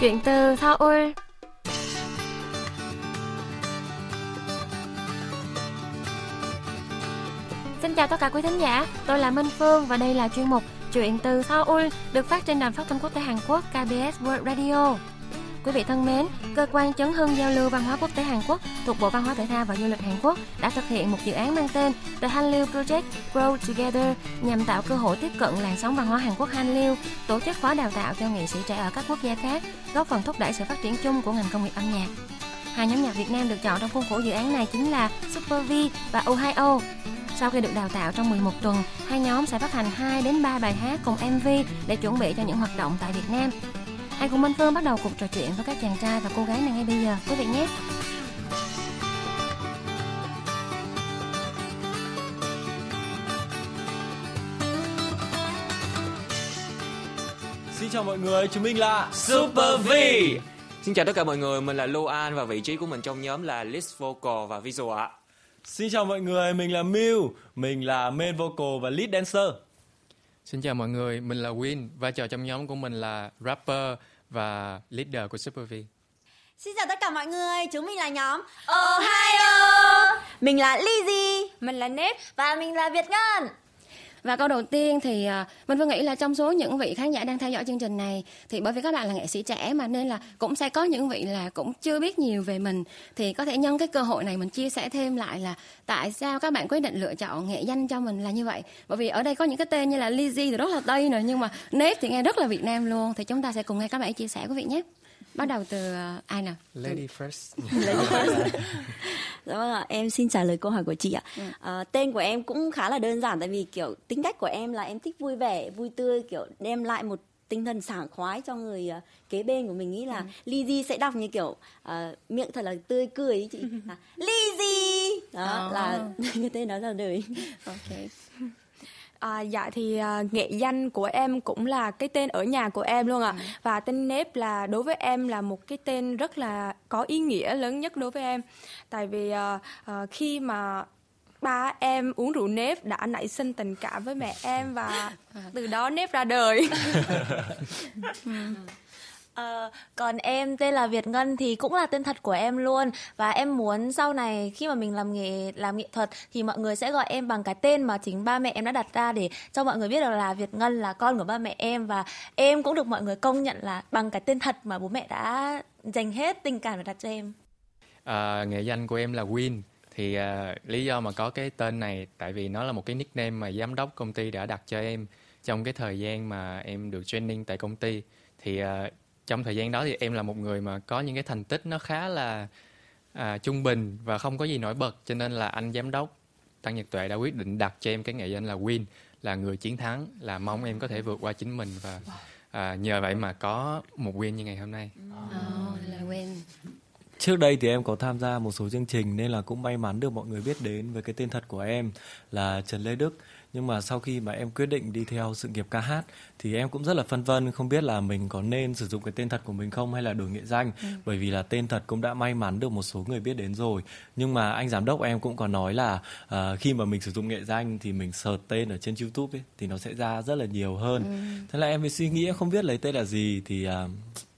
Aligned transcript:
Chuyện 0.00 0.20
từ 0.24 0.56
Seoul 0.56 1.10
Xin 7.82 7.94
chào 7.94 8.06
tất 8.06 8.20
cả 8.20 8.28
quý 8.28 8.42
thính 8.42 8.58
giả, 8.58 8.86
tôi 9.06 9.18
là 9.18 9.30
Minh 9.30 9.48
Phương 9.58 9.86
và 9.86 9.96
đây 9.96 10.14
là 10.14 10.28
chuyên 10.28 10.46
mục 10.46 10.62
Chuyện 10.92 11.18
từ 11.18 11.42
Seoul 11.42 11.86
được 12.12 12.26
phát 12.26 12.46
trên 12.46 12.58
đài 12.58 12.70
phát 12.70 12.88
thanh 12.88 12.98
quốc 12.98 13.14
tế 13.14 13.20
Hàn 13.20 13.36
Quốc 13.48 13.64
KBS 13.70 14.22
World 14.24 14.44
Radio. 14.44 15.07
Quý 15.68 15.72
vị 15.74 15.84
thân 15.84 16.06
mến, 16.06 16.26
cơ 16.54 16.66
quan 16.72 16.92
chấn 16.92 17.12
hưng 17.12 17.36
giao 17.36 17.50
lưu 17.50 17.68
văn 17.68 17.84
hóa 17.84 17.96
quốc 17.96 18.10
tế 18.14 18.22
Hàn 18.22 18.40
Quốc 18.48 18.60
thuộc 18.86 18.96
Bộ 19.00 19.10
Văn 19.10 19.24
hóa 19.24 19.34
Thể 19.34 19.46
thao 19.46 19.64
và 19.64 19.76
Du 19.76 19.86
lịch 19.86 20.00
Hàn 20.00 20.16
Quốc 20.22 20.38
đã 20.60 20.70
thực 20.70 20.88
hiện 20.88 21.10
một 21.10 21.18
dự 21.24 21.32
án 21.32 21.54
mang 21.54 21.68
tên 21.72 21.92
The 22.20 22.28
Hanliu 22.28 22.66
Project 22.66 23.02
Grow 23.32 23.56
Together 23.56 24.16
nhằm 24.42 24.64
tạo 24.64 24.82
cơ 24.82 24.96
hội 24.96 25.16
tiếp 25.16 25.32
cận 25.38 25.54
làn 25.54 25.76
sóng 25.76 25.96
văn 25.96 26.06
hóa 26.06 26.18
Hàn 26.18 26.34
Quốc 26.38 26.48
Hanliu, 26.52 26.96
tổ 27.26 27.40
chức 27.40 27.56
khóa 27.60 27.74
đào 27.74 27.90
tạo 27.90 28.14
cho 28.20 28.28
nghệ 28.28 28.46
sĩ 28.46 28.58
trẻ 28.66 28.76
ở 28.76 28.90
các 28.94 29.04
quốc 29.08 29.18
gia 29.22 29.34
khác, 29.34 29.62
góp 29.94 30.06
phần 30.06 30.22
thúc 30.22 30.38
đẩy 30.38 30.52
sự 30.52 30.64
phát 30.68 30.82
triển 30.82 30.96
chung 31.02 31.22
của 31.22 31.32
ngành 31.32 31.48
công 31.52 31.64
nghiệp 31.64 31.72
âm 31.74 31.84
nhạc. 31.92 32.06
Hai 32.74 32.86
nhóm 32.86 33.02
nhạc 33.02 33.16
Việt 33.16 33.30
Nam 33.30 33.48
được 33.48 33.62
chọn 33.62 33.80
trong 33.80 33.90
khuôn 33.90 34.04
khổ 34.10 34.18
dự 34.18 34.30
án 34.30 34.52
này 34.52 34.66
chính 34.72 34.90
là 34.90 35.10
Super 35.34 35.66
V 35.68 35.72
và 36.12 36.22
Ohio. 36.26 36.80
Sau 37.36 37.50
khi 37.50 37.60
được 37.60 37.74
đào 37.74 37.88
tạo 37.88 38.12
trong 38.12 38.30
11 38.30 38.52
tuần, 38.62 38.76
hai 39.08 39.20
nhóm 39.20 39.46
sẽ 39.46 39.58
phát 39.58 39.72
hành 39.72 39.90
2 39.90 40.22
đến 40.22 40.42
3 40.42 40.58
bài 40.58 40.72
hát 40.72 41.00
cùng 41.04 41.16
MV 41.30 41.48
để 41.86 41.96
chuẩn 41.96 42.18
bị 42.18 42.32
cho 42.36 42.42
những 42.42 42.56
hoạt 42.56 42.76
động 42.76 42.96
tại 43.00 43.12
Việt 43.12 43.30
Nam. 43.30 43.50
Hãy 44.18 44.28
cùng 44.28 44.42
Minh 44.42 44.52
Phương 44.58 44.74
bắt 44.74 44.84
đầu 44.84 44.96
cuộc 45.02 45.10
trò 45.18 45.26
chuyện 45.26 45.50
với 45.56 45.64
các 45.64 45.76
chàng 45.82 45.96
trai 46.00 46.20
và 46.20 46.30
cô 46.36 46.44
gái 46.44 46.60
này 46.60 46.70
ngay 46.70 46.84
bây 46.84 47.04
giờ, 47.04 47.16
quý 47.28 47.34
vị 47.36 47.44
nhé. 47.44 47.66
Xin 57.72 57.90
chào 57.90 58.04
mọi 58.04 58.18
người, 58.18 58.48
chúng 58.48 58.62
mình 58.62 58.78
là 58.78 59.08
Super 59.12 59.80
V. 59.84 59.92
Xin 60.82 60.94
chào 60.94 61.04
tất 61.04 61.14
cả 61.14 61.24
mọi 61.24 61.38
người, 61.38 61.60
mình 61.60 61.76
là 61.76 61.86
Lô 61.86 62.04
An 62.04 62.34
và 62.34 62.44
vị 62.44 62.60
trí 62.60 62.76
của 62.76 62.86
mình 62.86 63.02
trong 63.02 63.22
nhóm 63.22 63.42
là 63.42 63.64
lead 63.64 63.84
vocal 63.98 64.46
và 64.48 64.60
visual 64.60 64.98
ạ. 64.98 65.10
Xin 65.64 65.90
chào 65.90 66.04
mọi 66.04 66.20
người, 66.20 66.54
mình 66.54 66.72
là 66.72 66.82
Miu, 66.82 67.34
mình 67.56 67.86
là 67.86 68.10
main 68.10 68.36
vocal 68.36 68.80
và 68.82 68.90
lead 68.90 69.10
dancer. 69.12 69.54
Xin 70.50 70.60
chào 70.60 70.74
mọi 70.74 70.88
người, 70.88 71.20
mình 71.20 71.42
là 71.42 71.48
Win, 71.48 71.88
vai 71.98 72.12
trò 72.12 72.26
trong 72.26 72.44
nhóm 72.44 72.66
của 72.66 72.74
mình 72.74 72.92
là 72.92 73.30
rapper 73.40 73.98
và 74.30 74.80
leader 74.90 75.30
của 75.30 75.38
Super 75.38 75.70
V. 75.70 75.74
Xin 76.58 76.74
chào 76.76 76.86
tất 76.88 76.98
cả 77.00 77.10
mọi 77.10 77.26
người, 77.26 77.66
chúng 77.72 77.86
mình 77.86 77.96
là 77.96 78.08
nhóm 78.08 78.42
Ohio. 78.66 80.16
Mình 80.40 80.58
là 80.58 80.78
Lizzy, 80.78 81.48
mình 81.60 81.78
là 81.78 81.88
Nếp 81.88 82.16
và 82.36 82.54
mình 82.54 82.74
là 82.74 82.90
Việt 82.90 83.04
Ngân. 83.10 83.48
Và 84.22 84.36
câu 84.36 84.48
đầu 84.48 84.62
tiên 84.62 85.00
thì 85.00 85.24
à, 85.24 85.46
mình 85.68 85.78
Phương 85.78 85.88
nghĩ 85.88 86.02
là 86.02 86.14
trong 86.14 86.34
số 86.34 86.52
những 86.52 86.78
vị 86.78 86.94
khán 86.94 87.10
giả 87.10 87.24
đang 87.24 87.38
theo 87.38 87.50
dõi 87.50 87.64
chương 87.66 87.78
trình 87.78 87.96
này, 87.96 88.24
thì 88.48 88.60
bởi 88.60 88.72
vì 88.72 88.82
các 88.82 88.94
bạn 88.94 89.08
là 89.08 89.14
nghệ 89.14 89.26
sĩ 89.26 89.42
trẻ 89.42 89.72
mà 89.72 89.86
nên 89.86 90.08
là 90.08 90.20
cũng 90.38 90.54
sẽ 90.54 90.68
có 90.68 90.84
những 90.84 91.08
vị 91.08 91.22
là 91.22 91.50
cũng 91.54 91.72
chưa 91.82 92.00
biết 92.00 92.18
nhiều 92.18 92.42
về 92.42 92.58
mình, 92.58 92.84
thì 93.16 93.32
có 93.32 93.44
thể 93.44 93.56
nhân 93.56 93.78
cái 93.78 93.88
cơ 93.88 94.02
hội 94.02 94.24
này 94.24 94.36
mình 94.36 94.48
chia 94.48 94.70
sẻ 94.70 94.88
thêm 94.88 95.16
lại 95.16 95.40
là 95.40 95.54
tại 95.86 96.12
sao 96.12 96.38
các 96.38 96.52
bạn 96.52 96.68
quyết 96.68 96.80
định 96.80 97.00
lựa 97.00 97.14
chọn 97.14 97.48
nghệ 97.48 97.62
danh 97.62 97.88
cho 97.88 98.00
mình 98.00 98.24
là 98.24 98.30
như 98.30 98.44
vậy. 98.44 98.62
Bởi 98.88 98.96
vì 98.96 99.08
ở 99.08 99.22
đây 99.22 99.34
có 99.34 99.44
những 99.44 99.56
cái 99.56 99.66
tên 99.66 99.90
như 99.90 99.98
là 99.98 100.10
Lizzy 100.10 100.50
thì 100.50 100.56
rất 100.56 100.70
là 100.70 100.80
Tây 100.86 101.08
rồi, 101.08 101.22
nhưng 101.22 101.40
mà 101.40 101.50
Nếp 101.72 102.00
thì 102.00 102.08
nghe 102.08 102.22
rất 102.22 102.38
là 102.38 102.46
Việt 102.46 102.64
Nam 102.64 102.86
luôn 102.86 103.14
thì 103.14 103.24
chúng 103.24 103.42
ta 103.42 103.52
sẽ 103.52 103.62
cùng 103.62 103.78
nghe 103.78 103.88
các 103.88 103.98
bạn 103.98 104.14
chia 104.14 104.28
sẻ 104.28 104.46
quý 104.48 104.54
vị 104.56 104.64
nhé 104.64 104.82
bắt 105.38 105.46
đầu 105.46 105.64
từ 105.68 105.92
uh, 105.92 106.26
ai 106.26 106.42
nào? 106.42 106.54
Lady 106.74 107.06
first. 107.18 107.54
Lady 107.80 108.04
first. 108.10 108.48
Dạ 109.46 109.58
vâng 109.58 109.72
ạ 109.72 109.86
em 109.88 110.10
xin 110.10 110.28
trả 110.28 110.44
lời 110.44 110.56
câu 110.56 110.72
hỏi 110.72 110.84
của 110.84 110.94
chị 110.94 111.12
ạ. 111.12 111.22
Ừ. 111.36 111.42
à, 111.60 111.84
tên 111.84 112.12
của 112.12 112.18
em 112.18 112.42
cũng 112.42 112.70
khá 112.70 112.88
là 112.88 112.98
đơn 112.98 113.20
giản 113.20 113.40
tại 113.40 113.48
vì 113.48 113.64
kiểu 113.72 113.94
tính 114.08 114.22
cách 114.22 114.38
của 114.38 114.46
em 114.46 114.72
là 114.72 114.82
em 114.82 114.98
thích 114.98 115.16
vui 115.18 115.36
vẻ 115.36 115.70
vui 115.70 115.90
tươi 115.96 116.22
kiểu 116.22 116.46
đem 116.60 116.84
lại 116.84 117.02
một 117.02 117.20
tinh 117.48 117.64
thần 117.64 117.80
sảng 117.80 118.08
khoái 118.08 118.40
cho 118.40 118.54
người 118.54 118.90
uh, 118.96 119.02
kế 119.30 119.42
bên 119.42 119.66
của 119.66 119.74
mình. 119.74 119.90
Nghĩ 119.90 120.04
là 120.04 120.18
ừ. 120.18 120.50
Lizzy 120.50 120.82
sẽ 120.82 120.98
đọc 120.98 121.16
như 121.16 121.28
kiểu 121.28 121.56
uh, 121.88 121.94
miệng 122.28 122.52
thật 122.52 122.62
là 122.62 122.74
tươi 122.88 123.06
cười 123.06 123.36
ý 123.36 123.46
chị. 123.46 123.58
À, 123.88 123.96
Lizzy! 124.16 125.20
Đó 125.32 125.66
oh. 125.66 125.72
là 125.72 126.08
cái 126.34 126.50
tên 126.52 126.68
đó 126.68 126.78
là 126.78 126.92
đời. 126.92 127.24
Ok 127.64 128.10
À, 129.20 129.40
dạ 129.40 129.70
thì 129.72 129.96
à, 129.96 130.22
nghệ 130.32 130.48
danh 130.50 130.90
của 130.90 131.04
em 131.04 131.40
cũng 131.40 131.66
là 131.66 131.90
cái 131.90 132.08
tên 132.08 132.28
ở 132.28 132.42
nhà 132.42 132.68
của 132.68 132.82
em 132.82 133.06
luôn 133.06 133.22
ạ 133.22 133.28
à. 133.28 133.38
ừ. 133.38 133.44
và 133.62 133.80
tên 133.80 134.08
nếp 134.08 134.36
là 134.36 134.66
đối 134.66 134.82
với 134.82 134.94
em 134.94 135.28
là 135.28 135.40
một 135.40 135.66
cái 135.66 135.78
tên 135.84 136.16
rất 136.16 136.38
là 136.38 136.74
có 136.88 137.04
ý 137.08 137.18
nghĩa 137.18 137.54
lớn 137.54 137.80
nhất 137.80 137.96
đối 137.96 138.10
với 138.10 138.22
em 138.22 138.42
tại 138.90 139.06
vì 139.06 139.30
à, 139.30 139.58
à, 139.84 140.06
khi 140.10 140.40
mà 140.40 140.84
ba 141.40 141.72
em 141.78 142.12
uống 142.16 142.32
rượu 142.32 142.48
nếp 142.48 142.84
đã 142.84 143.06
nảy 143.06 143.28
sinh 143.28 143.52
tình 143.52 143.74
cảm 143.74 144.04
với 144.04 144.14
mẹ 144.14 144.34
em 144.42 144.74
và 144.74 145.12
từ 145.54 145.66
đó 145.66 145.90
nếp 145.90 146.12
ra 146.12 146.24
đời 146.24 146.68
ừ. 148.24 148.32
À, 149.38 149.70
còn 149.96 150.16
em 150.16 150.56
tên 150.56 150.74
là 150.74 150.86
Việt 150.86 151.06
Ngân 151.06 151.36
thì 151.36 151.56
cũng 151.56 151.74
là 151.74 151.86
tên 151.86 152.02
thật 152.02 152.22
của 152.22 152.32
em 152.32 152.56
luôn. 152.56 152.90
Và 153.16 153.30
em 153.30 153.56
muốn 153.56 153.92
sau 153.92 154.12
này 154.12 154.52
khi 154.56 154.68
mà 154.68 154.74
mình 154.74 154.94
làm 154.94 155.12
nghề 155.12 155.52
làm 155.52 155.76
nghệ 155.76 155.88
thuật 155.92 156.10
thì 156.32 156.42
mọi 156.42 156.58
người 156.58 156.76
sẽ 156.76 156.92
gọi 156.92 157.04
em 157.08 157.28
bằng 157.28 157.42
cái 157.42 157.54
tên 157.54 157.82
mà 157.82 157.98
chính 157.98 158.24
ba 158.24 158.38
mẹ 158.38 158.52
em 158.54 158.64
đã 158.64 158.72
đặt 158.72 158.86
ra 158.92 159.12
để 159.12 159.28
cho 159.52 159.64
mọi 159.64 159.76
người 159.76 159.88
biết 159.88 160.00
được 160.00 160.10
là 160.10 160.34
Việt 160.34 160.54
Ngân 160.54 160.80
là 160.80 160.92
con 160.92 161.18
của 161.18 161.24
ba 161.24 161.38
mẹ 161.38 161.54
em. 161.58 161.86
Và 161.86 162.04
em 162.34 162.62
cũng 162.62 162.74
được 162.74 162.86
mọi 162.86 163.02
người 163.02 163.16
công 163.16 163.42
nhận 163.42 163.56
là 163.62 163.82
bằng 163.92 164.10
cái 164.10 164.20
tên 164.20 164.38
thật 164.38 164.56
mà 164.64 164.78
bố 164.78 164.88
mẹ 164.88 165.06
đã 165.08 165.62
dành 165.84 166.12
hết 166.12 166.42
tình 166.42 166.60
cảm 166.60 166.78
để 166.78 166.82
đặt 166.82 166.96
cho 166.98 167.08
em. 167.08 167.32
À, 168.04 168.44
nghệ 168.44 168.60
danh 168.60 168.86
của 168.86 168.96
em 168.96 169.12
là 169.12 169.22
Win. 169.22 169.62
Thì 169.94 170.14
à, 170.14 170.54
lý 170.66 170.84
do 170.84 171.00
mà 171.00 171.12
có 171.12 171.30
cái 171.30 171.50
tên 171.50 171.80
này 171.80 172.06
tại 172.18 172.32
vì 172.32 172.48
nó 172.48 172.64
là 172.64 172.72
một 172.72 172.86
cái 172.86 172.96
nickname 172.96 173.30
mà 173.30 173.52
giám 173.52 173.74
đốc 173.74 173.94
công 173.94 174.12
ty 174.12 174.30
đã 174.30 174.46
đặt 174.46 174.62
cho 174.66 174.80
em 174.80 175.06
trong 175.44 175.64
cái 175.64 175.72
thời 175.72 175.98
gian 175.98 176.28
mà 176.28 176.58
em 176.58 176.90
được 176.90 177.02
training 177.06 177.44
tại 177.44 177.56
công 177.56 177.76
ty. 177.76 178.02
Thì 178.42 178.58
à, 178.58 178.90
trong 179.28 179.44
thời 179.44 179.56
gian 179.56 179.70
đó 179.70 179.84
thì 179.84 179.96
em 180.00 180.12
là 180.12 180.22
một 180.22 180.36
người 180.36 180.60
mà 180.60 180.78
có 180.78 181.00
những 181.00 181.14
cái 181.14 181.22
thành 181.22 181.44
tích 181.44 181.66
nó 181.66 181.78
khá 181.78 182.08
là 182.08 182.48
à, 183.12 183.38
trung 183.38 183.62
bình 183.62 183.98
và 184.04 184.18
không 184.18 184.38
có 184.38 184.44
gì 184.44 184.58
nổi 184.58 184.74
bật 184.74 184.96
cho 185.04 185.14
nên 185.14 185.32
là 185.32 185.48
anh 185.48 185.72
giám 185.72 185.90
đốc 185.90 186.16
tăng 186.62 186.74
nhật 186.74 186.86
tuệ 186.90 187.08
đã 187.08 187.14
quyết 187.14 187.34
định 187.34 187.58
đặt 187.58 187.74
cho 187.80 187.90
em 187.90 188.02
cái 188.02 188.14
nghệ 188.14 188.26
danh 188.26 188.44
là 188.44 188.54
win 188.54 188.84
là 189.22 189.34
người 189.34 189.56
chiến 189.56 189.76
thắng 189.76 190.06
là 190.20 190.38
mong 190.38 190.64
em 190.64 190.78
có 190.78 190.88
thể 190.88 191.02
vượt 191.02 191.18
qua 191.20 191.32
chính 191.32 191.56
mình 191.56 191.68
và 191.82 192.00
à, 192.50 192.74
nhờ 192.74 193.00
vậy 193.00 193.14
mà 193.14 193.32
có 193.32 193.82
một 193.96 194.14
win 194.14 194.30
như 194.30 194.44
ngày 194.44 194.56
hôm 194.56 194.70
nay. 194.70 194.90
Oh, 195.08 195.78
là 195.88 195.98
win. 196.08 196.34
Trước 197.18 197.36
đây 197.36 197.56
thì 197.56 197.68
em 197.68 197.82
có 197.82 197.96
tham 197.96 198.18
gia 198.18 198.38
một 198.38 198.52
số 198.52 198.70
chương 198.70 198.86
trình 198.86 199.16
nên 199.16 199.30
là 199.30 199.42
cũng 199.42 199.62
may 199.62 199.76
mắn 199.76 200.00
được 200.00 200.12
mọi 200.12 200.26
người 200.26 200.40
biết 200.40 200.56
đến 200.60 200.92
với 200.92 201.02
cái 201.02 201.14
tên 201.14 201.28
thật 201.28 201.48
của 201.48 201.60
em 201.60 201.90
là 202.32 202.62
Trần 202.66 202.82
Lê 202.82 202.94
Đức 202.94 203.18
nhưng 203.52 203.66
mà 203.66 203.80
sau 203.80 204.00
khi 204.00 204.20
mà 204.20 204.32
em 204.32 204.50
quyết 204.50 204.66
định 204.66 204.92
đi 204.92 205.04
theo 205.04 205.34
sự 205.34 205.48
nghiệp 205.48 205.66
ca 205.70 205.80
hát 205.80 206.04
thì 206.38 206.54
em 206.54 206.68
cũng 206.68 206.84
rất 206.84 206.94
là 206.94 207.02
phân 207.02 207.24
vân 207.24 207.52
không 207.52 207.68
biết 207.68 207.84
là 207.84 208.00
mình 208.00 208.28
có 208.28 208.42
nên 208.42 208.74
sử 208.74 208.86
dụng 208.86 209.02
cái 209.02 209.12
tên 209.16 209.28
thật 209.28 209.40
của 209.44 209.52
mình 209.52 209.70
không 209.70 209.94
hay 209.94 210.02
là 210.02 210.12
đổi 210.12 210.30
nghệ 210.30 210.44
danh 210.44 210.72
ừ. 210.82 210.88
bởi 211.04 211.18
vì 211.18 211.30
là 211.30 211.42
tên 211.42 211.68
thật 211.68 211.82
cũng 211.86 212.00
đã 212.00 212.14
may 212.14 212.34
mắn 212.34 212.60
được 212.60 212.72
một 212.72 212.82
số 212.82 213.04
người 213.08 213.20
biết 213.20 213.34
đến 213.34 213.54
rồi 213.54 213.82
nhưng 214.16 214.34
mà 214.34 214.52
anh 214.52 214.68
giám 214.68 214.84
đốc 214.84 215.02
em 215.02 215.20
cũng 215.20 215.36
có 215.36 215.46
nói 215.46 215.74
là 215.74 216.00
uh, 216.34 216.60
khi 216.60 216.74
mà 216.74 216.84
mình 216.84 217.00
sử 217.00 217.10
dụng 217.10 217.28
nghệ 217.28 217.44
danh 217.44 217.78
thì 217.78 217.92
mình 217.92 218.12
search 218.12 218.48
tên 218.48 218.68
ở 218.68 218.78
trên 218.78 218.94
youtube 219.00 219.38
ấy 219.38 219.42
thì 219.58 219.66
nó 219.66 219.78
sẽ 219.78 219.94
ra 219.94 220.22
rất 220.22 220.34
là 220.34 220.44
nhiều 220.44 220.76
hơn 220.76 221.04
ừ. 221.04 221.46
thế 221.52 221.58
là 221.58 221.66
em 221.66 221.80
mới 221.80 221.90
suy 221.90 222.10
nghĩ 222.10 222.32
không 222.36 222.50
biết 222.50 222.64
lấy 222.64 222.78
tên 222.78 222.94
là 222.94 223.04
gì 223.04 223.42
thì 223.44 223.68
uh, 223.68 223.72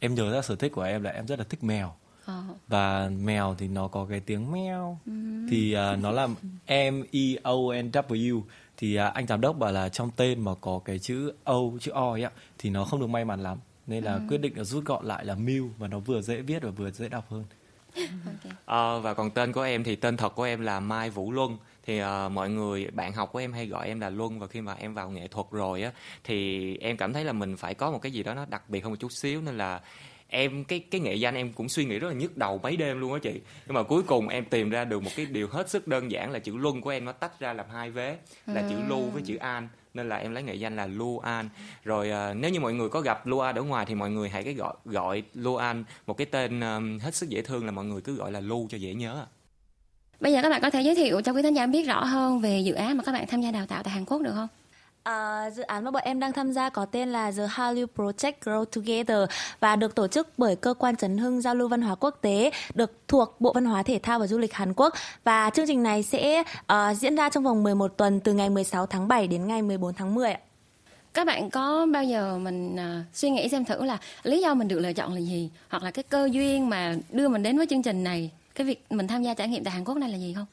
em 0.01 0.15
nhớ 0.15 0.33
ra 0.33 0.43
sở 0.43 0.57
thích 0.57 0.73
của 0.73 0.83
em 0.83 1.03
là 1.03 1.11
em 1.11 1.27
rất 1.27 1.39
là 1.39 1.45
thích 1.49 1.65
mèo 1.65 1.95
ờ. 2.25 2.43
và 2.69 3.11
mèo 3.21 3.55
thì 3.59 3.69
nó 3.69 3.89
có 3.89 4.07
cái 4.11 4.21
tiếng 4.21 4.53
meo 4.53 4.99
ừ. 5.07 5.13
thì 5.51 5.77
uh, 5.77 6.03
nó 6.03 6.11
là 6.11 6.27
M 6.67 7.03
E 7.13 7.35
O 7.43 7.55
N 7.83 7.91
W 7.91 8.41
thì 8.81 8.95
à, 8.95 9.07
anh 9.07 9.27
giám 9.27 9.41
đốc 9.41 9.59
bảo 9.59 9.73
là 9.73 9.89
trong 9.89 10.11
tên 10.17 10.45
mà 10.45 10.55
có 10.61 10.81
cái 10.85 10.99
chữ 10.99 11.33
O 11.45 11.59
chữ 11.81 11.91
O 11.91 12.13
ấy 12.13 12.23
ạ 12.23 12.31
thì 12.59 12.71
nó 12.71 12.85
không 12.85 13.01
được 13.01 13.07
may 13.07 13.25
mắn 13.25 13.43
lắm 13.43 13.59
nên 13.87 14.05
là 14.05 14.15
ừ. 14.15 14.21
quyết 14.29 14.39
định 14.39 14.53
là 14.57 14.65
rút 14.65 14.85
gọn 14.85 15.05
lại 15.05 15.25
là 15.25 15.35
Mew 15.35 15.69
và 15.79 15.89
nó 15.89 15.99
vừa 15.99 16.23
dễ 16.23 16.43
viết 16.43 16.63
và 16.63 16.71
vừa 16.71 16.91
dễ 16.91 17.09
đọc 17.09 17.31
hơn. 17.31 17.45
okay. 17.95 18.53
à, 18.67 18.99
và 18.99 19.15
còn 19.15 19.31
tên 19.31 19.53
của 19.53 19.63
em 19.63 19.85
thì 19.85 19.97
tên 19.97 20.17
thật 20.17 20.35
của 20.35 20.43
em 20.43 20.61
là 20.61 20.81
Mai 20.81 21.11
Vũ 21.11 21.33
Luân 21.33 21.57
thì 21.87 22.03
uh, 22.03 22.33
mọi 22.33 22.51
người 22.51 22.91
bạn 22.91 23.13
học 23.13 23.33
của 23.33 23.39
em 23.39 23.53
hay 23.53 23.67
gọi 23.67 23.87
em 23.87 24.01
là 24.01 24.11
Luân 24.11 24.39
và 24.39 24.47
khi 24.47 24.61
mà 24.61 24.75
em 24.75 24.95
vào 24.95 25.11
nghệ 25.11 25.29
thuật 25.29 25.47
rồi 25.51 25.83
á 25.83 25.93
thì 26.25 26.77
em 26.77 26.97
cảm 26.97 27.13
thấy 27.13 27.25
là 27.25 27.33
mình 27.33 27.57
phải 27.57 27.75
có 27.75 27.91
một 27.91 27.99
cái 28.03 28.13
gì 28.13 28.23
đó 28.23 28.35
nó 28.35 28.47
đặc 28.51 28.71
biệt 28.71 28.81
hơn 28.85 28.93
một 28.93 28.99
chút 29.01 29.13
xíu 29.13 29.41
nên 29.41 29.59
là 29.59 29.81
em 30.31 30.65
cái 30.65 30.79
cái 30.79 31.01
nghệ 31.01 31.15
danh 31.15 31.35
em 31.35 31.53
cũng 31.53 31.69
suy 31.69 31.85
nghĩ 31.85 31.99
rất 31.99 32.09
là 32.09 32.15
nhức 32.15 32.37
đầu 32.37 32.61
mấy 32.63 32.77
đêm 32.77 33.01
luôn 33.01 33.13
á 33.13 33.19
chị. 33.23 33.41
Nhưng 33.67 33.75
mà 33.75 33.83
cuối 33.83 34.03
cùng 34.03 34.29
em 34.29 34.45
tìm 34.45 34.71
ra 34.71 34.85
được 34.85 35.03
một 35.03 35.11
cái 35.17 35.27
điều 35.27 35.49
hết 35.49 35.71
sức 35.71 35.89
đơn 35.89 36.11
giản 36.11 36.31
là 36.31 36.39
chữ 36.39 36.57
luân 36.57 36.81
của 36.81 36.91
em 36.91 37.05
nó 37.05 37.13
tách 37.13 37.41
ra 37.41 37.53
làm 37.53 37.67
hai 37.73 37.91
vế 37.91 38.19
là 38.47 38.63
chữ 38.71 38.77
lu 38.89 39.01
với 39.01 39.23
chữ 39.27 39.37
an 39.37 39.69
nên 39.95 40.09
là 40.09 40.17
em 40.17 40.33
lấy 40.33 40.43
nghệ 40.43 40.55
danh 40.55 40.77
là 40.77 40.87
Lu 40.87 41.19
An. 41.19 41.49
Rồi 41.85 42.11
uh, 42.11 42.37
nếu 42.37 42.51
như 42.51 42.61
mọi 42.61 42.73
người 42.73 42.89
có 42.89 43.01
gặp 43.01 43.27
Lu 43.27 43.39
An 43.39 43.57
ở 43.57 43.63
ngoài 43.63 43.87
thì 43.89 43.95
mọi 43.95 44.11
người 44.11 44.29
hãy 44.29 44.45
cái 44.45 44.55
gọi 44.55 44.75
gọi 44.85 45.23
Lu 45.35 45.57
An 45.57 45.85
một 46.07 46.17
cái 46.17 46.27
tên 46.27 46.61
um, 46.61 46.99
hết 46.99 47.15
sức 47.15 47.29
dễ 47.29 47.43
thương 47.43 47.67
là 47.67 47.71
mọi 47.73 47.85
người 47.85 48.01
cứ 48.01 48.15
gọi 48.15 48.33
là 48.33 48.41
Lu 48.41 48.67
cho 48.71 48.79
dễ 48.79 48.95
nhớ 48.95 49.27
Bây 50.21 50.33
giờ 50.33 50.43
các 50.43 50.51
bạn 50.51 50.61
có 50.63 50.71
thể 50.71 50.83
giới 50.83 50.95
thiệu 50.95 51.21
cho 51.21 51.33
quý 51.33 51.43
khán 51.43 51.55
giả 51.55 51.67
biết 51.67 51.87
rõ 51.87 52.05
hơn 52.05 52.41
về 52.41 52.61
dự 52.61 52.75
án 52.75 52.97
mà 52.97 53.05
các 53.05 53.13
bạn 53.13 53.27
tham 53.27 53.41
gia 53.41 53.51
đào 53.51 53.67
tạo 53.67 53.83
tại 53.83 53.95
Hàn 53.95 54.05
Quốc 54.05 54.23
được 54.23 54.33
không? 54.35 54.49
Uh, 55.09 55.53
dự 55.55 55.63
án 55.63 55.85
mà 55.85 55.91
bọn 55.91 56.03
em 56.05 56.21
đang 56.21 56.33
tham 56.33 56.53
gia 56.53 56.69
có 56.69 56.85
tên 56.85 57.09
là 57.09 57.33
The 57.33 57.47
Hallyu 57.49 57.87
Project 57.97 58.33
Grow 58.45 58.65
Together 58.65 59.19
và 59.61 59.77
được 59.77 59.95
tổ 59.95 60.07
chức 60.07 60.29
bởi 60.39 60.57
cơ 60.57 60.75
quan 60.75 60.97
chấn 60.97 61.19
hưng 61.19 61.41
giao 61.41 61.55
lưu 61.55 61.69
văn 61.69 61.83
hóa 61.83 61.95
quốc 61.95 62.19
tế 62.21 62.51
được 62.75 62.93
thuộc 63.09 63.37
Bộ 63.41 63.53
Văn 63.53 63.65
hóa 63.65 63.83
Thể 63.83 64.01
thao 64.03 64.19
và 64.19 64.27
Du 64.27 64.39
lịch 64.39 64.55
Hàn 64.55 64.73
Quốc 64.75 64.95
và 65.25 65.51
chương 65.51 65.67
trình 65.67 65.83
này 65.83 66.03
sẽ 66.03 66.43
uh, 66.73 66.97
diễn 66.97 67.17
ra 67.17 67.29
trong 67.29 67.45
vòng 67.45 67.63
11 67.63 67.97
tuần 67.97 68.21
từ 68.21 68.33
ngày 68.33 68.51
16 68.51 68.87
tháng 68.87 69.09
7 69.09 69.27
đến 69.27 69.47
ngày 69.47 69.63
14 69.63 69.95
tháng 69.95 70.15
10 70.15 70.33
ạ. 70.33 70.41
các 71.15 71.27
bạn 71.27 71.51
có 71.51 71.87
bao 71.93 72.05
giờ 72.05 72.39
mình 72.39 72.75
uh, 72.75 73.07
suy 73.15 73.31
nghĩ 73.31 73.49
xem 73.49 73.65
thử 73.65 73.85
là 73.85 73.99
lý 74.23 74.41
do 74.41 74.55
mình 74.55 74.69
được 74.69 74.79
lựa 74.79 74.93
chọn 74.93 75.15
là 75.15 75.21
gì 75.21 75.51
hoặc 75.69 75.83
là 75.83 75.91
cái 75.91 76.03
cơ 76.03 76.29
duyên 76.33 76.71
mà 76.71 76.97
đưa 77.11 77.29
mình 77.29 77.43
đến 77.43 77.57
với 77.57 77.67
chương 77.67 77.83
trình 77.83 78.05
này 78.05 78.31
cái 78.55 78.67
việc 78.67 78.85
mình 78.91 79.07
tham 79.07 79.23
gia 79.23 79.35
trải 79.35 79.49
nghiệm 79.49 79.65
tại 79.65 79.73
Hàn 79.73 79.85
Quốc 79.85 79.97
này 79.97 80.11
là 80.11 80.19
gì 80.19 80.35
không? 80.35 80.47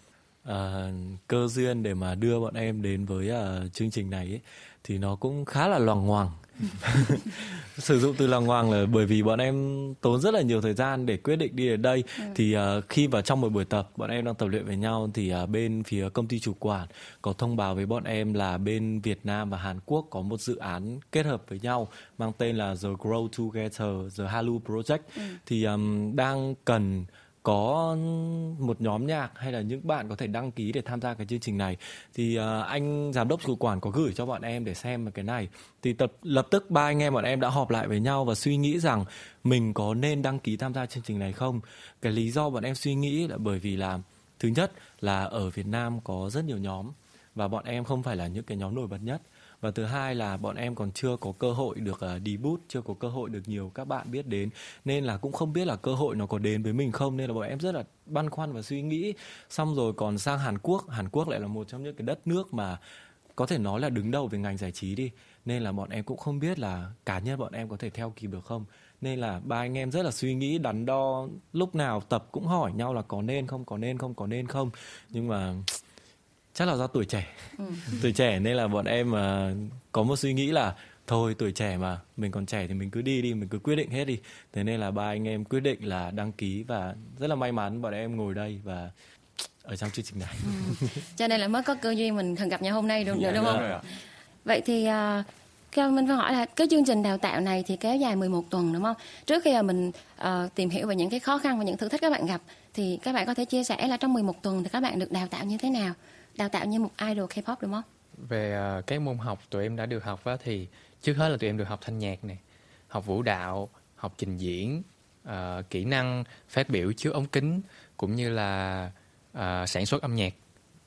À, 0.48 0.92
cơ 1.28 1.48
duyên 1.48 1.84
để 1.84 1.94
mà 1.94 2.16
đưa 2.16 2.40
bọn 2.40 2.54
em 2.54 2.82
đến 2.82 3.06
với 3.06 3.32
uh, 3.32 3.74
chương 3.74 3.92
trình 3.92 4.10
này 4.10 4.26
ấy, 4.26 4.42
thì 4.84 4.98
nó 4.98 5.16
cũng 5.16 5.46
khá 5.46 5.68
là 5.68 5.80
loằng 5.80 6.06
ngoằng 6.06 6.32
sử 7.78 8.00
dụng 8.00 8.16
từ 8.18 8.28
loằng 8.28 8.46
ngoằng 8.46 8.72
là 8.72 8.86
bởi 8.86 9.06
vì 9.06 9.24
bọn 9.24 9.40
em 9.40 9.56
tốn 10.02 10.22
rất 10.22 10.34
là 10.34 10.42
nhiều 10.42 10.62
thời 10.62 10.74
gian 10.74 11.06
để 11.06 11.18
quyết 11.18 11.36
định 11.36 11.56
đi 11.56 11.70
đến 11.70 11.82
đây 11.82 12.04
ừ. 12.18 12.24
thì 12.36 12.58
uh, 12.58 12.62
khi 12.90 13.08
vào 13.08 13.22
trong 13.22 13.42
một 13.42 13.50
buổi 13.50 13.66
tập 13.66 13.90
bọn 13.96 14.10
em 14.10 14.26
đang 14.26 14.36
tập 14.36 14.46
luyện 14.46 14.66
với 14.66 14.78
nhau 14.78 15.10
thì 15.14 15.34
uh, 15.44 15.50
bên 15.50 15.84
phía 15.84 16.10
công 16.10 16.28
ty 16.28 16.40
chủ 16.40 16.54
quản 16.60 16.88
có 17.22 17.34
thông 17.34 17.56
báo 17.56 17.76
với 17.76 17.86
bọn 17.86 18.04
em 18.04 18.34
là 18.34 18.58
bên 18.58 19.02
Việt 19.02 19.20
Nam 19.24 19.50
và 19.50 19.58
Hàn 19.58 19.80
Quốc 19.86 20.08
có 20.10 20.22
một 20.22 20.42
dự 20.42 20.56
án 20.56 21.00
kết 21.12 21.26
hợp 21.26 21.44
với 21.48 21.60
nhau 21.60 21.88
mang 22.18 22.32
tên 22.38 22.58
là 22.58 22.76
The 22.84 22.90
Grow 22.90 23.28
Together 23.38 24.20
The 24.20 24.28
Halu 24.28 24.62
Project 24.66 25.00
ừ. 25.16 25.22
thì 25.46 25.64
um, 25.64 26.16
đang 26.16 26.56
cần 26.66 27.06
có 27.48 27.96
một 28.60 28.82
nhóm 28.82 29.08
nhạc 29.08 29.32
hay 29.36 29.52
là 29.52 29.62
những 29.62 29.88
bạn 29.88 30.10
có 30.10 30.16
thể 30.16 30.28
đăng 30.28 30.52
ký 30.52 30.72
để 30.72 30.82
tham 30.82 31.02
gia 31.02 31.14
cái 31.14 31.28
chương 31.28 31.40
trình 31.40 31.58
này? 31.58 31.78
Thì 32.14 32.40
uh, 32.40 32.68
anh 32.68 33.12
giám 33.14 33.28
đốc 33.28 33.42
chủ 33.44 33.56
quản 33.56 33.80
có 33.80 33.90
gửi 33.90 34.14
cho 34.16 34.26
bọn 34.26 34.42
em 34.42 34.66
để 34.66 34.74
xem 34.74 35.12
cái 35.12 35.24
này. 35.24 35.48
Thì 35.82 35.94
tập 35.94 36.12
lập 36.24 36.48
tức 36.52 36.72
ba 36.72 36.82
anh 36.82 37.00
em 37.00 37.14
bọn 37.14 37.24
em 37.24 37.40
đã 37.40 37.50
họp 37.50 37.70
lại 37.70 37.88
với 37.88 38.00
nhau 38.00 38.26
và 38.26 38.36
suy 38.36 38.58
nghĩ 38.58 38.80
rằng 38.80 39.06
mình 39.44 39.74
có 39.74 39.94
nên 39.94 40.22
đăng 40.22 40.40
ký 40.40 40.58
tham 40.58 40.74
gia 40.74 40.86
chương 40.86 41.04
trình 41.04 41.20
này 41.20 41.34
không? 41.34 41.60
Cái 42.02 42.12
lý 42.12 42.32
do 42.32 42.50
bọn 42.50 42.64
em 42.64 42.76
suy 42.76 42.96
nghĩ 42.96 43.28
là 43.28 43.38
bởi 43.38 43.60
vì 43.60 43.76
là 43.76 44.00
thứ 44.40 44.50
nhất 44.50 44.72
là 45.00 45.24
ở 45.24 45.50
Việt 45.50 45.68
Nam 45.68 46.00
có 46.04 46.30
rất 46.32 46.46
nhiều 46.46 46.58
nhóm 46.58 46.92
và 47.36 47.48
bọn 47.48 47.66
em 47.66 47.84
không 47.84 48.04
phải 48.04 48.16
là 48.16 48.28
những 48.28 48.44
cái 48.44 48.58
nhóm 48.58 48.76
nổi 48.76 48.88
bật 48.88 49.00
nhất 49.02 49.22
và 49.62 49.72
thứ 49.72 49.86
hai 49.86 50.16
là 50.16 50.38
bọn 50.38 50.56
em 50.56 50.76
còn 50.76 50.92
chưa 50.92 51.18
có 51.18 51.32
cơ 51.32 51.52
hội 51.52 51.76
được 51.80 52.00
ờ, 52.00 52.16
uh, 52.16 52.22
debut 52.26 52.62
chưa 52.68 52.82
có 52.82 52.94
cơ 52.94 53.08
hội 53.08 53.30
được 53.30 53.42
nhiều 53.46 53.72
các 53.76 53.86
bạn 53.86 54.12
biết 54.12 54.28
đến. 54.28 54.50
Nên 54.86 55.04
là 55.04 55.18
cũng 55.18 55.32
không 55.32 55.54
biết 55.54 55.66
là 55.66 55.76
cơ 55.76 55.94
hội 55.94 56.16
nó 56.16 56.26
có 56.26 56.38
đến 56.38 56.64
với 56.64 56.74
mình 56.74 56.92
không. 56.92 57.18
Nên 57.18 57.28
là 57.28 57.34
bọn 57.34 57.44
em 57.44 57.60
rất 57.60 57.76
là 57.76 57.84
băn 58.06 58.30
khoăn 58.30 58.54
và 58.54 58.62
suy 58.62 58.82
nghĩ. 58.82 59.14
Xong 59.50 59.76
rồi 59.76 59.94
còn 59.94 60.18
sang 60.18 60.40
Hàn 60.40 60.58
Quốc. 60.58 60.90
Hàn 60.90 61.10
Quốc 61.10 61.28
lại 61.28 61.40
là 61.40 61.48
một 61.48 61.68
trong 61.68 61.84
những 61.84 61.96
cái 61.96 62.06
đất 62.06 62.28
nước 62.28 62.54
mà 62.54 62.78
có 63.36 63.46
thể 63.46 63.58
nói 63.58 63.80
là 63.80 63.90
đứng 63.90 64.12
đầu 64.12 64.28
về 64.28 64.38
ngành 64.38 64.58
giải 64.58 64.72
trí 64.72 64.96
đi. 64.96 65.12
Nên 65.46 65.64
là 65.64 65.72
bọn 65.72 65.90
em 65.90 66.04
cũng 66.04 66.18
không 66.18 66.40
biết 66.40 66.60
là 66.60 66.92
cá 67.06 67.20
nhân 67.20 67.40
bọn 67.40 67.54
em 67.54 67.70
có 67.70 67.78
thể 67.78 67.90
theo 67.90 68.14
kịp 68.16 68.28
được 68.28 68.46
không. 68.46 68.66
Nên 69.02 69.20
là 69.20 69.40
ba 69.44 69.58
anh 69.58 69.78
em 69.78 69.92
rất 69.92 70.04
là 70.04 70.12
suy 70.12 70.36
nghĩ 70.36 70.58
đắn 70.58 70.86
đo 70.86 71.28
lúc 71.54 71.76
nào 71.76 72.02
tập 72.02 72.28
cũng 72.32 72.46
hỏi 72.46 72.74
nhau 72.74 72.94
là 72.94 73.02
có 73.02 73.22
nên 73.22 73.48
không 73.48 73.66
có 73.66 73.78
nên 73.78 73.98
không 73.98 74.14
có 74.14 74.28
nên 74.28 74.48
không. 74.48 74.70
Nhưng 75.10 75.28
mà 75.28 75.54
chắc 76.58 76.68
là 76.68 76.76
do 76.76 76.88
tuổi 76.88 77.06
trẻ 77.06 77.28
ừ. 77.58 77.64
tuổi 78.02 78.12
trẻ 78.12 78.40
nên 78.40 78.56
là 78.56 78.68
bọn 78.68 78.86
em 78.86 79.12
mà 79.12 79.54
có 79.92 80.04
một 80.04 80.16
suy 80.16 80.34
nghĩ 80.34 80.52
là 80.52 80.76
thôi 81.08 81.36
tuổi 81.38 81.52
trẻ 81.52 81.78
mà 81.78 81.98
mình 82.18 82.32
còn 82.32 82.46
trẻ 82.46 82.68
thì 82.68 82.74
mình 82.74 82.90
cứ 82.90 83.02
đi 83.02 83.22
đi 83.22 83.34
mình 83.34 83.50
cứ 83.50 83.60
quyết 83.60 83.76
định 83.76 83.90
hết 83.90 84.06
đi 84.06 84.20
thế 84.54 84.64
nên 84.64 84.80
là 84.80 84.92
ba 84.92 85.04
anh 85.04 85.28
em 85.28 85.46
quyết 85.46 85.60
định 85.60 85.88
là 85.88 86.12
đăng 86.12 86.32
ký 86.32 86.64
và 86.64 86.96
rất 87.20 87.28
là 87.28 87.36
may 87.36 87.52
mắn 87.52 87.82
bọn 87.82 87.94
em 87.94 88.16
ngồi 88.16 88.34
đây 88.34 88.60
và 88.64 88.92
ở 89.64 89.76
trong 89.76 89.92
chương 89.92 90.06
trình 90.06 90.20
này 90.20 90.36
ừ. 90.82 90.88
cho 91.16 91.28
nên 91.28 91.42
là 91.42 91.48
mới 91.48 91.64
có 91.64 91.76
cơ 91.76 91.92
duyên 91.92 92.16
mình 92.16 92.36
thường 92.36 92.50
gặp 92.50 92.62
nhau 92.62 92.76
hôm 92.76 92.88
nay 92.88 93.04
đúng, 93.04 93.22
dạ, 93.22 93.32
đúng 93.32 93.46
không 93.46 93.60
rồi. 93.60 93.80
vậy 94.46 94.62
thì 94.66 94.88
uh, 94.90 95.26
Theo 95.72 95.92
mình 95.92 96.08
phải 96.08 96.16
hỏi 96.16 96.34
là 96.34 96.46
cái 96.46 96.68
chương 96.72 96.86
trình 96.86 97.04
đào 97.04 97.18
tạo 97.18 97.42
này 97.42 97.64
thì 97.68 97.76
kéo 97.76 97.96
dài 97.96 98.16
11 98.16 98.44
tuần 98.50 98.74
đúng 98.74 98.84
không? 98.84 98.96
Trước 99.26 99.44
khi 99.44 99.54
mà 99.54 99.62
mình 99.62 99.92
uh, 100.22 100.56
tìm 100.56 100.70
hiểu 100.70 100.88
về 100.88 100.96
những 100.96 101.10
cái 101.10 101.20
khó 101.20 101.38
khăn 101.38 101.58
và 101.58 101.64
những 101.64 101.78
thử 101.78 101.90
thách 101.90 102.02
các 102.02 102.10
bạn 102.10 102.26
gặp 102.26 102.42
thì 102.74 103.00
các 103.04 103.14
bạn 103.14 103.26
có 103.26 103.34
thể 103.34 103.46
chia 103.46 103.64
sẻ 103.64 103.88
là 103.88 103.98
trong 103.98 104.14
11 104.14 104.44
tuần 104.44 104.64
thì 104.64 104.70
các 104.70 104.80
bạn 104.80 105.00
được 105.00 105.12
đào 105.12 105.28
tạo 105.28 105.46
như 105.46 105.58
thế 105.58 105.70
nào? 105.70 105.94
Đào 106.38 106.50
tạo 106.50 106.66
như 106.66 106.80
một 106.80 106.92
idol 107.00 107.26
K-pop 107.26 107.56
đúng 107.62 107.72
không? 107.72 107.84
Về 108.18 108.76
uh, 108.80 108.88
cái 108.88 109.00
môn 109.00 109.18
học 109.18 109.40
tụi 109.50 109.64
em 109.64 109.76
đã 109.76 109.86
được 109.86 110.04
học 110.04 110.26
á, 110.26 110.38
thì 110.44 110.68
trước 111.02 111.14
hết 111.14 111.30
là 111.30 111.38
tụi 111.38 111.50
em 111.50 111.58
được 111.58 111.68
học 111.68 111.80
thanh 111.82 112.00
nhạc 112.00 112.24
này, 112.24 112.38
học 112.88 113.06
vũ 113.06 113.22
đạo, 113.22 113.70
học 113.96 114.14
trình 114.18 114.38
diễn, 114.38 114.84
uh, 115.28 115.34
kỹ 115.70 115.86
năng 115.86 116.24
phát 116.50 116.70
biểu 116.70 116.94
trước 116.94 117.12
ống 117.12 117.26
kính 117.26 117.62
cũng 117.98 118.16
như 118.16 118.30
là 118.30 118.92
uh, 119.38 119.42
sản 119.68 119.86
xuất 119.86 120.02
âm 120.02 120.16
nhạc. 120.16 120.34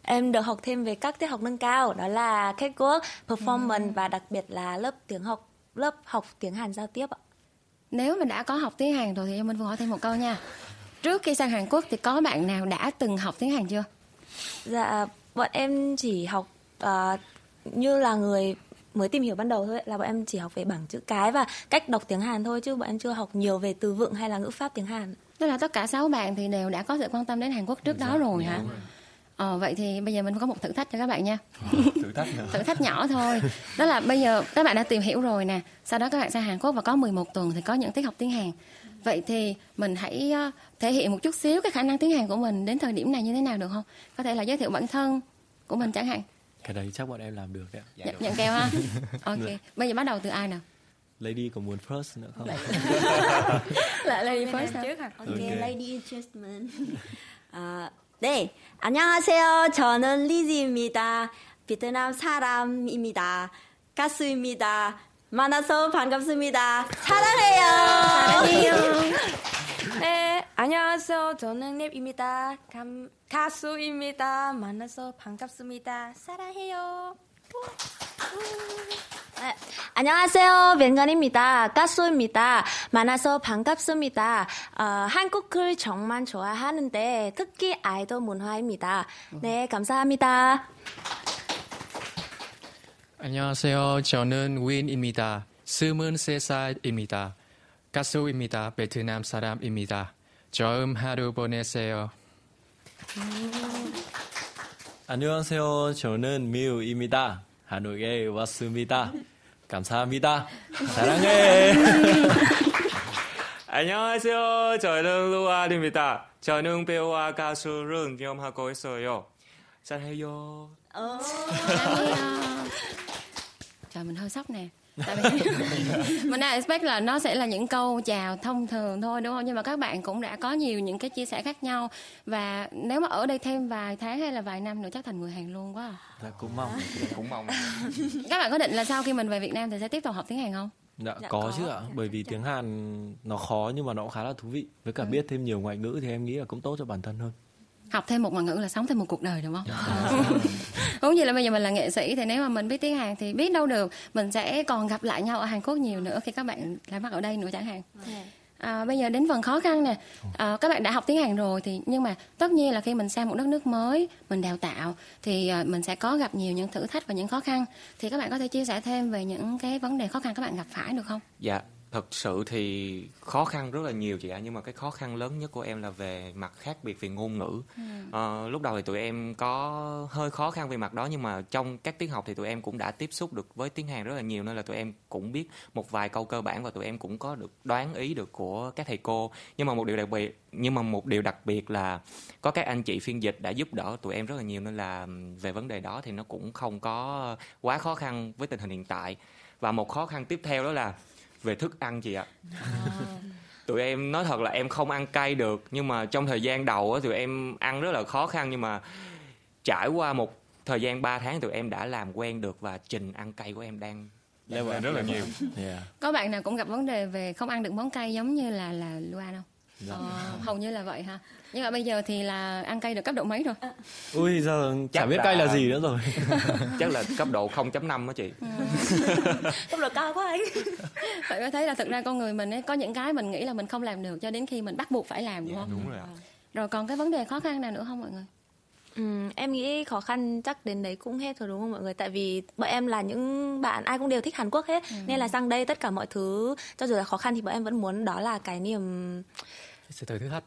Em 0.02 0.32
được 0.32 0.40
học 0.40 0.58
thêm 0.62 0.84
về 0.84 0.94
các 0.94 1.18
tiết 1.18 1.26
học 1.26 1.42
nâng 1.42 1.58
cao, 1.58 1.94
đó 1.94 2.08
là 2.08 2.52
catwalk, 2.52 3.00
performance 3.28 3.86
ừ. 3.86 3.92
và 3.94 4.08
đặc 4.08 4.22
biệt 4.30 4.44
là 4.48 4.76
lớp 4.76 4.94
tiếng 5.06 5.22
học, 5.22 5.48
lớp 5.74 5.94
học 6.04 6.26
tiếng 6.38 6.54
Hàn 6.54 6.72
giao 6.72 6.86
tiếp 6.86 7.10
ạ. 7.10 7.18
Nếu 7.90 8.16
mà 8.18 8.24
đã 8.24 8.42
có 8.42 8.54
học 8.54 8.74
tiếng 8.76 8.94
Hàn 8.94 9.14
rồi 9.14 9.26
thì 9.26 9.36
em 9.36 9.46
muốn 9.46 9.56
hỏi 9.56 9.76
thêm 9.76 9.90
một 9.90 10.00
câu 10.00 10.16
nha. 10.16 10.38
Trước 11.02 11.22
khi 11.22 11.34
sang 11.34 11.50
Hàn 11.50 11.66
Quốc 11.70 11.84
thì 11.90 11.96
có 11.96 12.20
bạn 12.20 12.46
nào 12.46 12.66
đã 12.66 12.90
từng 12.98 13.16
học 13.16 13.34
tiếng 13.38 13.50
Hàn 13.50 13.66
chưa? 13.66 13.84
Dạ, 14.64 15.06
bọn 15.34 15.48
em 15.52 15.96
chỉ 15.96 16.24
học 16.24 16.48
uh, 16.84 17.20
như 17.64 17.98
là 17.98 18.14
người 18.14 18.56
mới 18.94 19.08
tìm 19.08 19.22
hiểu 19.22 19.34
ban 19.34 19.48
đầu 19.48 19.66
thôi 19.66 19.82
là 19.84 19.98
bọn 19.98 20.06
em 20.06 20.24
chỉ 20.24 20.38
học 20.38 20.54
về 20.54 20.64
bảng 20.64 20.86
chữ 20.88 21.00
cái 21.06 21.32
và 21.32 21.46
cách 21.70 21.88
đọc 21.88 22.02
tiếng 22.08 22.20
Hàn 22.20 22.44
thôi 22.44 22.60
chứ 22.60 22.76
bọn 22.76 22.88
em 22.88 22.98
chưa 22.98 23.12
học 23.12 23.30
nhiều 23.32 23.58
về 23.58 23.74
từ 23.80 23.94
vựng 23.94 24.14
hay 24.14 24.30
là 24.30 24.38
ngữ 24.38 24.50
pháp 24.50 24.74
tiếng 24.74 24.86
Hàn. 24.86 25.14
Tức 25.38 25.46
là 25.46 25.58
tất 25.58 25.72
cả 25.72 25.86
sáu 25.86 26.08
bạn 26.08 26.34
thì 26.36 26.48
đều 26.48 26.70
đã 26.70 26.82
có 26.82 26.98
sự 26.98 27.08
quan 27.12 27.24
tâm 27.24 27.40
đến 27.40 27.50
Hàn 27.50 27.66
Quốc 27.66 27.78
trước 27.84 27.98
đó 27.98 28.18
rồi 28.18 28.44
hả? 28.44 28.60
Ờ, 29.36 29.58
vậy 29.58 29.74
thì 29.74 30.00
bây 30.00 30.14
giờ 30.14 30.22
mình 30.22 30.38
có 30.38 30.46
một 30.46 30.62
thử 30.62 30.72
thách 30.72 30.90
cho 30.92 30.98
các 30.98 31.06
bạn 31.06 31.24
nha. 31.24 31.38
thử 31.72 32.12
thách 32.14 32.28
thử 32.52 32.62
thách 32.62 32.80
nhỏ 32.80 33.06
thôi. 33.06 33.40
Đó 33.78 33.84
là 33.84 34.00
bây 34.00 34.20
giờ 34.20 34.42
các 34.54 34.64
bạn 34.64 34.76
đã 34.76 34.82
tìm 34.82 35.02
hiểu 35.02 35.20
rồi 35.20 35.44
nè. 35.44 35.60
Sau 35.84 35.98
đó 35.98 36.08
các 36.08 36.18
bạn 36.18 36.30
sang 36.30 36.42
Hàn 36.42 36.58
Quốc 36.58 36.72
và 36.72 36.82
có 36.82 36.96
11 36.96 37.34
tuần 37.34 37.52
thì 37.54 37.60
có 37.60 37.74
những 37.74 37.92
tiết 37.92 38.02
học 38.02 38.14
tiếng 38.18 38.30
Hàn. 38.30 38.52
Vậy 39.03 39.23
thì 39.27 39.55
mình 39.77 39.95
hãy 39.95 40.31
ờ, 40.31 40.51
thể 40.79 40.91
hiện 40.91 41.11
một 41.11 41.17
chút 41.23 41.35
xíu 41.35 41.61
cái 41.61 41.71
khả 41.71 41.83
năng 41.83 41.97
tiếng 41.97 42.11
Hàn 42.11 42.27
của 42.27 42.35
mình 42.35 42.65
đến 42.65 42.79
thời 42.79 42.93
điểm 42.93 43.11
này 43.11 43.23
như 43.23 43.33
thế 43.33 43.41
nào 43.41 43.57
được 43.57 43.69
không? 43.73 43.83
Có 44.17 44.23
thể 44.23 44.35
là 44.35 44.43
giới 44.43 44.57
thiệu 44.57 44.69
bản 44.69 44.87
thân 44.87 45.21
của 45.67 45.75
mình 45.75 45.91
chẳng 45.91 46.05
hạn. 46.05 46.21
Cái 46.63 46.73
đấy 46.73 46.89
chắc 46.93 47.09
bọn 47.09 47.19
em 47.19 47.35
làm 47.35 47.53
được 47.53 47.65
đấy. 47.73 47.81
Dạ, 47.95 48.05
nhận 48.19 48.35
kèo 48.35 48.53
ha. 48.53 48.69
Ok. 49.23 49.39
Bây 49.75 49.87
giờ 49.87 49.93
bắt 49.93 50.03
đầu 50.03 50.19
từ 50.19 50.29
ai 50.29 50.47
nào? 50.47 50.59
Lady 51.19 51.49
có 51.49 51.61
muốn 51.61 51.77
first 51.87 52.21
nữa 52.21 52.31
không? 52.37 52.47
Lại 54.05 54.25
lady 54.25 54.45
first 54.45 54.83
trước 54.83 54.99
hả? 54.99 55.11
Ok, 55.17 55.27
okay. 55.27 55.55
lady 55.55 55.99
first 55.99 56.69
아, 57.51 57.89
네. 58.19 58.49
안녕하세요. 58.79 59.69
저는 59.73 60.27
리지입니다. 60.27 61.31
베트남 61.67 62.11
사람입니다. 62.11 63.49
가수입니다. 63.95 64.99
만나서 65.32 65.90
반갑습니다. 65.92 66.86
사랑해요. 67.02 67.62
사랑해요. 68.26 68.72
네, 70.00 70.44
안녕하세요. 70.56 71.36
저는 71.38 71.78
랩입니다. 71.78 72.58
감, 72.72 73.08
가수입니다. 73.30 74.52
만나서 74.54 75.12
반갑습니다. 75.16 76.14
사랑해요. 76.16 77.14
네, 79.40 79.54
안녕하세요. 79.94 80.76
벤간입니다. 80.80 81.74
가수입니다. 81.74 82.64
만나서 82.90 83.38
반갑습니다. 83.38 84.48
어, 84.78 84.84
한국을 85.08 85.76
정말 85.76 86.24
좋아하는데 86.24 87.34
특히 87.36 87.78
아이돌 87.84 88.20
문화입니다. 88.20 89.06
네, 89.40 89.68
감사합니다. 89.68 90.68
안녕하세요. 93.22 94.00
저는 94.02 94.66
윈입니다. 94.66 95.44
스물 95.66 96.16
세 96.16 96.38
살입니다. 96.38 97.34
가수입니다. 97.92 98.70
베트남 98.74 99.22
사람입니다. 99.22 100.14
좋은 100.50 100.96
하루 100.96 101.30
보내세요. 101.34 102.10
안녕하세요. 105.06 105.92
저는 105.92 106.50
미우입니다. 106.50 107.42
한국에 107.66 108.24
왔습니다. 108.24 109.12
감사합니다. 109.68 110.48
사랑해. 110.94 111.74
안녕하세요. 113.68 114.78
저는 114.80 115.30
루알입니다. 115.30 116.24
저는 116.40 116.86
배우와 116.86 117.34
가수를 117.34 118.16
겸하고 118.16 118.70
있어요. 118.70 119.26
사랑해요. 119.82 120.79
Ồ. 120.92 121.18
Trời 123.94 124.04
mình 124.04 124.16
hơi 124.16 124.30
sốc 124.30 124.50
nè. 124.50 124.68
Tại 125.06 125.16
vì 125.16 125.40
mình 126.30 126.40
đang 126.40 126.52
expect 126.52 126.84
là 126.84 127.00
nó 127.00 127.18
sẽ 127.18 127.34
là 127.34 127.46
những 127.46 127.66
câu 127.66 128.00
chào 128.00 128.36
thông 128.36 128.66
thường 128.66 129.00
thôi 129.00 129.20
đúng 129.20 129.34
không? 129.34 129.44
Nhưng 129.44 129.54
mà 129.54 129.62
các 129.62 129.78
bạn 129.78 130.02
cũng 130.02 130.20
đã 130.20 130.36
có 130.36 130.52
nhiều 130.52 130.80
những 130.80 130.98
cái 130.98 131.10
chia 131.10 131.26
sẻ 131.26 131.42
khác 131.42 131.62
nhau 131.62 131.88
và 132.26 132.68
nếu 132.72 133.00
mà 133.00 133.08
ở 133.08 133.26
đây 133.26 133.38
thêm 133.38 133.68
vài 133.68 133.96
tháng 133.96 134.20
hay 134.20 134.32
là 134.32 134.40
vài 134.40 134.60
năm 134.60 134.82
nữa 134.82 134.88
chắc 134.92 135.04
thành 135.04 135.20
người 135.20 135.30
Hàn 135.30 135.52
luôn 135.52 135.76
quá. 135.76 135.86
À. 135.86 135.96
Là 136.22 136.30
cũng 136.30 136.56
mong, 136.56 136.70
cũng 137.16 137.28
mong. 137.30 137.46
các 138.30 138.38
bạn 138.38 138.50
có 138.50 138.58
định 138.58 138.72
là 138.72 138.84
sau 138.84 139.02
khi 139.02 139.12
mình 139.12 139.28
về 139.28 139.40
Việt 139.40 139.52
Nam 139.52 139.70
thì 139.70 139.76
sẽ 139.80 139.88
tiếp 139.88 140.00
tục 140.00 140.14
học 140.14 140.24
tiếng 140.28 140.38
Hàn 140.38 140.52
không? 140.52 140.70
Dạ, 140.98 141.14
dạ 141.22 141.28
có, 141.28 141.40
có 141.40 141.52
chứ 141.56 141.66
ạ, 141.66 141.80
dạ, 141.82 141.88
bởi 141.94 142.08
vì 142.08 142.22
chắc. 142.22 142.30
tiếng 142.30 142.42
Hàn 142.42 143.16
nó 143.24 143.36
khó 143.36 143.72
nhưng 143.74 143.86
mà 143.86 143.94
nó 143.94 144.02
cũng 144.02 144.10
khá 144.10 144.22
là 144.24 144.32
thú 144.32 144.48
vị. 144.48 144.66
Với 144.84 144.92
cả 144.92 145.04
ừ. 145.04 145.08
biết 145.10 145.26
thêm 145.28 145.44
nhiều 145.44 145.60
ngoại 145.60 145.76
ngữ 145.76 145.98
thì 146.02 146.08
em 146.08 146.24
nghĩ 146.24 146.36
là 146.36 146.44
cũng 146.44 146.60
tốt 146.60 146.76
cho 146.78 146.84
bản 146.84 147.02
thân 147.02 147.18
hơn 147.18 147.32
học 147.90 148.04
thêm 148.06 148.22
một 148.22 148.32
ngoại 148.32 148.44
ngữ 148.44 148.54
là 148.54 148.68
sống 148.68 148.86
thêm 148.86 148.98
một 148.98 149.04
cuộc 149.08 149.22
đời 149.22 149.42
đúng 149.42 149.54
không? 149.54 149.64
Đúng 151.02 151.14
như 151.14 151.24
là 151.24 151.32
bây 151.32 151.44
giờ 151.44 151.50
mình 151.50 151.62
là 151.62 151.70
nghệ 151.70 151.90
sĩ 151.90 152.16
thì 152.16 152.24
nếu 152.24 152.42
mà 152.42 152.48
mình 152.48 152.68
biết 152.68 152.80
tiếng 152.80 152.96
hàn 152.96 153.16
thì 153.16 153.32
biết 153.32 153.52
đâu 153.52 153.66
được 153.66 153.92
mình 154.14 154.32
sẽ 154.32 154.62
còn 154.62 154.86
gặp 154.86 155.02
lại 155.02 155.22
nhau 155.22 155.40
ở 155.40 155.44
hàn 155.46 155.60
quốc 155.60 155.74
nhiều 155.74 156.00
nữa 156.00 156.20
khi 156.24 156.32
các 156.32 156.42
bạn 156.42 156.76
làm 156.86 157.02
bắt 157.02 157.12
ở 157.12 157.20
đây 157.20 157.36
nữa 157.36 157.48
chẳng 157.52 157.64
hạn. 157.64 157.82
À, 158.58 158.84
bây 158.84 158.98
giờ 158.98 159.08
đến 159.08 159.28
phần 159.28 159.42
khó 159.42 159.60
khăn 159.60 159.84
nè. 159.84 159.94
À, 160.38 160.56
các 160.60 160.68
bạn 160.68 160.82
đã 160.82 160.90
học 160.90 161.04
tiếng 161.06 161.22
Hàn 161.22 161.36
rồi 161.36 161.60
thì 161.60 161.80
nhưng 161.86 162.02
mà 162.02 162.14
tất 162.38 162.50
nhiên 162.50 162.72
là 162.72 162.80
khi 162.80 162.94
mình 162.94 163.08
sang 163.08 163.28
một 163.28 163.34
đất 163.34 163.46
nước 163.46 163.66
mới 163.66 164.08
mình 164.30 164.40
đào 164.40 164.56
tạo 164.56 164.94
thì 165.22 165.48
à, 165.48 165.64
mình 165.66 165.82
sẽ 165.82 165.94
có 165.94 166.16
gặp 166.16 166.34
nhiều 166.34 166.52
những 166.52 166.68
thử 166.68 166.86
thách 166.86 167.06
và 167.06 167.14
những 167.14 167.28
khó 167.28 167.40
khăn. 167.40 167.64
Thì 167.98 168.10
các 168.10 168.18
bạn 168.18 168.30
có 168.30 168.38
thể 168.38 168.48
chia 168.48 168.64
sẻ 168.64 168.80
thêm 168.80 169.10
về 169.10 169.24
những 169.24 169.58
cái 169.58 169.78
vấn 169.78 169.98
đề 169.98 170.08
khó 170.08 170.20
khăn 170.20 170.34
các 170.34 170.42
bạn 170.42 170.56
gặp 170.56 170.66
phải 170.70 170.92
được 170.92 171.06
không? 171.06 171.20
Dạ, 171.40 171.60
thật 171.92 172.06
sự 172.10 172.44
thì 172.46 173.04
khó 173.20 173.44
khăn 173.44 173.70
rất 173.70 173.82
là 173.82 173.90
nhiều 173.90 174.18
chị 174.18 174.28
ạ 174.28 174.38
nhưng 174.38 174.54
mà 174.54 174.60
cái 174.60 174.74
khó 174.74 174.90
khăn 174.90 175.16
lớn 175.16 175.38
nhất 175.38 175.50
của 175.50 175.60
em 175.60 175.82
là 175.82 175.90
về 175.90 176.32
mặt 176.34 176.52
khác 176.56 176.84
biệt 176.84 177.00
về 177.00 177.08
ngôn 177.08 177.38
ngữ. 177.38 177.62
Ừ. 177.76 177.82
à, 178.12 178.48
lúc 178.48 178.62
đầu 178.62 178.76
thì 178.76 178.82
tụi 178.82 178.98
em 178.98 179.34
có 179.34 180.08
hơi 180.10 180.30
khó 180.30 180.50
khăn 180.50 180.68
về 180.68 180.76
mặt 180.76 180.94
đó 180.94 181.06
nhưng 181.06 181.22
mà 181.22 181.42
trong 181.50 181.78
các 181.78 181.98
tiết 181.98 182.06
học 182.06 182.24
thì 182.26 182.34
tụi 182.34 182.48
em 182.48 182.62
cũng 182.62 182.78
đã 182.78 182.90
tiếp 182.90 183.08
xúc 183.12 183.32
được 183.32 183.54
với 183.54 183.70
tiếng 183.70 183.88
hàn 183.88 184.04
rất 184.04 184.14
là 184.14 184.20
nhiều 184.20 184.42
nên 184.42 184.56
là 184.56 184.62
tụi 184.62 184.76
em 184.76 184.92
cũng 185.08 185.32
biết 185.32 185.50
một 185.74 185.90
vài 185.90 186.08
câu 186.08 186.24
cơ 186.24 186.42
bản 186.42 186.62
và 186.62 186.70
tụi 186.70 186.84
em 186.84 186.98
cũng 186.98 187.18
có 187.18 187.34
được 187.34 187.52
đoán 187.64 187.94
ý 187.94 188.14
được 188.14 188.32
của 188.32 188.70
các 188.70 188.86
thầy 188.86 188.96
cô. 188.96 189.30
Nhưng 189.56 189.66
mà 189.66 189.74
một 189.74 189.84
điều 189.84 189.96
đặc 189.96 190.10
biệt 190.10 190.40
nhưng 190.52 190.74
mà 190.74 190.82
một 190.82 191.06
điều 191.06 191.22
đặc 191.22 191.46
biệt 191.46 191.70
là 191.70 192.00
có 192.40 192.50
các 192.50 192.66
anh 192.66 192.82
chị 192.82 192.98
phiên 192.98 193.22
dịch 193.22 193.40
đã 193.40 193.50
giúp 193.50 193.74
đỡ 193.74 193.96
tụi 194.02 194.14
em 194.14 194.26
rất 194.26 194.34
là 194.34 194.42
nhiều 194.42 194.60
nên 194.60 194.76
là 194.76 195.06
về 195.40 195.52
vấn 195.52 195.68
đề 195.68 195.80
đó 195.80 196.00
thì 196.04 196.12
nó 196.12 196.22
cũng 196.22 196.52
không 196.52 196.80
có 196.80 197.36
quá 197.60 197.78
khó 197.78 197.94
khăn 197.94 198.32
với 198.36 198.48
tình 198.48 198.60
hình 198.60 198.70
hiện 198.70 198.84
tại. 198.84 199.16
Và 199.60 199.72
một 199.72 199.88
khó 199.88 200.06
khăn 200.06 200.24
tiếp 200.24 200.40
theo 200.44 200.64
đó 200.64 200.72
là 200.72 200.94
về 201.42 201.54
thức 201.54 201.80
ăn 201.80 202.00
chị 202.00 202.14
ạ 202.14 202.26
à. 202.52 202.60
tụi 203.66 203.80
em 203.80 204.12
nói 204.12 204.24
thật 204.24 204.40
là 204.40 204.50
em 204.50 204.68
không 204.68 204.90
ăn 204.90 205.06
cay 205.06 205.34
được 205.34 205.64
nhưng 205.70 205.88
mà 205.88 206.06
trong 206.06 206.26
thời 206.26 206.42
gian 206.42 206.64
đầu 206.64 206.94
á 206.94 207.00
tụi 207.02 207.14
em 207.14 207.56
ăn 207.60 207.80
rất 207.80 207.92
là 207.92 208.04
khó 208.04 208.26
khăn 208.26 208.50
nhưng 208.50 208.60
mà 208.60 208.80
trải 209.64 209.88
qua 209.88 210.12
một 210.12 210.40
thời 210.64 210.80
gian 210.80 211.02
3 211.02 211.18
tháng 211.18 211.40
tụi 211.40 211.52
em 211.52 211.70
đã 211.70 211.86
làm 211.86 212.16
quen 212.16 212.40
được 212.40 212.60
và 212.60 212.78
trình 212.88 213.12
ăn 213.12 213.32
cay 213.32 213.52
của 213.52 213.60
em 213.60 213.80
đang 213.80 214.08
level 214.48 214.82
rất 214.82 214.90
là 214.90 215.02
nhiều 215.02 215.24
yeah. 215.56 215.82
có 216.00 216.12
bạn 216.12 216.30
nào 216.30 216.42
cũng 216.42 216.56
gặp 216.56 216.68
vấn 216.68 216.86
đề 216.86 217.06
về 217.06 217.32
không 217.32 217.48
ăn 217.48 217.62
được 217.62 217.72
món 217.72 217.90
cay 217.90 218.14
giống 218.14 218.34
như 218.34 218.50
là 218.50 218.72
là 218.72 219.00
Luan 219.00 219.34
không 219.34 219.44
dạ. 219.80 219.94
ờ, 219.94 220.38
hầu 220.40 220.56
như 220.56 220.70
là 220.70 220.82
vậy 220.82 221.02
ha. 221.02 221.18
Nhưng 221.52 221.64
mà 221.64 221.70
bây 221.70 221.84
giờ 221.84 222.02
thì 222.02 222.22
là 222.22 222.62
ăn 222.62 222.80
cay 222.80 222.94
được 222.94 223.02
cấp 223.02 223.14
độ 223.14 223.24
mấy 223.24 223.42
rồi? 223.42 223.54
Ui 224.14 224.40
giờ 224.40 224.74
chả 224.92 225.06
biết 225.06 225.16
là... 225.16 225.24
cay 225.24 225.36
là 225.36 225.54
gì 225.54 225.68
nữa 225.68 225.80
rồi. 225.80 225.98
chắc 226.78 226.90
là 226.90 227.02
cấp 227.18 227.28
độ 227.30 227.48
0.5 227.48 228.06
đó 228.06 228.12
chị. 228.12 228.32
Ừ. 228.40 228.46
cấp 229.70 229.80
độ 229.80 229.88
cao 229.94 230.14
quá 230.14 230.26
anh. 230.26 230.40
Vậy 231.28 231.40
mới 231.40 231.50
thấy 231.50 231.66
là 231.66 231.74
thực 231.74 231.88
ra 231.88 232.02
con 232.02 232.18
người 232.18 232.32
mình 232.32 232.54
ấy 232.54 232.62
có 232.62 232.74
những 232.74 232.94
cái 232.94 233.12
mình 233.12 233.30
nghĩ 233.30 233.44
là 233.44 233.52
mình 233.52 233.66
không 233.66 233.82
làm 233.82 234.02
được 234.02 234.18
cho 234.20 234.30
đến 234.30 234.46
khi 234.46 234.62
mình 234.62 234.76
bắt 234.76 234.90
buộc 234.90 235.06
phải 235.06 235.22
làm 235.22 235.46
đúng 235.46 235.54
dạ, 235.54 235.60
không? 235.60 235.70
đúng 235.70 235.90
rồi 235.90 235.98
ạ. 235.98 236.06
rồi 236.54 236.68
còn 236.68 236.86
cái 236.86 236.96
vấn 236.96 237.10
đề 237.10 237.24
khó 237.24 237.40
khăn 237.40 237.60
nào 237.60 237.70
nữa 237.70 237.84
không 237.88 238.00
mọi 238.00 238.10
người? 238.10 238.24
Ừ, 238.96 239.30
em 239.36 239.52
nghĩ 239.52 239.84
khó 239.84 240.00
khăn 240.00 240.42
chắc 240.42 240.66
đến 240.66 240.82
đấy 240.82 240.96
cũng 240.96 241.18
hết 241.18 241.38
rồi 241.38 241.48
đúng 241.48 241.60
không 241.60 241.72
mọi 241.72 241.80
người? 241.80 241.94
Tại 241.94 242.10
vì 242.10 242.42
bọn 242.56 242.68
em 242.68 242.86
là 242.86 243.02
những 243.02 243.60
bạn 243.60 243.84
ai 243.84 243.98
cũng 243.98 244.08
đều 244.08 244.20
thích 244.20 244.36
Hàn 244.36 244.50
Quốc 244.50 244.66
hết. 244.66 244.82
Ừ. 244.90 244.96
nên 245.06 245.18
là 245.18 245.28
sang 245.28 245.48
đây 245.48 245.64
tất 245.64 245.80
cả 245.80 245.90
mọi 245.90 246.06
thứ 246.06 246.54
cho 246.76 246.86
dù 246.86 246.96
là 246.96 247.04
khó 247.04 247.16
khăn 247.16 247.34
thì 247.34 247.40
bọn 247.40 247.54
em 247.54 247.64
vẫn 247.64 247.80
muốn 247.80 248.04
đó 248.04 248.20
là 248.20 248.38
cái 248.38 248.60
niềm 248.60 249.22
sự 249.90 250.06
thử 250.06 250.18
thách 250.18 250.44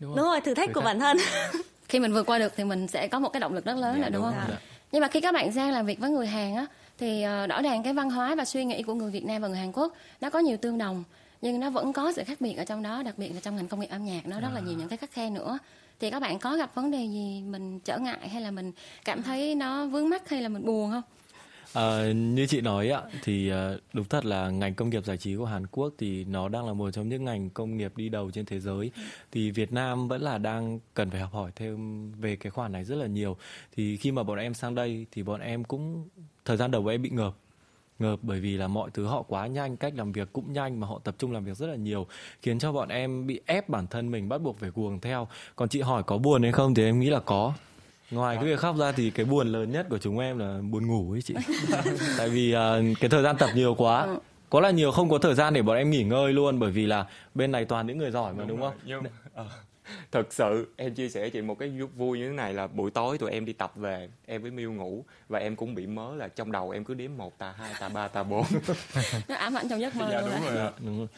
đúng, 0.00 0.10
không? 0.10 0.16
đúng 0.16 0.26
rồi 0.26 0.40
thử 0.40 0.54
thách 0.54 0.68
thử 0.68 0.74
của 0.74 0.80
thách. 0.80 0.86
bản 0.86 1.00
thân 1.00 1.16
khi 1.88 2.00
mình 2.00 2.12
vượt 2.12 2.26
qua 2.26 2.38
được 2.38 2.52
thì 2.56 2.64
mình 2.64 2.88
sẽ 2.88 3.08
có 3.08 3.18
một 3.18 3.28
cái 3.28 3.40
động 3.40 3.54
lực 3.54 3.64
rất 3.64 3.76
lớn 3.76 3.94
dạ, 3.96 4.02
là 4.02 4.08
đúng, 4.08 4.22
đúng 4.22 4.32
không 4.32 4.44
dạ. 4.48 4.58
nhưng 4.92 5.00
mà 5.00 5.08
khi 5.08 5.20
các 5.20 5.34
bạn 5.34 5.52
sang 5.52 5.72
làm 5.72 5.86
việc 5.86 5.98
với 5.98 6.10
người 6.10 6.26
Hàn 6.26 6.54
á 6.54 6.66
thì 6.98 7.22
ờ, 7.22 7.46
rõ 7.46 7.62
ràng 7.62 7.82
cái 7.82 7.92
văn 7.92 8.10
hóa 8.10 8.34
và 8.34 8.44
suy 8.44 8.64
nghĩ 8.64 8.82
của 8.82 8.94
người 8.94 9.10
Việt 9.10 9.24
Nam 9.24 9.42
và 9.42 9.48
người 9.48 9.58
Hàn 9.58 9.72
Quốc 9.72 9.96
nó 10.20 10.30
có 10.30 10.38
nhiều 10.38 10.56
tương 10.56 10.78
đồng 10.78 11.04
nhưng 11.42 11.60
nó 11.60 11.70
vẫn 11.70 11.92
có 11.92 12.12
sự 12.12 12.22
khác 12.26 12.40
biệt 12.40 12.54
ở 12.54 12.64
trong 12.64 12.82
đó 12.82 13.02
đặc 13.02 13.14
biệt 13.18 13.28
là 13.28 13.40
trong 13.40 13.56
ngành 13.56 13.68
công 13.68 13.80
nghiệp 13.80 13.90
âm 13.90 14.04
nhạc 14.04 14.26
nó 14.26 14.40
rất 14.40 14.48
là 14.54 14.60
nhiều 14.60 14.78
những 14.78 14.88
cái 14.88 14.96
khắc 14.96 15.12
khe 15.12 15.30
nữa 15.30 15.58
thì 16.00 16.10
các 16.10 16.20
bạn 16.20 16.38
có 16.38 16.56
gặp 16.56 16.74
vấn 16.74 16.90
đề 16.90 17.04
gì 17.04 17.42
mình 17.46 17.80
trở 17.80 17.98
ngại 17.98 18.28
hay 18.28 18.42
là 18.42 18.50
mình 18.50 18.72
cảm 19.04 19.22
thấy 19.22 19.54
nó 19.54 19.86
vướng 19.86 20.08
mắc 20.08 20.28
hay 20.28 20.42
là 20.42 20.48
mình 20.48 20.64
buồn 20.64 20.90
không 20.90 21.02
À, 21.72 22.12
như 22.12 22.46
chị 22.46 22.60
nói 22.60 22.88
ạ 22.88 23.02
thì 23.22 23.52
uh, 23.52 23.80
đúng 23.92 24.04
thật 24.04 24.24
là 24.24 24.50
ngành 24.50 24.74
công 24.74 24.90
nghiệp 24.90 25.04
giải 25.04 25.16
trí 25.16 25.36
của 25.36 25.44
Hàn 25.44 25.66
Quốc 25.66 25.92
thì 25.98 26.24
nó 26.24 26.48
đang 26.48 26.66
là 26.66 26.72
một 26.72 26.90
trong 26.90 27.08
những 27.08 27.24
ngành 27.24 27.50
công 27.50 27.76
nghiệp 27.76 27.92
đi 27.96 28.08
đầu 28.08 28.30
trên 28.30 28.46
thế 28.46 28.60
giới. 28.60 28.90
Ừ. 28.96 29.02
thì 29.32 29.50
Việt 29.50 29.72
Nam 29.72 30.08
vẫn 30.08 30.22
là 30.22 30.38
đang 30.38 30.78
cần 30.94 31.10
phải 31.10 31.20
học 31.20 31.32
hỏi 31.32 31.50
thêm 31.56 32.12
về 32.12 32.36
cái 32.36 32.50
khoản 32.50 32.72
này 32.72 32.84
rất 32.84 32.94
là 32.94 33.06
nhiều. 33.06 33.36
Thì 33.76 33.96
khi 33.96 34.12
mà 34.12 34.22
bọn 34.22 34.38
em 34.38 34.54
sang 34.54 34.74
đây 34.74 35.06
thì 35.12 35.22
bọn 35.22 35.40
em 35.40 35.64
cũng 35.64 36.08
thời 36.44 36.56
gian 36.56 36.70
đầu 36.70 36.82
bọn 36.82 36.94
em 36.94 37.02
bị 37.02 37.10
ngợp. 37.10 37.32
Ngợp 37.98 38.18
bởi 38.22 38.40
vì 38.40 38.56
là 38.56 38.68
mọi 38.68 38.90
thứ 38.94 39.06
họ 39.06 39.22
quá 39.22 39.46
nhanh 39.46 39.76
cách 39.76 39.92
làm 39.96 40.12
việc 40.12 40.32
cũng 40.32 40.52
nhanh 40.52 40.80
mà 40.80 40.86
họ 40.86 41.00
tập 41.04 41.14
trung 41.18 41.32
làm 41.32 41.44
việc 41.44 41.56
rất 41.56 41.66
là 41.66 41.76
nhiều 41.76 42.06
khiến 42.42 42.58
cho 42.58 42.72
bọn 42.72 42.88
em 42.88 43.26
bị 43.26 43.40
ép 43.46 43.68
bản 43.68 43.86
thân 43.86 44.10
mình 44.10 44.28
bắt 44.28 44.38
buộc 44.38 44.58
phải 44.58 44.70
cuồng 44.70 45.00
theo. 45.00 45.28
Còn 45.56 45.68
chị 45.68 45.80
hỏi 45.80 46.02
có 46.02 46.18
buồn 46.18 46.42
hay 46.42 46.52
không 46.52 46.74
thì 46.74 46.84
em 46.84 47.00
nghĩ 47.00 47.10
là 47.10 47.20
có 47.20 47.52
ngoài 48.10 48.36
cái 48.36 48.44
việc 48.44 48.58
khóc 48.58 48.76
ra 48.76 48.92
thì 48.92 49.10
cái 49.10 49.26
buồn 49.26 49.52
lớn 49.52 49.72
nhất 49.72 49.86
của 49.90 49.98
chúng 49.98 50.18
em 50.18 50.38
là 50.38 50.58
buồn 50.70 50.86
ngủ 50.86 51.12
ấy 51.12 51.22
chị. 51.22 51.34
Tại 52.18 52.28
vì 52.28 52.54
uh, 52.54 52.98
cái 53.00 53.10
thời 53.10 53.22
gian 53.22 53.36
tập 53.38 53.50
nhiều 53.54 53.74
quá. 53.74 54.02
Ừ. 54.02 54.18
có 54.50 54.60
là 54.60 54.70
nhiều 54.70 54.90
không 54.92 55.10
có 55.10 55.18
thời 55.18 55.34
gian 55.34 55.54
để 55.54 55.62
bọn 55.62 55.76
em 55.76 55.90
nghỉ 55.90 56.02
ngơi 56.02 56.32
luôn 56.32 56.58
bởi 56.58 56.70
vì 56.70 56.86
là 56.86 57.06
bên 57.34 57.52
này 57.52 57.64
toàn 57.64 57.86
những 57.86 57.98
người 57.98 58.10
giỏi 58.10 58.32
mà 58.32 58.38
đúng, 58.38 58.48
đúng 58.48 58.60
không? 58.60 58.74
nhưng, 58.84 59.00
uh, 59.00 59.46
thật 60.12 60.26
sự 60.30 60.66
em 60.76 60.94
chia 60.94 61.08
sẻ 61.08 61.30
chị 61.30 61.40
một 61.40 61.58
cái 61.58 61.68
vui 61.96 62.18
như 62.18 62.28
thế 62.28 62.34
này 62.34 62.54
là 62.54 62.66
buổi 62.66 62.90
tối 62.90 63.18
tụi 63.18 63.30
em 63.30 63.44
đi 63.44 63.52
tập 63.52 63.72
về 63.76 64.08
em 64.26 64.42
với 64.42 64.50
miêu 64.50 64.72
ngủ 64.72 65.04
và 65.28 65.38
em 65.38 65.56
cũng 65.56 65.74
bị 65.74 65.86
mớ 65.86 66.14
là 66.14 66.28
trong 66.28 66.52
đầu 66.52 66.70
em 66.70 66.84
cứ 66.84 66.94
đếm 66.94 67.10
một 67.16 67.38
tà 67.38 67.54
hai 67.58 67.72
tà 67.80 67.88
ba 67.88 68.08
tà 68.08 68.22
bốn. 68.22 68.44
Nó 69.28 69.34
ám 69.34 69.54
ảnh 69.54 69.68
trong 69.68 69.80
giấc 69.80 69.96
mơ 69.96 70.08
dạ, 70.12 70.20
đúng 70.20 70.54
rồi, 70.54 70.70
đúng 70.84 70.98
rồi. 70.98 71.08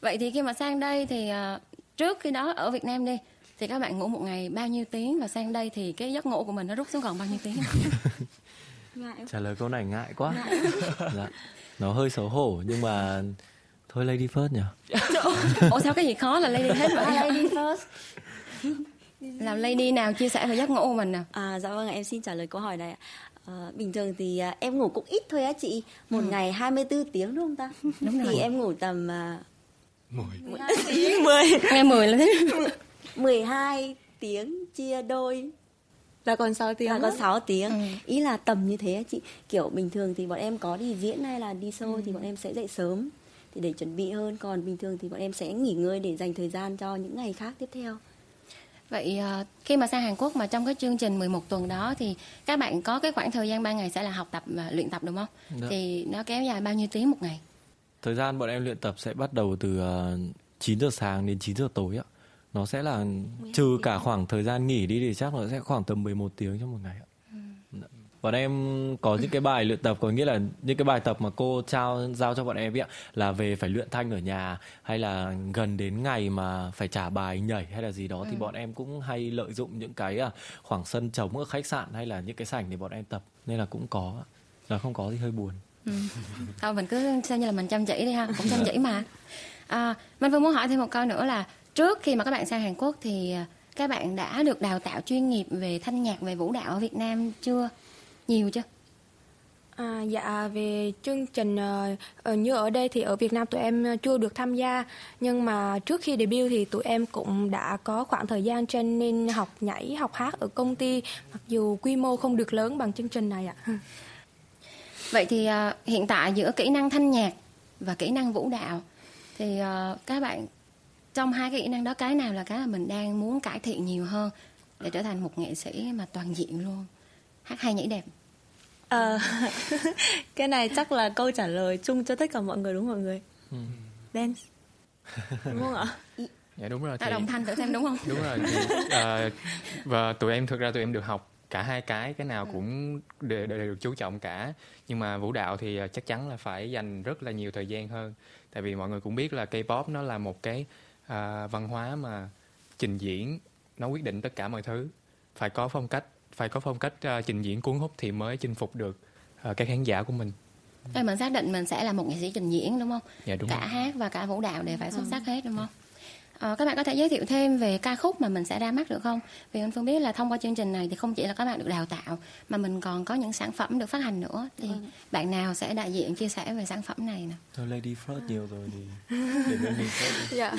Vậy 0.00 0.18
thì 0.18 0.30
khi 0.30 0.42
mà 0.42 0.52
sang 0.52 0.80
đây 0.80 1.06
thì 1.06 1.30
uh, 1.54 1.60
trước 1.96 2.20
khi 2.20 2.30
đó 2.30 2.52
ở 2.56 2.70
Việt 2.70 2.84
Nam 2.84 3.04
đi 3.04 3.18
thì 3.58 3.66
các 3.66 3.78
bạn 3.78 3.98
ngủ 3.98 4.08
một 4.08 4.20
ngày 4.22 4.48
bao 4.48 4.68
nhiêu 4.68 4.84
tiếng? 4.90 5.20
Và 5.20 5.28
sang 5.28 5.52
đây 5.52 5.70
thì 5.74 5.92
cái 5.92 6.12
giấc 6.12 6.26
ngủ 6.26 6.44
của 6.44 6.52
mình 6.52 6.66
nó 6.66 6.74
rút 6.74 6.88
xuống 6.90 7.02
còn 7.02 7.18
bao 7.18 7.28
nhiêu 7.28 7.38
tiếng? 7.42 7.56
Trả 9.30 9.40
lời 9.40 9.54
câu 9.58 9.68
này 9.68 9.84
ngại 9.84 10.12
quá. 10.16 10.32
Dạ. 11.16 11.28
nó 11.78 11.92
hơi 11.92 12.10
xấu 12.10 12.28
hổ 12.28 12.62
nhưng 12.66 12.80
mà 12.80 13.22
thôi 13.88 14.04
lady 14.04 14.26
first 14.26 14.48
nhỉ? 14.52 14.60
Ủa 15.70 15.80
sao 15.80 15.94
cái 15.94 16.06
gì 16.06 16.14
khó 16.14 16.38
là 16.38 16.48
lady 16.48 16.68
hết 16.68 16.88
vậy? 16.94 17.06
Lady 17.14 17.48
first. 17.48 17.84
Làm 19.20 19.58
lady 19.58 19.92
nào 19.92 20.12
chia 20.12 20.28
sẻ 20.28 20.46
về 20.46 20.56
giấc 20.56 20.70
ngủ 20.70 20.80
của 20.80 20.94
mình 20.94 21.12
nào 21.12 21.24
à 21.32 21.60
dạ 21.60 21.74
vâng 21.74 21.88
em 21.88 22.04
xin 22.04 22.22
trả 22.22 22.34
lời 22.34 22.46
câu 22.46 22.60
hỏi 22.60 22.76
này 22.76 22.96
À, 23.46 23.70
bình 23.74 23.92
thường 23.92 24.14
thì 24.18 24.38
à, 24.38 24.56
em 24.60 24.78
ngủ 24.78 24.88
cũng 24.88 25.04
ít 25.08 25.22
thôi 25.28 25.44
á 25.44 25.52
chị. 25.52 25.82
Một 26.10 26.18
ừ. 26.18 26.26
ngày 26.30 26.52
24 26.52 27.04
tiếng 27.12 27.34
đúng 27.34 27.44
không 27.44 27.56
ta? 27.56 27.70
Đúng 27.82 28.24
rồi. 28.24 28.32
thì 28.34 28.40
em 28.40 28.58
ngủ 28.58 28.72
tầm 28.72 29.10
à, 29.10 29.38
10 30.10 30.24
10 30.42 30.60
10 31.22 31.44
nghe 31.72 31.82
10 31.82 32.08
là 32.08 32.18
thế 32.18 32.48
12 33.16 33.96
tiếng 34.20 34.64
chia 34.74 35.02
đôi 35.02 35.50
là 36.24 36.36
còn 36.36 36.54
6 36.54 36.74
tiếng 36.74 36.90
là 36.90 36.98
còn 36.98 37.16
6 37.16 37.40
tiếng 37.40 37.70
ừ. 37.70 37.86
ý 38.06 38.20
là 38.20 38.36
tầm 38.36 38.66
như 38.66 38.76
thế 38.76 39.04
chị 39.08 39.20
kiểu 39.48 39.68
bình 39.68 39.90
thường 39.90 40.14
thì 40.14 40.26
bọn 40.26 40.38
em 40.38 40.58
có 40.58 40.76
đi 40.76 40.94
diễn 40.94 41.24
hay 41.24 41.40
là 41.40 41.52
đi 41.52 41.70
show 41.70 41.94
ừ. 41.94 42.02
thì 42.06 42.12
bọn 42.12 42.22
em 42.22 42.36
sẽ 42.36 42.54
dậy 42.54 42.68
sớm 42.68 43.08
thì 43.54 43.60
để 43.60 43.72
chuẩn 43.72 43.96
bị 43.96 44.10
hơn 44.10 44.36
còn 44.36 44.64
bình 44.64 44.76
thường 44.76 44.98
thì 44.98 45.08
bọn 45.08 45.20
em 45.20 45.32
sẽ 45.32 45.52
nghỉ 45.52 45.72
ngơi 45.72 46.00
để 46.00 46.16
dành 46.16 46.34
thời 46.34 46.48
gian 46.48 46.76
cho 46.76 46.96
những 46.96 47.16
ngày 47.16 47.32
khác 47.32 47.54
tiếp 47.58 47.68
theo 47.72 47.96
Vậy 48.90 49.20
uh, 49.40 49.46
khi 49.64 49.76
mà 49.76 49.86
sang 49.86 50.02
Hàn 50.02 50.16
Quốc 50.16 50.36
mà 50.36 50.46
trong 50.46 50.64
cái 50.64 50.74
chương 50.74 50.98
trình 50.98 51.18
11 51.18 51.48
tuần 51.48 51.68
đó 51.68 51.94
thì 51.98 52.14
các 52.46 52.58
bạn 52.58 52.82
có 52.82 52.98
cái 52.98 53.12
khoảng 53.12 53.30
thời 53.30 53.48
gian 53.48 53.62
3 53.62 53.72
ngày 53.72 53.90
sẽ 53.90 54.02
là 54.02 54.10
học 54.10 54.28
tập 54.30 54.42
và 54.46 54.70
luyện 54.70 54.90
tập 54.90 55.02
đúng 55.04 55.16
không? 55.16 55.26
Được. 55.50 55.56
Dạ. 55.60 55.66
Thì 55.70 56.04
nó 56.04 56.22
kéo 56.22 56.42
dài 56.42 56.60
bao 56.60 56.74
nhiêu 56.74 56.88
tiếng 56.92 57.10
một 57.10 57.16
ngày? 57.20 57.40
Thời 58.02 58.14
gian 58.14 58.38
bọn 58.38 58.48
em 58.48 58.64
luyện 58.64 58.76
tập 58.76 58.94
sẽ 58.98 59.14
bắt 59.14 59.32
đầu 59.32 59.56
từ 59.60 59.80
uh, 59.80 60.20
9 60.60 60.80
giờ 60.80 60.90
sáng 60.92 61.26
đến 61.26 61.38
9 61.38 61.56
giờ 61.56 61.68
tối 61.74 61.96
ạ 61.96 62.04
nó 62.54 62.66
sẽ 62.66 62.82
là 62.82 63.04
trừ 63.52 63.78
cả 63.82 63.98
khoảng 63.98 64.26
thời 64.26 64.42
gian 64.42 64.66
nghỉ 64.66 64.86
đi 64.86 65.00
thì 65.00 65.14
chắc 65.14 65.34
nó 65.34 65.48
sẽ 65.48 65.60
khoảng 65.60 65.84
tầm 65.84 66.02
11 66.02 66.32
tiếng 66.36 66.58
trong 66.60 66.72
một 66.72 66.78
ngày 66.82 66.96
ạ. 67.00 67.06
Ừ. 67.32 67.78
Bọn 68.22 68.34
em 68.34 68.52
có 69.00 69.18
những 69.20 69.30
cái 69.30 69.40
bài 69.40 69.64
luyện 69.64 69.78
tập 69.78 69.98
có 70.00 70.10
nghĩa 70.10 70.24
là 70.24 70.40
những 70.62 70.76
cái 70.76 70.84
bài 70.84 71.00
tập 71.00 71.20
mà 71.20 71.30
cô 71.36 71.62
trao 71.66 72.14
giao 72.14 72.34
cho 72.34 72.44
bọn 72.44 72.56
em 72.56 72.74
ạ 72.74 72.86
là 73.14 73.32
về 73.32 73.56
phải 73.56 73.70
luyện 73.70 73.88
thanh 73.90 74.10
ở 74.10 74.18
nhà 74.18 74.58
hay 74.82 74.98
là 74.98 75.34
gần 75.54 75.76
đến 75.76 76.02
ngày 76.02 76.30
mà 76.30 76.70
phải 76.70 76.88
trả 76.88 77.10
bài 77.10 77.40
nhảy 77.40 77.66
hay 77.66 77.82
là 77.82 77.92
gì 77.92 78.08
đó 78.08 78.18
ừ. 78.18 78.26
thì 78.30 78.36
bọn 78.36 78.54
em 78.54 78.72
cũng 78.72 79.00
hay 79.00 79.30
lợi 79.30 79.52
dụng 79.52 79.78
những 79.78 79.94
cái 79.94 80.18
à, 80.18 80.30
khoảng 80.62 80.84
sân 80.84 81.10
trống 81.10 81.36
ở 81.36 81.44
khách 81.44 81.66
sạn 81.66 81.88
hay 81.92 82.06
là 82.06 82.20
những 82.20 82.36
cái 82.36 82.46
sảnh 82.46 82.70
để 82.70 82.76
bọn 82.76 82.90
em 82.90 83.04
tập 83.04 83.22
nên 83.46 83.58
là 83.58 83.64
cũng 83.64 83.86
có 83.86 84.22
là 84.68 84.78
không 84.78 84.94
có 84.94 85.08
thì 85.10 85.16
hơi 85.16 85.30
buồn. 85.30 85.52
Ừ. 85.86 85.92
Thôi 86.60 86.74
mình 86.74 86.86
cứ 86.86 87.20
xem 87.24 87.40
như 87.40 87.46
là 87.46 87.52
mình 87.52 87.68
chăm 87.68 87.86
chỉ 87.86 88.04
đi 88.04 88.12
ha, 88.12 88.28
cũng 88.38 88.48
chăm 88.48 88.60
chỉ 88.64 88.78
mà. 88.78 89.04
À, 89.66 89.94
mình 90.20 90.30
vừa 90.30 90.38
muốn 90.38 90.54
hỏi 90.54 90.68
thêm 90.68 90.80
một 90.80 90.90
câu 90.90 91.04
nữa 91.04 91.24
là 91.24 91.44
trước 91.74 92.02
khi 92.02 92.16
mà 92.16 92.24
các 92.24 92.30
bạn 92.30 92.46
sang 92.46 92.60
Hàn 92.60 92.74
Quốc 92.74 92.96
thì 93.00 93.32
à, 93.32 93.46
các 93.76 93.90
bạn 93.90 94.16
đã 94.16 94.42
được 94.42 94.60
đào 94.60 94.78
tạo 94.78 95.00
chuyên 95.00 95.28
nghiệp 95.28 95.44
về 95.50 95.78
thanh 95.78 96.02
nhạc 96.02 96.20
về 96.20 96.34
vũ 96.34 96.52
đạo 96.52 96.72
ở 96.72 96.78
Việt 96.78 96.94
Nam 96.94 97.32
chưa? 97.42 97.68
Nhiều 98.28 98.50
chưa? 98.50 98.62
À, 99.76 100.02
dạ 100.02 100.48
về 100.54 100.92
chương 101.02 101.26
trình 101.26 101.56
uh, 101.56 102.38
như 102.38 102.54
ở 102.54 102.70
đây 102.70 102.88
thì 102.88 103.00
ở 103.00 103.16
Việt 103.16 103.32
Nam 103.32 103.46
tụi 103.46 103.60
em 103.60 103.98
chưa 103.98 104.18
được 104.18 104.34
tham 104.34 104.54
gia. 104.54 104.84
Nhưng 105.20 105.44
mà 105.44 105.78
trước 105.78 106.00
khi 106.02 106.16
debut 106.18 106.50
thì 106.50 106.64
tụi 106.64 106.82
em 106.84 107.06
cũng 107.06 107.50
đã 107.50 107.76
có 107.84 108.04
khoảng 108.04 108.26
thời 108.26 108.44
gian 108.44 108.66
training 108.66 109.28
học 109.28 109.48
nhảy 109.60 109.94
học 109.94 110.14
hát 110.14 110.40
ở 110.40 110.48
công 110.48 110.76
ty 110.76 111.02
mặc 111.32 111.40
dù 111.48 111.76
quy 111.76 111.96
mô 111.96 112.16
không 112.16 112.36
được 112.36 112.52
lớn 112.52 112.78
bằng 112.78 112.92
chương 112.92 113.08
trình 113.08 113.28
này 113.28 113.46
ạ. 113.46 113.56
Vậy 115.10 115.24
thì 115.24 115.48
uh, 115.48 115.86
hiện 115.86 116.06
tại 116.06 116.32
giữa 116.32 116.52
kỹ 116.56 116.70
năng 116.70 116.90
thanh 116.90 117.10
nhạc 117.10 117.32
và 117.80 117.94
kỹ 117.94 118.10
năng 118.10 118.32
vũ 118.32 118.48
đạo 118.48 118.80
thì 119.38 119.60
uh, 119.60 119.98
các 120.06 120.20
bạn 120.20 120.46
trong 121.14 121.32
hai 121.32 121.50
cái 121.50 121.60
kỹ 121.60 121.68
năng 121.68 121.84
đó 121.84 121.94
cái 121.94 122.14
nào 122.14 122.32
là 122.32 122.44
cái 122.44 122.58
mà 122.58 122.66
mình 122.66 122.88
đang 122.88 123.20
muốn 123.20 123.40
cải 123.40 123.58
thiện 123.58 123.84
nhiều 123.84 124.04
hơn 124.04 124.30
để 124.80 124.90
trở 124.90 125.02
thành 125.02 125.22
một 125.22 125.38
nghệ 125.38 125.54
sĩ 125.54 125.92
mà 125.94 126.06
toàn 126.12 126.36
diện 126.36 126.64
luôn? 126.64 126.86
Hát 127.42 127.60
hay 127.60 127.74
nhảy 127.74 127.86
đẹp. 127.86 128.04
À, 128.88 129.18
cái 130.36 130.48
này 130.48 130.70
chắc 130.76 130.92
là 130.92 131.08
câu 131.08 131.30
trả 131.30 131.46
lời 131.46 131.78
chung 131.82 132.04
cho 132.04 132.14
tất 132.14 132.30
cả 132.32 132.40
mọi 132.40 132.58
người 132.58 132.74
đúng 132.74 132.86
không 132.86 132.94
mọi 132.94 133.02
người? 133.02 133.22
Ừ. 133.50 133.56
dance. 134.14 134.40
Đúng 135.44 135.60
không 135.60 135.74
ạ? 135.74 135.86
Dạ 136.56 136.68
đúng 136.68 136.84
rồi 136.84 136.98
thì... 136.98 137.10
đồng 137.10 137.26
thanh 137.26 137.44
thử 137.44 137.54
xem 137.54 137.72
đúng 137.72 137.84
không? 137.84 137.96
Đúng 138.08 138.22
rồi 138.22 138.38
thì, 138.46 138.56
uh, 138.86 139.32
và 139.84 140.12
tụi 140.12 140.32
em 140.32 140.46
thực 140.46 140.60
ra 140.60 140.70
tụi 140.70 140.82
em 140.82 140.92
được 140.92 141.04
học 141.04 141.30
cả 141.50 141.62
hai 141.62 141.80
cái 141.80 142.14
cái 142.14 142.26
nào 142.26 142.44
ừ. 142.44 142.50
cũng 142.52 143.00
đều, 143.20 143.46
đều 143.46 143.58
được 143.58 143.76
chú 143.80 143.94
trọng 143.94 144.18
cả. 144.18 144.52
Nhưng 144.88 144.98
mà 144.98 145.18
vũ 145.18 145.32
đạo 145.32 145.56
thì 145.56 145.76
ờ, 145.76 145.88
chắc 145.88 146.06
chắn 146.06 146.28
là 146.28 146.36
phải 146.36 146.70
dành 146.70 147.02
rất 147.02 147.22
là 147.22 147.30
nhiều 147.30 147.50
thời 147.50 147.66
gian 147.66 147.88
hơn. 147.88 148.14
Tại 148.52 148.62
vì 148.62 148.74
mọi 148.74 148.88
người 148.88 149.00
cũng 149.00 149.14
biết 149.14 149.32
là 149.32 149.44
K-pop 149.44 149.84
nó 149.88 150.02
là 150.02 150.18
một 150.18 150.42
cái 150.42 150.66
uh, 151.04 151.50
văn 151.50 151.68
hóa 151.68 151.96
mà 151.96 152.28
trình 152.78 152.98
diễn 152.98 153.38
nó 153.78 153.86
quyết 153.86 154.04
định 154.04 154.22
tất 154.22 154.36
cả 154.36 154.48
mọi 154.48 154.62
thứ 154.62 154.88
phải 155.36 155.50
có 155.50 155.68
phong 155.68 155.88
cách 155.88 156.04
phải 156.32 156.48
có 156.48 156.60
phong 156.60 156.78
cách 156.78 156.94
uh, 156.94 157.26
trình 157.26 157.42
diễn 157.42 157.60
cuốn 157.60 157.78
hút 157.78 157.92
thì 157.98 158.12
mới 158.12 158.36
chinh 158.36 158.54
phục 158.54 158.76
được 158.76 158.98
uh, 159.50 159.56
các 159.56 159.68
khán 159.68 159.84
giả 159.84 160.02
của 160.02 160.12
mình 160.12 160.32
Rồi 160.94 161.04
mình 161.04 161.16
xác 161.16 161.32
định 161.32 161.52
mình 161.52 161.66
sẽ 161.66 161.84
là 161.84 161.92
một 161.92 162.06
nghệ 162.06 162.16
sĩ 162.20 162.30
trình 162.34 162.50
diễn 162.50 162.78
đúng 162.78 162.90
không? 162.90 163.02
Dạ 163.24 163.36
đúng 163.36 163.50
cả 163.50 163.60
rồi. 163.60 163.68
hát 163.68 163.94
và 163.94 164.08
cả 164.08 164.26
vũ 164.26 164.40
đạo 164.40 164.62
đều 164.62 164.78
phải 164.78 164.92
xuất 164.92 165.02
ừ. 165.02 165.08
sắc 165.10 165.26
hết 165.26 165.44
đúng 165.44 165.56
không? 165.56 165.68
À, 166.38 166.54
các 166.58 166.64
bạn 166.64 166.76
có 166.76 166.84
thể 166.84 166.94
giới 166.94 167.08
thiệu 167.08 167.24
thêm 167.28 167.58
về 167.58 167.78
ca 167.78 167.96
khúc 167.96 168.20
mà 168.20 168.28
mình 168.28 168.44
sẽ 168.44 168.58
ra 168.58 168.72
mắt 168.72 168.88
được 168.88 169.02
không? 169.02 169.20
Vì 169.52 169.60
anh 169.60 169.70
Phương 169.70 169.84
biết 169.84 170.00
là 170.00 170.12
thông 170.12 170.32
qua 170.32 170.38
chương 170.38 170.54
trình 170.54 170.72
này 170.72 170.88
thì 170.90 170.96
không 170.96 171.14
chỉ 171.14 171.26
là 171.26 171.32
các 171.32 171.44
bạn 171.44 171.58
được 171.58 171.68
đào 171.68 171.86
tạo 171.86 172.18
mà 172.48 172.58
mình 172.58 172.80
còn 172.80 173.04
có 173.04 173.14
những 173.14 173.32
sản 173.32 173.52
phẩm 173.52 173.78
được 173.78 173.86
phát 173.86 173.98
hành 173.98 174.20
nữa. 174.20 174.48
Thì 174.58 174.68
ừ. 174.68 174.74
bạn 175.12 175.30
nào 175.30 175.54
sẽ 175.54 175.74
đại 175.74 175.92
diện 175.92 176.14
chia 176.14 176.28
sẻ 176.28 176.54
về 176.54 176.64
sản 176.64 176.82
phẩm 176.82 177.06
này 177.06 177.26
nè? 177.26 177.34
Thôi 177.54 177.66
Lady 177.66 177.96
First 178.06 178.26
nhiều 178.28 178.48
rồi 178.50 178.70
thì 178.72 179.16
để 179.50 179.56
Lady 179.60 179.84
First. 179.84 180.36
Dạ. 180.36 180.54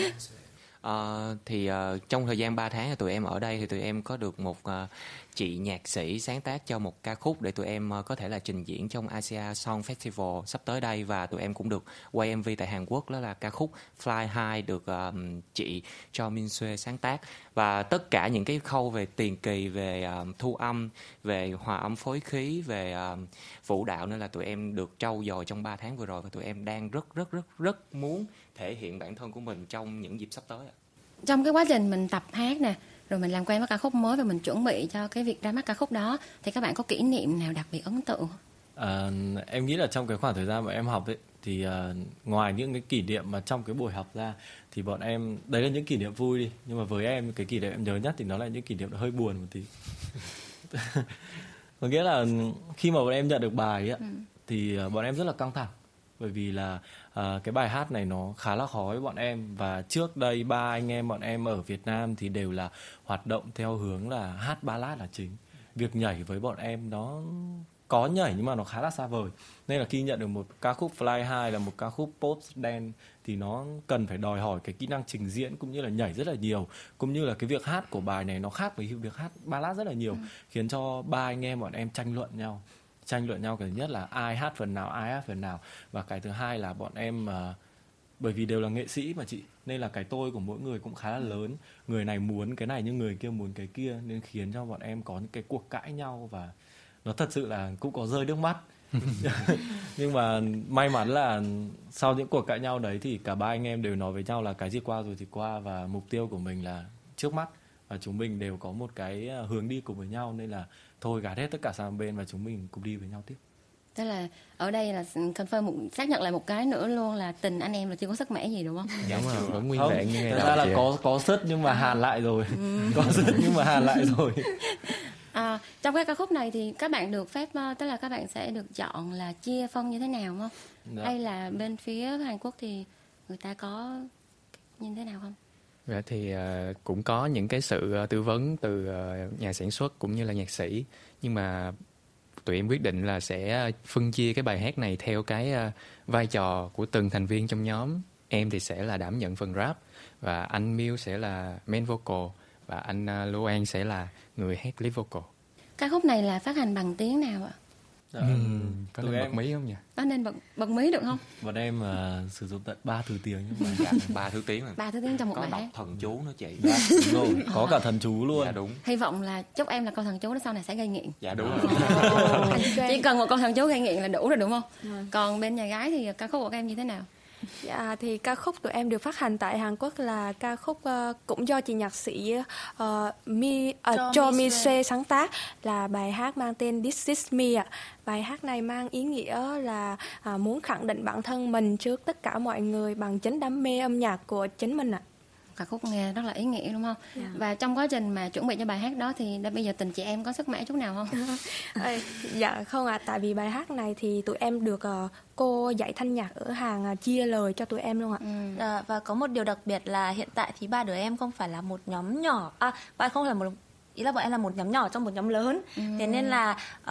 À, 0.86 1.36
thì 1.46 1.72
uh, 1.72 2.10
trong 2.10 2.28
thời 2.28 2.38
gian 2.38 2.56
3 2.56 2.70
tháng 2.70 2.96
tụi 2.96 3.12
em 3.12 3.24
ở 3.24 3.40
đây 3.40 3.58
thì 3.58 3.66
tụi 3.66 3.82
em 3.82 4.02
có 4.02 4.18
được 4.18 4.40
một 4.40 4.58
uh, 4.64 4.90
chị 5.36 5.58
nhạc 5.58 5.88
sĩ 5.88 6.20
sáng 6.20 6.42
tác 6.42 6.68
cho 6.68 6.80
một 6.80 7.04
ca 7.04 7.16
khúc 7.16 7.42
để 7.42 7.52
tụi 7.52 7.66
em 7.66 7.92
uh, 8.00 8.06
có 8.06 8.16
thể 8.16 8.30
là 8.30 8.40
trình 8.40 8.64
diễn 8.64 8.90
trong 8.90 9.08
Asia 9.08 9.54
Song 9.54 9.82
Festival 9.82 10.46
sắp 10.46 10.62
tới 10.66 10.82
đây. 10.82 11.04
Và 11.04 11.26
tụi 11.26 11.42
em 11.42 11.54
cũng 11.54 11.70
được 11.70 11.84
quay 12.12 12.36
MV 12.36 12.50
tại 12.58 12.68
Hàn 12.68 12.86
Quốc 12.86 13.10
đó 13.10 13.20
là 13.20 13.34
ca 13.34 13.50
khúc 13.50 13.72
Fly 14.04 14.28
High 14.28 14.68
được 14.68 14.84
uh, 14.92 15.16
chị 15.54 15.82
cho 16.12 16.30
Min 16.30 16.50
Sue 16.50 16.78
sáng 16.78 16.98
tác. 16.98 17.22
Và 17.54 17.84
tất 17.84 18.12
cả 18.12 18.28
những 18.28 18.46
cái 18.46 18.60
khâu 18.60 18.90
về 18.90 19.06
tiền 19.06 19.38
kỳ 19.38 19.68
về 19.68 20.10
uh, 20.22 20.40
thu 20.40 20.56
âm 20.56 20.90
về 21.24 21.52
hòa 21.52 21.78
âm 21.78 21.96
phối 21.96 22.20
khí 22.20 22.62
về 22.62 22.98
uh, 23.14 23.20
vũ 23.68 23.86
đạo 23.86 24.08
nữa 24.08 24.18
là 24.18 24.28
tụi 24.28 24.46
em 24.46 24.76
được 24.76 24.92
trau 24.98 25.24
dồi 25.26 25.46
trong 25.46 25.64
3 25.64 25.76
tháng 25.76 25.98
vừa 25.98 26.06
rồi. 26.06 26.22
Và 26.22 26.30
tụi 26.30 26.44
em 26.44 26.66
đang 26.66 26.90
rất 26.90 27.16
rất 27.16 27.32
rất 27.32 27.46
rất 27.60 27.96
muốn 27.96 28.26
thể 28.56 28.76
hiện 28.76 29.00
bản 29.00 29.16
thân 29.16 29.32
của 29.32 29.40
mình 29.40 29.66
trong 29.70 30.02
những 30.02 30.20
dịp 30.20 30.28
sắp 30.32 30.44
tới 30.48 30.60
trong 31.26 31.44
cái 31.44 31.54
quá 31.54 31.66
trình 31.68 31.90
mình 31.90 32.08
tập 32.08 32.24
hát 32.32 32.62
nè 32.62 32.74
rồi 33.10 33.20
mình 33.20 33.32
làm 33.32 33.46
quen 33.46 33.60
với 33.60 33.68
ca 33.68 33.78
khúc 33.78 33.96
mới 33.96 34.18
và 34.18 34.24
mình 34.24 34.40
chuẩn 34.40 34.64
bị 34.64 34.88
cho 34.92 35.08
cái 35.08 35.24
việc 35.24 35.42
ra 35.42 35.52
mắt 35.52 35.66
ca 35.66 35.74
khúc 35.74 35.92
đó 35.92 36.18
thì 36.44 36.52
các 36.52 36.62
bạn 36.62 36.74
có 36.74 36.84
kỷ 36.84 37.02
niệm 37.02 37.40
nào 37.40 37.54
đặc 37.54 37.68
biệt 37.72 37.86
ấn 37.86 38.02
tượng 38.02 38.28
À, 38.76 39.10
em 39.48 39.66
nghĩ 39.66 39.76
là 39.76 39.88
trong 39.88 40.08
cái 40.08 40.18
khoảng 40.18 40.36
thời 40.36 40.46
gian 40.46 40.66
mà 40.66 40.72
em 40.72 40.88
học 40.88 41.08
ấy 41.08 41.18
thì 41.42 41.68
uh, 41.68 41.72
ngoài 42.24 42.54
những 42.54 42.74
cái 42.74 42.82
kỷ 42.90 43.02
niệm 43.02 43.32
mà 43.32 43.40
trong 43.40 43.64
cái 43.64 43.74
buổi 43.74 43.94
học 43.94 44.10
ra 44.14 44.34
thì 44.72 44.82
bọn 44.82 45.00
em 45.00 45.38
đấy 45.48 45.62
là 45.62 45.70
những 45.70 45.86
kỷ 45.86 45.98
niệm 45.98 46.14
vui 46.14 46.40
đi 46.40 46.52
nhưng 46.66 46.78
mà 46.78 46.84
với 46.84 47.06
em 47.06 47.32
cái 47.32 47.46
kỷ 47.46 47.60
niệm 47.60 47.72
em 47.72 47.84
nhớ 47.84 47.96
nhất 47.96 48.16
thì 48.18 48.26
nó 48.26 48.38
là 48.38 48.48
những 48.48 48.62
kỷ 48.62 48.76
niệm 48.76 48.92
hơi 48.92 49.12
buồn 49.12 49.36
một 49.38 49.48
tí. 49.52 49.64
Có 51.82 51.88
nghĩa 51.88 52.04
là 52.04 52.26
khi 52.78 52.92
mà 52.92 53.00
bọn 53.00 53.10
em 53.10 53.28
nhận 53.28 53.42
được 53.42 53.54
bài 53.54 53.90
ấy, 53.90 54.00
ừ. 54.00 54.06
thì 54.48 54.80
uh, 54.86 54.94
bọn 54.94 55.06
em 55.06 55.16
rất 55.16 55.24
là 55.24 55.34
căng 55.34 55.52
thẳng 55.52 55.68
bởi 56.20 56.30
vì 56.30 56.52
là 56.52 56.80
uh, 57.20 57.44
cái 57.44 57.52
bài 57.52 57.70
hát 57.70 57.92
này 57.92 58.06
nó 58.06 58.34
khá 58.38 58.56
là 58.56 58.68
khó 58.68 58.84
với 58.84 59.02
bọn 59.02 59.16
em 59.16 59.56
và 59.56 59.82
trước 59.82 60.18
đây 60.18 60.44
ba 60.44 60.72
anh 60.72 60.92
em 60.92 61.08
bọn 61.08 61.22
em 61.22 61.48
ở 61.48 61.62
Việt 61.62 61.86
Nam 61.86 62.16
thì 62.16 62.30
đều 62.30 62.52
là 62.52 62.70
hoạt 63.06 63.28
động 63.28 63.44
theo 63.56 63.76
hướng 63.76 64.10
là 64.10 64.28
hát 64.28 64.64
ballad 64.64 65.00
là 65.00 65.08
chính. 65.12 65.38
Việc 65.76 65.96
nhảy 65.96 66.24
với 66.24 66.40
bọn 66.40 66.58
em 66.58 66.90
nó 66.90 67.22
có 67.88 68.08
nhảy 68.08 68.34
nhưng 68.36 68.46
mà 68.46 68.56
nó 68.56 68.64
khá 68.64 68.82
là 68.82 68.92
xa 68.92 69.08
vời. 69.08 69.30
Nên 69.68 69.80
là 69.80 69.86
khi 69.86 70.02
nhận 70.02 70.20
được 70.20 70.28
một 70.28 70.48
ca 70.62 70.74
khúc 70.74 70.92
Fly 70.98 71.18
High 71.18 71.54
là 71.54 71.60
một 71.60 71.72
ca 71.78 71.90
khúc 71.90 72.12
pop 72.22 72.40
dance 72.56 72.92
thì 73.24 73.36
nó 73.36 73.66
cần 73.88 74.08
phải 74.08 74.18
đòi 74.18 74.40
hỏi 74.40 74.60
cái 74.64 74.74
kỹ 74.74 74.88
năng 74.88 75.04
trình 75.08 75.30
diễn 75.30 75.56
cũng 75.56 75.72
như 75.72 75.82
là 75.82 75.90
nhảy 75.90 76.14
rất 76.14 76.28
là 76.28 76.34
nhiều 76.34 76.68
cũng 76.98 77.14
như 77.14 77.26
là 77.26 77.34
cái 77.34 77.48
việc 77.48 77.66
hát 77.66 77.90
của 77.90 78.02
bài 78.02 78.26
này 78.26 78.40
nó 78.40 78.50
khác 78.50 78.78
với 78.78 78.88
việc 78.88 79.16
hát 79.16 79.32
ballad 79.44 79.78
rất 79.78 79.88
là 79.88 79.94
nhiều 79.94 80.14
ừ. 80.14 80.20
khiến 80.50 80.68
cho 80.68 81.02
ba 81.02 81.26
anh 81.26 81.46
em 81.46 81.60
bọn 81.60 81.72
em 81.72 81.90
tranh 81.90 82.16
luận 82.16 82.30
nhau 82.38 82.62
tranh 83.06 83.28
luận 83.28 83.42
nhau 83.42 83.58
cái 83.58 83.70
thứ 83.70 83.76
nhất 83.76 83.90
là 83.90 84.08
ai 84.12 84.38
hát 84.38 84.54
phần 84.56 84.74
nào 84.74 84.90
ai 84.90 85.12
hát 85.12 85.24
phần 85.28 85.42
nào 85.42 85.60
và 85.92 86.02
cái 86.02 86.20
thứ 86.20 86.30
hai 86.30 86.60
là 86.60 86.74
bọn 86.74 86.92
em 86.96 87.26
uh, 87.26 87.56
bởi 88.20 88.34
vì 88.34 88.46
đều 88.46 88.62
là 88.62 88.70
nghệ 88.70 88.88
sĩ 88.88 89.14
mà 89.14 89.24
chị 89.24 89.44
nên 89.66 89.82
là 89.82 89.88
cái 89.88 90.04
tôi 90.04 90.32
của 90.32 90.40
mỗi 90.40 90.60
người 90.60 90.80
cũng 90.80 90.96
khá 90.96 91.12
là 91.12 91.20
lớn. 91.20 91.58
Người 91.88 92.06
này 92.06 92.20
muốn 92.20 92.56
cái 92.56 92.68
này 92.68 92.84
nhưng 92.84 92.98
người 92.98 93.16
kia 93.16 93.30
muốn 93.30 93.54
cái 93.54 93.68
kia 93.68 94.00
nên 94.06 94.22
khiến 94.22 94.54
cho 94.54 94.66
bọn 94.66 94.80
em 94.80 95.02
có 95.02 95.20
những 95.20 95.28
cái 95.28 95.44
cuộc 95.48 95.70
cãi 95.70 95.94
nhau 95.94 96.30
và 96.32 96.50
nó 97.06 97.14
thật 97.14 97.32
sự 97.32 97.48
là 97.48 97.72
cũng 97.80 97.94
có 97.94 98.08
rơi 98.08 98.26
nước 98.26 98.38
mắt. 98.38 98.58
Nhưng 99.98 100.14
mà 100.14 100.42
may 100.70 100.90
mắn 100.90 101.10
là 101.10 101.42
sau 101.90 102.16
những 102.16 102.28
cuộc 102.28 102.42
cãi 102.42 102.60
nhau 102.60 102.80
đấy 102.80 103.00
thì 103.02 103.18
cả 103.18 103.36
ba 103.36 103.48
anh 103.48 103.68
em 103.68 103.82
đều 103.82 103.96
nói 103.96 104.12
với 104.12 104.24
nhau 104.24 104.42
là 104.42 104.54
cái 104.54 104.70
gì 104.70 104.80
qua 104.80 105.02
rồi 105.02 105.16
thì 105.20 105.26
qua 105.32 105.60
và 105.60 105.88
mục 105.88 106.06
tiêu 106.10 106.28
của 106.28 106.38
mình 106.38 106.64
là 106.64 106.86
trước 107.16 107.34
mắt. 107.34 107.50
Và 107.88 107.98
chúng 107.98 108.18
mình 108.18 108.40
đều 108.40 108.58
có 108.58 108.72
một 108.72 108.92
cái 108.96 109.28
ờ, 109.28 109.46
hướng 109.46 109.68
đi 109.68 109.82
cùng 109.82 109.98
với 109.98 110.08
nhau 110.08 110.34
nên 110.34 110.50
là 110.50 110.66
thôi 111.02 111.22
gạt 111.22 111.38
hết 111.38 111.48
tất 111.52 111.62
cả 111.62 111.74
sang 111.74 111.98
bên 111.98 112.16
và 112.16 112.26
chúng 112.26 112.44
mình 112.44 112.68
cùng 112.72 112.84
đi 112.84 112.96
với 112.96 113.08
nhau 113.08 113.24
tiếp 113.26 113.36
tức 113.96 114.04
là 114.04 114.28
ở 114.58 114.72
đây 114.72 114.94
là 114.94 115.04
confirm 115.14 115.62
một, 115.62 115.74
xác 115.94 116.10
nhận 116.10 116.22
lại 116.22 116.32
một 116.32 116.48
cái 116.48 116.66
nữa 116.66 116.88
luôn 116.88 117.16
là 117.16 117.32
tình 117.32 117.60
anh 117.60 117.74
em 117.74 117.90
là 117.90 117.96
chưa 117.96 118.08
có 118.08 118.16
sức 118.16 118.32
mẻ 118.32 118.48
gì 118.48 118.64
đúng 118.64 118.78
không? 118.78 118.88
Đúng 119.10 119.22
rồi, 119.28 119.50
vẫn 119.50 119.68
nguyên 119.68 119.82
vẹn 119.90 120.08
như 120.08 120.14
ngày 120.14 120.32
đầu. 120.32 120.48
ra 120.48 120.56
là 120.56 120.68
có 120.76 120.98
có 121.04 121.20
sức 121.20 121.42
nhưng 121.46 121.62
mà 121.62 121.74
hàn 121.74 122.02
lại 122.02 122.22
rồi, 122.22 122.46
ừ. 122.58 122.80
có 122.96 123.04
sức 123.12 123.36
nhưng 123.42 123.54
mà 123.54 123.64
hàn 123.64 123.84
lại 123.84 124.06
rồi. 124.18 124.34
À, 125.32 125.60
trong 125.82 125.96
cái 125.96 126.06
ca 126.06 126.16
khúc 126.16 126.32
này 126.32 126.52
thì 126.52 126.74
các 126.80 126.92
bạn 126.92 127.12
được 127.12 127.30
phép 127.30 127.50
ờ, 127.54 127.74
tức 127.74 127.86
là 127.86 127.98
các 127.98 128.10
bạn 128.10 128.28
sẽ 128.28 128.52
được 128.52 128.66
chọn 128.76 129.12
là 129.12 129.34
chia 129.34 129.68
phân 129.68 129.90
như 129.90 130.00
thế 130.00 130.08
nào 130.08 130.36
không? 130.40 130.50
Dạ. 130.96 131.04
Hay 131.06 131.20
là 131.20 131.50
bên 131.50 131.78
phía 131.78 132.18
Hàn 132.18 132.38
Quốc 132.40 132.56
thì 132.60 132.86
người 133.30 133.38
ta 133.38 133.54
có 133.54 134.00
như 134.80 134.96
thế 134.96 135.04
nào 135.04 135.20
không? 135.22 135.34
Dạ 135.88 136.02
thì 136.06 136.34
uh, 136.36 136.40
cũng 136.84 137.04
có 137.04 137.26
những 137.26 137.48
cái 137.48 137.62
sự 137.62 137.96
uh, 138.04 138.10
tư 138.10 138.22
vấn 138.22 138.58
từ 138.58 138.90
uh, 138.90 139.40
nhà 139.40 139.54
sản 139.54 139.72
xuất 139.72 140.00
cũng 140.00 140.16
như 140.16 140.24
là 140.24 140.34
nhạc 140.34 140.50
sĩ. 140.50 140.86
Nhưng 141.22 141.34
mà 141.34 141.72
tụi 142.46 142.56
em 142.56 142.68
quyết 142.68 142.82
định 142.82 143.06
là 143.06 143.20
sẽ 143.20 143.72
phân 143.86 144.12
chia 144.12 144.34
cái 144.34 144.44
bài 144.44 144.60
hát 144.60 144.78
này 144.78 144.98
theo 145.00 145.24
cái 145.24 145.54
uh, 145.54 145.74
vai 146.08 146.28
trò 146.28 146.70
của 146.74 146.86
từng 146.86 147.10
thành 147.10 147.26
viên 147.26 147.48
trong 147.48 147.64
nhóm. 147.64 148.02
Em 148.28 148.50
thì 148.50 148.60
sẽ 148.60 148.84
là 148.84 148.98
đảm 148.98 149.20
nhận 149.20 149.36
phần 149.36 149.54
rap 149.54 149.80
và 150.22 150.44
anh 150.44 150.78
Miu 150.78 150.98
sẽ 150.98 151.18
là 151.18 151.60
main 151.68 151.86
vocal 151.86 152.26
và 152.68 152.78
anh 152.78 153.06
uh, 153.62 153.68
sẽ 153.68 153.84
là 153.84 154.08
người 154.38 154.56
hát 154.56 154.82
lead 154.82 154.94
vocal. 154.94 155.24
Ca 155.78 155.90
khúc 155.90 156.06
này 156.06 156.24
là 156.24 156.40
phát 156.40 156.56
hành 156.56 156.74
bằng 156.74 156.96
tiếng 156.96 157.20
nào 157.20 157.44
ạ? 157.44 157.54
Dạ, 158.14 158.20
ừ, 158.20 158.28
có 158.94 159.04
nên 159.04 159.14
em... 159.14 159.24
bật 159.24 159.34
mí 159.34 159.54
không 159.54 159.66
nhỉ? 159.66 159.74
Có 159.96 160.04
nên 160.04 160.24
bật 160.24 160.36
bật 160.56 160.70
mí 160.70 160.92
được 160.92 161.02
không? 161.04 161.18
Bọn 161.42 161.56
em 161.56 161.82
uh, 161.82 162.32
sử 162.32 162.48
dụng 162.48 162.62
tận 162.66 162.78
ba 162.84 163.02
thứ 163.02 163.18
tiếng 163.24 163.40
nhưng 163.48 163.70
mà 163.70 163.76
dạ, 163.80 163.92
ba 164.14 164.30
thứ 164.30 164.44
tiếng 164.46 164.66
mà. 164.66 164.72
Ba 164.78 164.92
thứ 164.92 165.02
tiếng 165.02 165.18
trong 165.18 165.30
một 165.30 165.36
có 165.36 165.42
bài. 165.42 165.52
Có 165.52 165.60
đọc 165.60 165.70
thần 165.74 165.98
chú 166.00 166.22
nó 166.26 166.32
chị. 166.38 166.58
Dạ, 166.64 166.78
đúng 167.14 167.34
rồi. 167.34 167.44
Có 167.54 167.68
cả 167.72 167.80
thần 167.80 168.00
chú 168.00 168.26
luôn. 168.26 168.46
Dạ 168.46 168.52
đúng. 168.52 168.70
Hy 168.84 168.96
vọng 168.96 169.22
là 169.22 169.42
chúc 169.42 169.68
em 169.68 169.86
là 169.86 169.92
câu 169.92 170.06
thần 170.06 170.20
chú 170.20 170.34
đó 170.34 170.40
sau 170.44 170.54
này 170.54 170.64
sẽ 170.64 170.76
gây 170.76 170.88
nghiện. 170.88 171.10
Dạ 171.22 171.34
đúng 171.34 171.50
rồi. 171.50 171.74
Chỉ 172.90 173.02
cần 173.02 173.18
một 173.18 173.26
câu 173.30 173.38
thần 173.38 173.54
chú 173.54 173.68
gây 173.68 173.80
nghiện 173.80 174.02
là 174.02 174.08
đủ 174.08 174.30
rồi 174.30 174.38
đúng 174.38 174.50
không? 174.50 174.64
Ừ. 174.84 174.90
Còn 175.12 175.40
bên 175.40 175.56
nhà 175.56 175.66
gái 175.66 175.92
thì 175.92 176.10
ca 176.18 176.28
khúc 176.28 176.42
của 176.42 176.50
các 176.50 176.58
em 176.58 176.68
như 176.68 176.76
thế 176.76 176.84
nào? 176.84 177.02
Dạ 177.62 177.96
thì 178.00 178.18
ca 178.18 178.36
khúc 178.36 178.62
tụi 178.62 178.74
em 178.74 178.90
được 178.90 179.02
phát 179.02 179.20
hành 179.20 179.38
tại 179.38 179.58
Hàn 179.58 179.76
Quốc 179.76 180.00
là 180.00 180.34
ca 180.34 180.56
khúc 180.56 180.78
uh, 180.78 181.18
cũng 181.28 181.48
do 181.48 181.62
chị 181.62 181.74
nhạc 181.74 181.96
sĩ 181.96 182.36
uh, 182.84 182.88
Mi 183.26 183.70
uh, 183.70 184.00
Cho 184.14 184.32
Mi 184.32 184.50
Se 184.50 184.84
sáng 184.84 185.04
tác 185.04 185.32
là 185.64 185.88
bài 185.88 186.12
hát 186.12 186.38
mang 186.38 186.54
tên 186.54 186.84
This 186.84 187.10
Is 187.10 187.34
Me 187.34 187.54
ạ. 187.54 187.66
Bài 188.06 188.22
hát 188.22 188.44
này 188.44 188.62
mang 188.62 188.90
ý 188.90 189.04
nghĩa 189.04 189.58
là 189.58 189.98
uh, 190.34 190.40
muốn 190.40 190.62
khẳng 190.62 190.88
định 190.88 191.06
bản 191.06 191.22
thân 191.22 191.52
mình 191.52 191.78
trước 191.78 192.06
tất 192.06 192.24
cả 192.24 192.40
mọi 192.40 192.62
người 192.62 192.96
bằng 192.96 193.20
chính 193.20 193.40
đam 193.40 193.64
mê 193.64 193.80
âm 193.80 194.00
nhạc 194.00 194.28
của 194.28 194.48
chính 194.48 194.78
mình 194.78 194.92
ạ. 194.92 195.02
Ca 195.56 195.66
khúc 195.66 195.84
nghe 195.84 196.14
rất 196.14 196.22
là 196.26 196.34
ý 196.34 196.44
nghĩa 196.44 196.74
đúng 196.74 196.84
không? 196.84 196.96
Yeah. 197.16 197.30
Dạ. 197.34 197.38
Và 197.38 197.56
trong 197.56 197.78
quá 197.78 197.88
trình 197.88 198.10
mà 198.10 198.30
chuẩn 198.30 198.48
bị 198.48 198.56
cho 198.56 198.66
bài 198.66 198.80
hát 198.80 198.98
đó 198.98 199.14
thì 199.18 199.38
đã 199.38 199.50
bây 199.50 199.64
giờ 199.64 199.74
tình 199.78 199.92
chị 199.92 200.04
em 200.04 200.24
có 200.24 200.34
sức 200.34 200.50
mẻ 200.50 200.64
chút 200.64 200.76
nào 200.76 200.96
không? 200.96 201.38
dạ 202.34 202.64
không 202.64 202.86
ạ, 202.86 202.94
à, 202.94 203.02
tại 203.06 203.20
vì 203.20 203.34
bài 203.34 203.50
hát 203.50 203.72
này 203.72 203.96
thì 203.98 204.22
tụi 204.22 204.36
em 204.40 204.64
được 204.64 204.88
uh, 205.06 205.12
cô 205.36 205.70
dạy 205.70 205.94
thanh 205.94 206.14
nhạc 206.14 206.36
ở 206.36 206.52
hàng 206.52 206.92
uh, 206.92 207.02
chia 207.02 207.26
lời 207.26 207.54
cho 207.54 207.66
tụi 207.66 207.80
em 207.80 208.00
luôn 208.00 208.14
ạ. 208.14 208.20
Ừ. 208.20 208.64
À, 208.64 208.84
và 208.88 209.00
có 209.00 209.14
một 209.14 209.28
điều 209.28 209.44
đặc 209.44 209.58
biệt 209.66 209.88
là 209.88 210.10
hiện 210.10 210.30
tại 210.34 210.54
thì 210.60 210.68
ba 210.68 210.84
đứa 210.84 210.96
em 210.96 211.18
không 211.18 211.32
phải 211.32 211.50
là 211.50 211.62
một 211.62 211.80
nhóm 211.86 212.22
nhỏ, 212.22 212.52
à 212.60 212.74
bạn 212.98 213.10
không 213.14 213.24
phải 213.24 213.36
là 213.36 213.40
một 213.40 213.52
ý 213.94 214.04
là 214.04 214.12
bọn 214.12 214.24
em 214.24 214.32
là 214.32 214.38
một 214.38 214.58
nhóm 214.58 214.72
nhỏ 214.72 214.90
trong 214.90 215.04
một 215.04 215.14
nhóm 215.14 215.28
lớn, 215.28 215.62
ừ. 215.76 215.84
thế 216.00 216.08
nên 216.08 216.26
là 216.26 216.52
uh, 216.82 216.86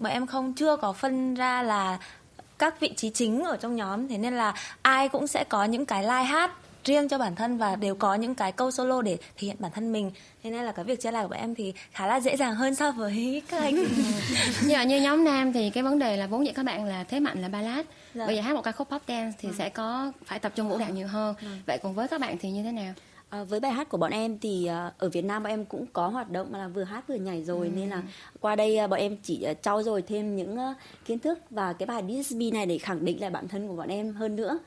bọn 0.00 0.12
em 0.12 0.26
không 0.26 0.54
chưa 0.54 0.76
có 0.76 0.92
phân 0.92 1.34
ra 1.34 1.62
là 1.62 1.98
các 2.58 2.80
vị 2.80 2.92
trí 2.96 3.10
chính 3.10 3.44
ở 3.44 3.56
trong 3.56 3.76
nhóm 3.76 4.08
thế 4.08 4.18
nên 4.18 4.34
là 4.34 4.54
ai 4.82 5.08
cũng 5.08 5.26
sẽ 5.26 5.44
có 5.44 5.64
những 5.64 5.86
cái 5.86 6.02
live 6.02 6.22
hát 6.22 6.52
riêng 6.84 7.08
cho 7.08 7.18
bản 7.18 7.34
thân 7.34 7.58
và 7.58 7.76
đều 7.76 7.94
có 7.94 8.14
những 8.14 8.34
cái 8.34 8.52
câu 8.52 8.70
solo 8.70 9.02
để 9.02 9.16
thể 9.16 9.46
hiện 9.46 9.56
bản 9.58 9.72
thân 9.74 9.92
mình 9.92 10.10
thế 10.42 10.50
nên 10.50 10.64
là 10.64 10.72
cái 10.72 10.84
việc 10.84 11.00
chia 11.00 11.10
lại 11.10 11.24
của 11.24 11.28
bọn 11.28 11.38
em 11.38 11.54
thì 11.54 11.72
khá 11.92 12.06
là 12.06 12.20
dễ 12.20 12.36
dàng 12.36 12.54
hơn 12.54 12.74
so 12.74 12.92
với 12.92 13.42
các 13.48 13.58
anh 13.58 13.74
như, 14.66 14.80
như 14.80 15.00
nhóm 15.00 15.24
nam 15.24 15.52
thì 15.52 15.70
cái 15.70 15.82
vấn 15.82 15.98
đề 15.98 16.16
là 16.16 16.26
vốn 16.26 16.46
dĩ 16.46 16.52
các 16.52 16.64
bạn 16.64 16.84
là 16.84 17.04
thế 17.04 17.20
mạnh 17.20 17.42
là 17.42 17.48
ballad 17.48 17.86
dạ. 18.14 18.26
bây 18.26 18.36
giờ 18.36 18.42
hát 18.42 18.54
một 18.54 18.62
ca 18.62 18.72
khúc 18.72 18.88
pop 18.90 19.02
dance 19.08 19.38
thì 19.40 19.48
ừ. 19.48 19.54
sẽ 19.58 19.68
có 19.68 20.12
phải 20.24 20.38
tập 20.38 20.52
trung 20.54 20.68
vũ 20.68 20.78
đạo 20.78 20.90
nhiều 20.90 21.08
hơn 21.08 21.34
ừ. 21.40 21.46
vậy 21.66 21.78
còn 21.82 21.94
với 21.94 22.08
các 22.08 22.20
bạn 22.20 22.36
thì 22.38 22.50
như 22.50 22.62
thế 22.62 22.72
nào 22.72 22.94
À, 23.32 23.44
với 23.44 23.60
bài 23.60 23.72
hát 23.72 23.88
của 23.88 23.98
bọn 23.98 24.10
em 24.10 24.38
thì 24.38 24.68
uh, 24.70 24.98
ở 24.98 25.08
Việt 25.08 25.24
Nam 25.24 25.42
bọn 25.42 25.52
em 25.52 25.64
cũng 25.64 25.86
có 25.92 26.08
hoạt 26.08 26.30
động 26.30 26.48
mà 26.50 26.58
là 26.58 26.68
vừa 26.68 26.84
hát 26.84 27.08
vừa 27.08 27.14
nhảy 27.14 27.44
rồi 27.44 27.66
ừ. 27.66 27.72
nên 27.76 27.90
là 27.90 28.02
qua 28.40 28.56
đây 28.56 28.78
uh, 28.84 28.90
bọn 28.90 29.00
em 29.00 29.16
chỉ 29.22 29.46
uh, 29.50 29.62
trau 29.62 29.82
dồi 29.82 30.02
thêm 30.02 30.36
những 30.36 30.54
uh, 30.54 30.76
kiến 31.04 31.18
thức 31.18 31.38
và 31.50 31.72
cái 31.72 31.86
bài 31.86 32.02
DSB 32.08 32.40
này 32.52 32.66
để 32.66 32.78
khẳng 32.78 33.04
định 33.04 33.20
lại 33.20 33.30
bản 33.30 33.48
thân 33.48 33.68
của 33.68 33.76
bọn 33.76 33.88
em 33.88 34.14
hơn 34.14 34.36
nữa 34.36 34.58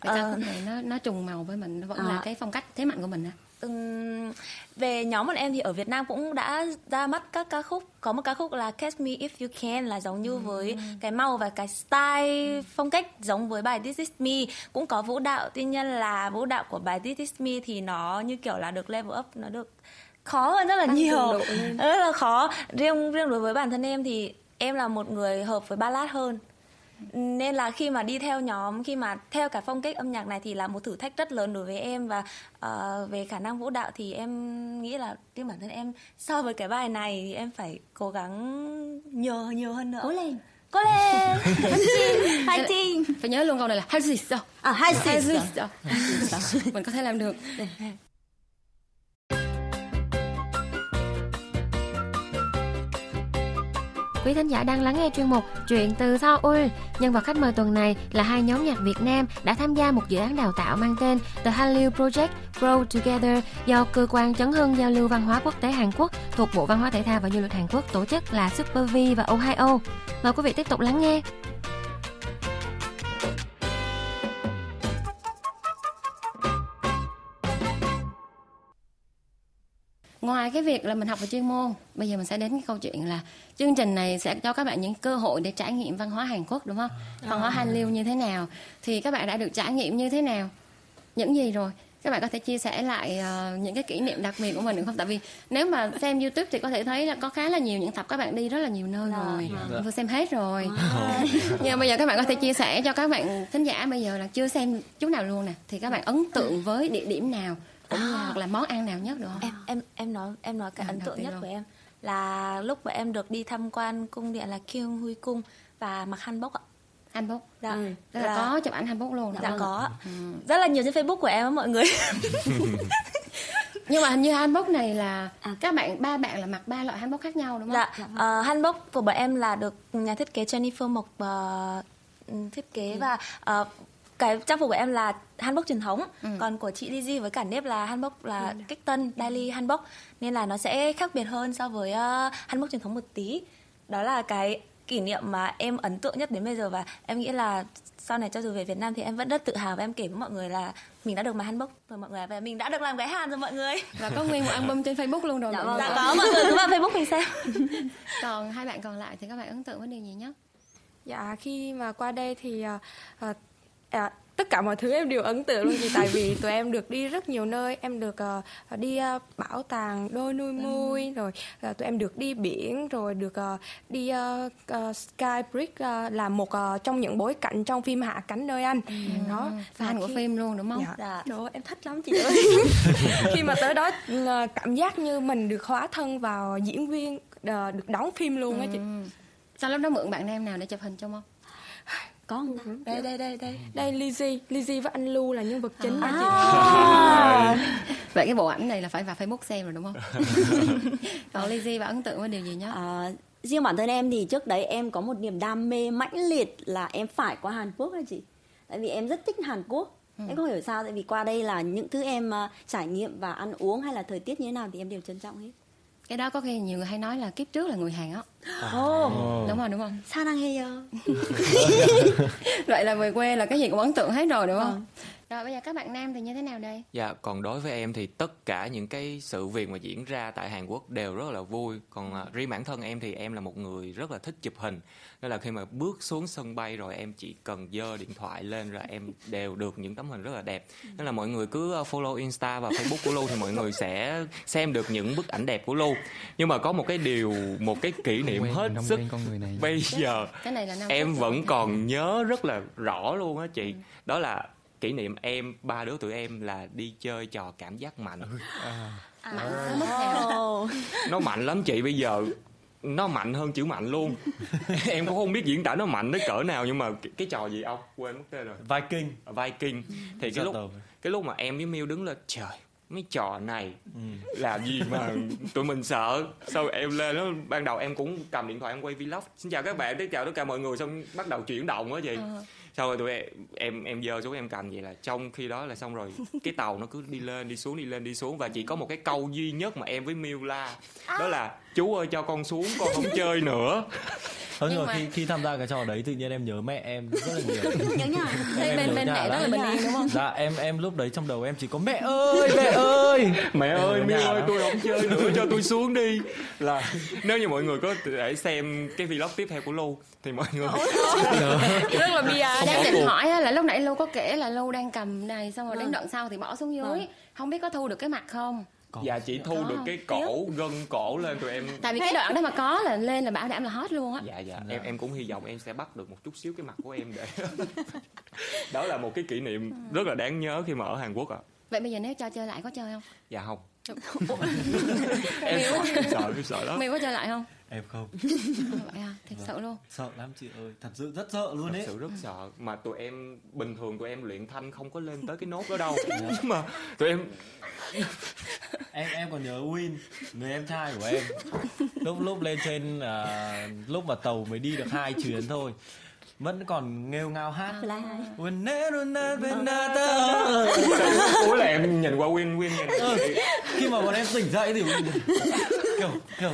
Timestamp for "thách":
30.96-31.16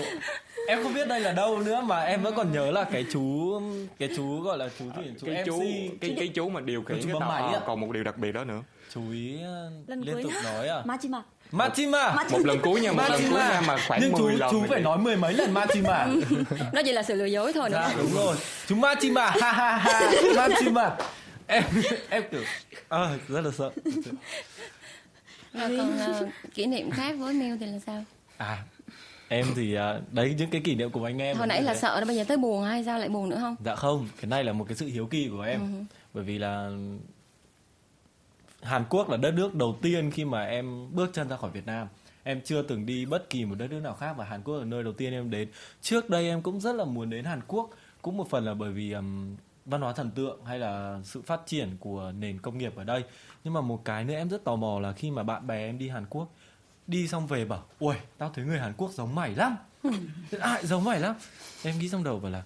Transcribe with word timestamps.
em 0.66 0.83
không 0.83 0.94
biết 0.94 1.09
đây 1.09 1.20
là 1.20 1.33
đâu 1.33 1.59
nữa 1.59 1.81
mà 1.85 2.00
em 2.00 2.22
vẫn 2.22 2.35
còn 2.35 2.52
nhớ 2.52 2.70
là 2.70 2.85
cái 2.85 3.07
chú 3.12 3.61
cái 3.98 4.09
chú 4.16 4.40
gọi 4.40 4.59
là 4.59 4.68
chú 4.79 4.85
gì? 4.85 5.11
Chú 5.20 5.26
cái 5.26 5.42
MC 5.42 5.46
chú 5.46 5.62
cái 6.00 6.14
cái 6.18 6.29
chú 6.29 6.48
mà 6.48 6.61
điều 6.61 6.83
khiển 6.83 7.02
cái 7.02 7.14
tàu 7.20 7.31
à, 7.31 7.61
còn 7.66 7.81
một 7.81 7.92
điều 7.92 8.05
đặc 8.05 8.18
biệt 8.18 8.33
đó 8.33 8.44
nữa. 8.44 8.62
Chú 8.94 9.11
ý 9.11 9.38
Lần 9.87 10.00
liên 10.00 10.22
tục 10.22 10.33
nói 10.44 10.68
à. 10.68 10.83
Machima 10.85 11.22
Machima 11.52 12.14
một 12.31 12.38
lần 12.44 12.59
cuối 12.62 12.81
nha 12.81 12.92
một 12.92 13.02
lần 13.09 13.22
cuối 13.31 13.40
nha 13.40 13.62
mà 13.66 13.76
khoảng 13.88 14.00
nhưng 14.02 14.12
chú 14.16 14.29
lần 14.29 14.50
chú 14.50 14.64
phải 14.68 14.81
nói 14.81 14.98
mười 14.98 15.16
mấy 15.16 15.33
lần 15.33 15.55
Machima 15.55 16.09
nó 16.72 16.83
chỉ 16.85 16.92
là 16.92 17.02
sự 17.02 17.14
lừa 17.14 17.24
dối 17.24 17.52
thôi 17.52 17.68
dạ, 17.72 17.94
đúng 17.98 18.14
rồi. 18.14 18.37
Chú 18.66 18.74
Machima 18.74 19.31
ha 19.31 19.52
ha 19.52 19.76
ha. 19.76 20.11
Machima 20.37 20.96
em 21.46 21.62
em 22.09 22.22
kiểu 22.31 22.42
à, 22.88 23.18
rất 23.29 23.40
là 23.40 23.50
sợ. 23.59 23.70
Và 25.52 25.68
còn 25.79 26.20
uh, 26.22 26.29
kỷ 26.55 26.66
niệm 26.66 26.90
khác 26.90 27.14
với 27.18 27.35
Miu 27.35 27.57
thì 27.61 27.66
là 27.66 27.79
sao? 27.87 28.05
À 28.37 28.59
em 29.28 29.46
thì 29.56 29.78
uh, 29.78 30.12
đấy 30.12 30.34
những 30.38 30.50
cái 30.50 30.60
kỷ 30.60 30.74
niệm 30.74 30.90
của 30.90 31.04
anh 31.04 31.22
em 31.22 31.36
hồi 31.36 31.46
nãy 31.46 31.62
là 31.62 31.72
đấy. 31.72 31.80
sợ 31.80 32.04
bây 32.06 32.16
giờ 32.16 32.24
tới 32.24 32.36
buồn 32.36 32.64
hay 32.64 32.84
sao 32.84 32.98
lại 32.98 33.08
buồn 33.08 33.28
nữa 33.28 33.38
không? 33.40 33.56
Dạ 33.64 33.74
không 33.74 34.08
cái 34.20 34.28
này 34.28 34.44
là 34.44 34.52
một 34.52 34.64
cái 34.68 34.76
sự 34.76 34.86
hiếu 34.86 35.06
kỳ 35.06 35.28
của 35.28 35.42
em. 35.42 35.60
Uh-huh. 35.60 35.84
bởi 36.14 36.24
vì 36.24 36.38
là 36.38 36.70
Hàn 38.62 38.84
Quốc 38.90 39.10
là 39.10 39.16
đất 39.16 39.34
nước 39.34 39.54
đầu 39.54 39.76
tiên 39.82 40.10
khi 40.10 40.24
mà 40.24 40.44
em 40.44 40.88
bước 40.92 41.10
chân 41.12 41.28
ra 41.28 41.36
khỏi 41.36 41.50
Việt 41.50 41.66
Nam. 41.66 41.88
Em 42.22 42.40
chưa 42.44 42.62
từng 42.62 42.86
đi 42.86 43.06
bất 43.06 43.30
kỳ 43.30 43.44
một 43.44 43.54
đất 43.58 43.70
nước 43.70 43.80
nào 43.80 43.94
khác 43.94 44.14
và 44.16 44.24
Hàn 44.24 44.42
Quốc 44.42 44.58
là 44.58 44.64
nơi 44.64 44.82
đầu 44.82 44.92
tiên 44.92 45.12
em 45.12 45.30
đến. 45.30 45.48
Trước 45.82 46.10
đây 46.10 46.28
em 46.28 46.42
cũng 46.42 46.60
rất 46.60 46.74
là 46.74 46.84
muốn 46.84 47.10
đến 47.10 47.24
Hàn 47.24 47.40
Quốc. 47.46 47.70
Cũng 48.02 48.16
một 48.16 48.30
phần 48.30 48.44
là 48.44 48.54
bởi 48.54 48.70
vì 48.70 48.92
um, 48.92 49.36
văn 49.64 49.80
hóa 49.80 49.92
thần 49.92 50.10
tượng 50.10 50.44
hay 50.44 50.58
là 50.58 51.00
sự 51.04 51.22
phát 51.22 51.40
triển 51.46 51.76
của 51.80 52.12
nền 52.18 52.38
công 52.38 52.58
nghiệp 52.58 52.76
ở 52.76 52.84
đây. 52.84 53.02
Nhưng 53.44 53.54
mà 53.54 53.60
một 53.60 53.84
cái 53.84 54.04
nữa 54.04 54.14
em 54.14 54.28
rất 54.28 54.44
tò 54.44 54.56
mò 54.56 54.80
là 54.80 54.92
khi 54.92 55.10
mà 55.10 55.22
bạn 55.22 55.46
bè 55.46 55.66
em 55.66 55.78
đi 55.78 55.88
Hàn 55.88 56.06
Quốc 56.10 56.28
đi 56.87 57.09
xong 57.09 57.27
về 57.27 57.44
bảo 57.44 57.64
ui 57.79 57.94
tao 58.18 58.31
thấy 58.35 58.44
người 58.44 58.59
Hàn 58.59 58.72
Quốc 58.77 58.92
giống 58.92 59.14
mày 59.14 59.35
lắm. 59.35 59.57
Ai 60.40 60.66
giống 60.66 60.85
mày 60.85 61.01
lắm? 61.01 61.14
Em 61.64 61.79
nghĩ 61.79 61.88
trong 61.88 62.05
đầu 62.05 62.18
bảo 62.18 62.33
là 62.33 62.42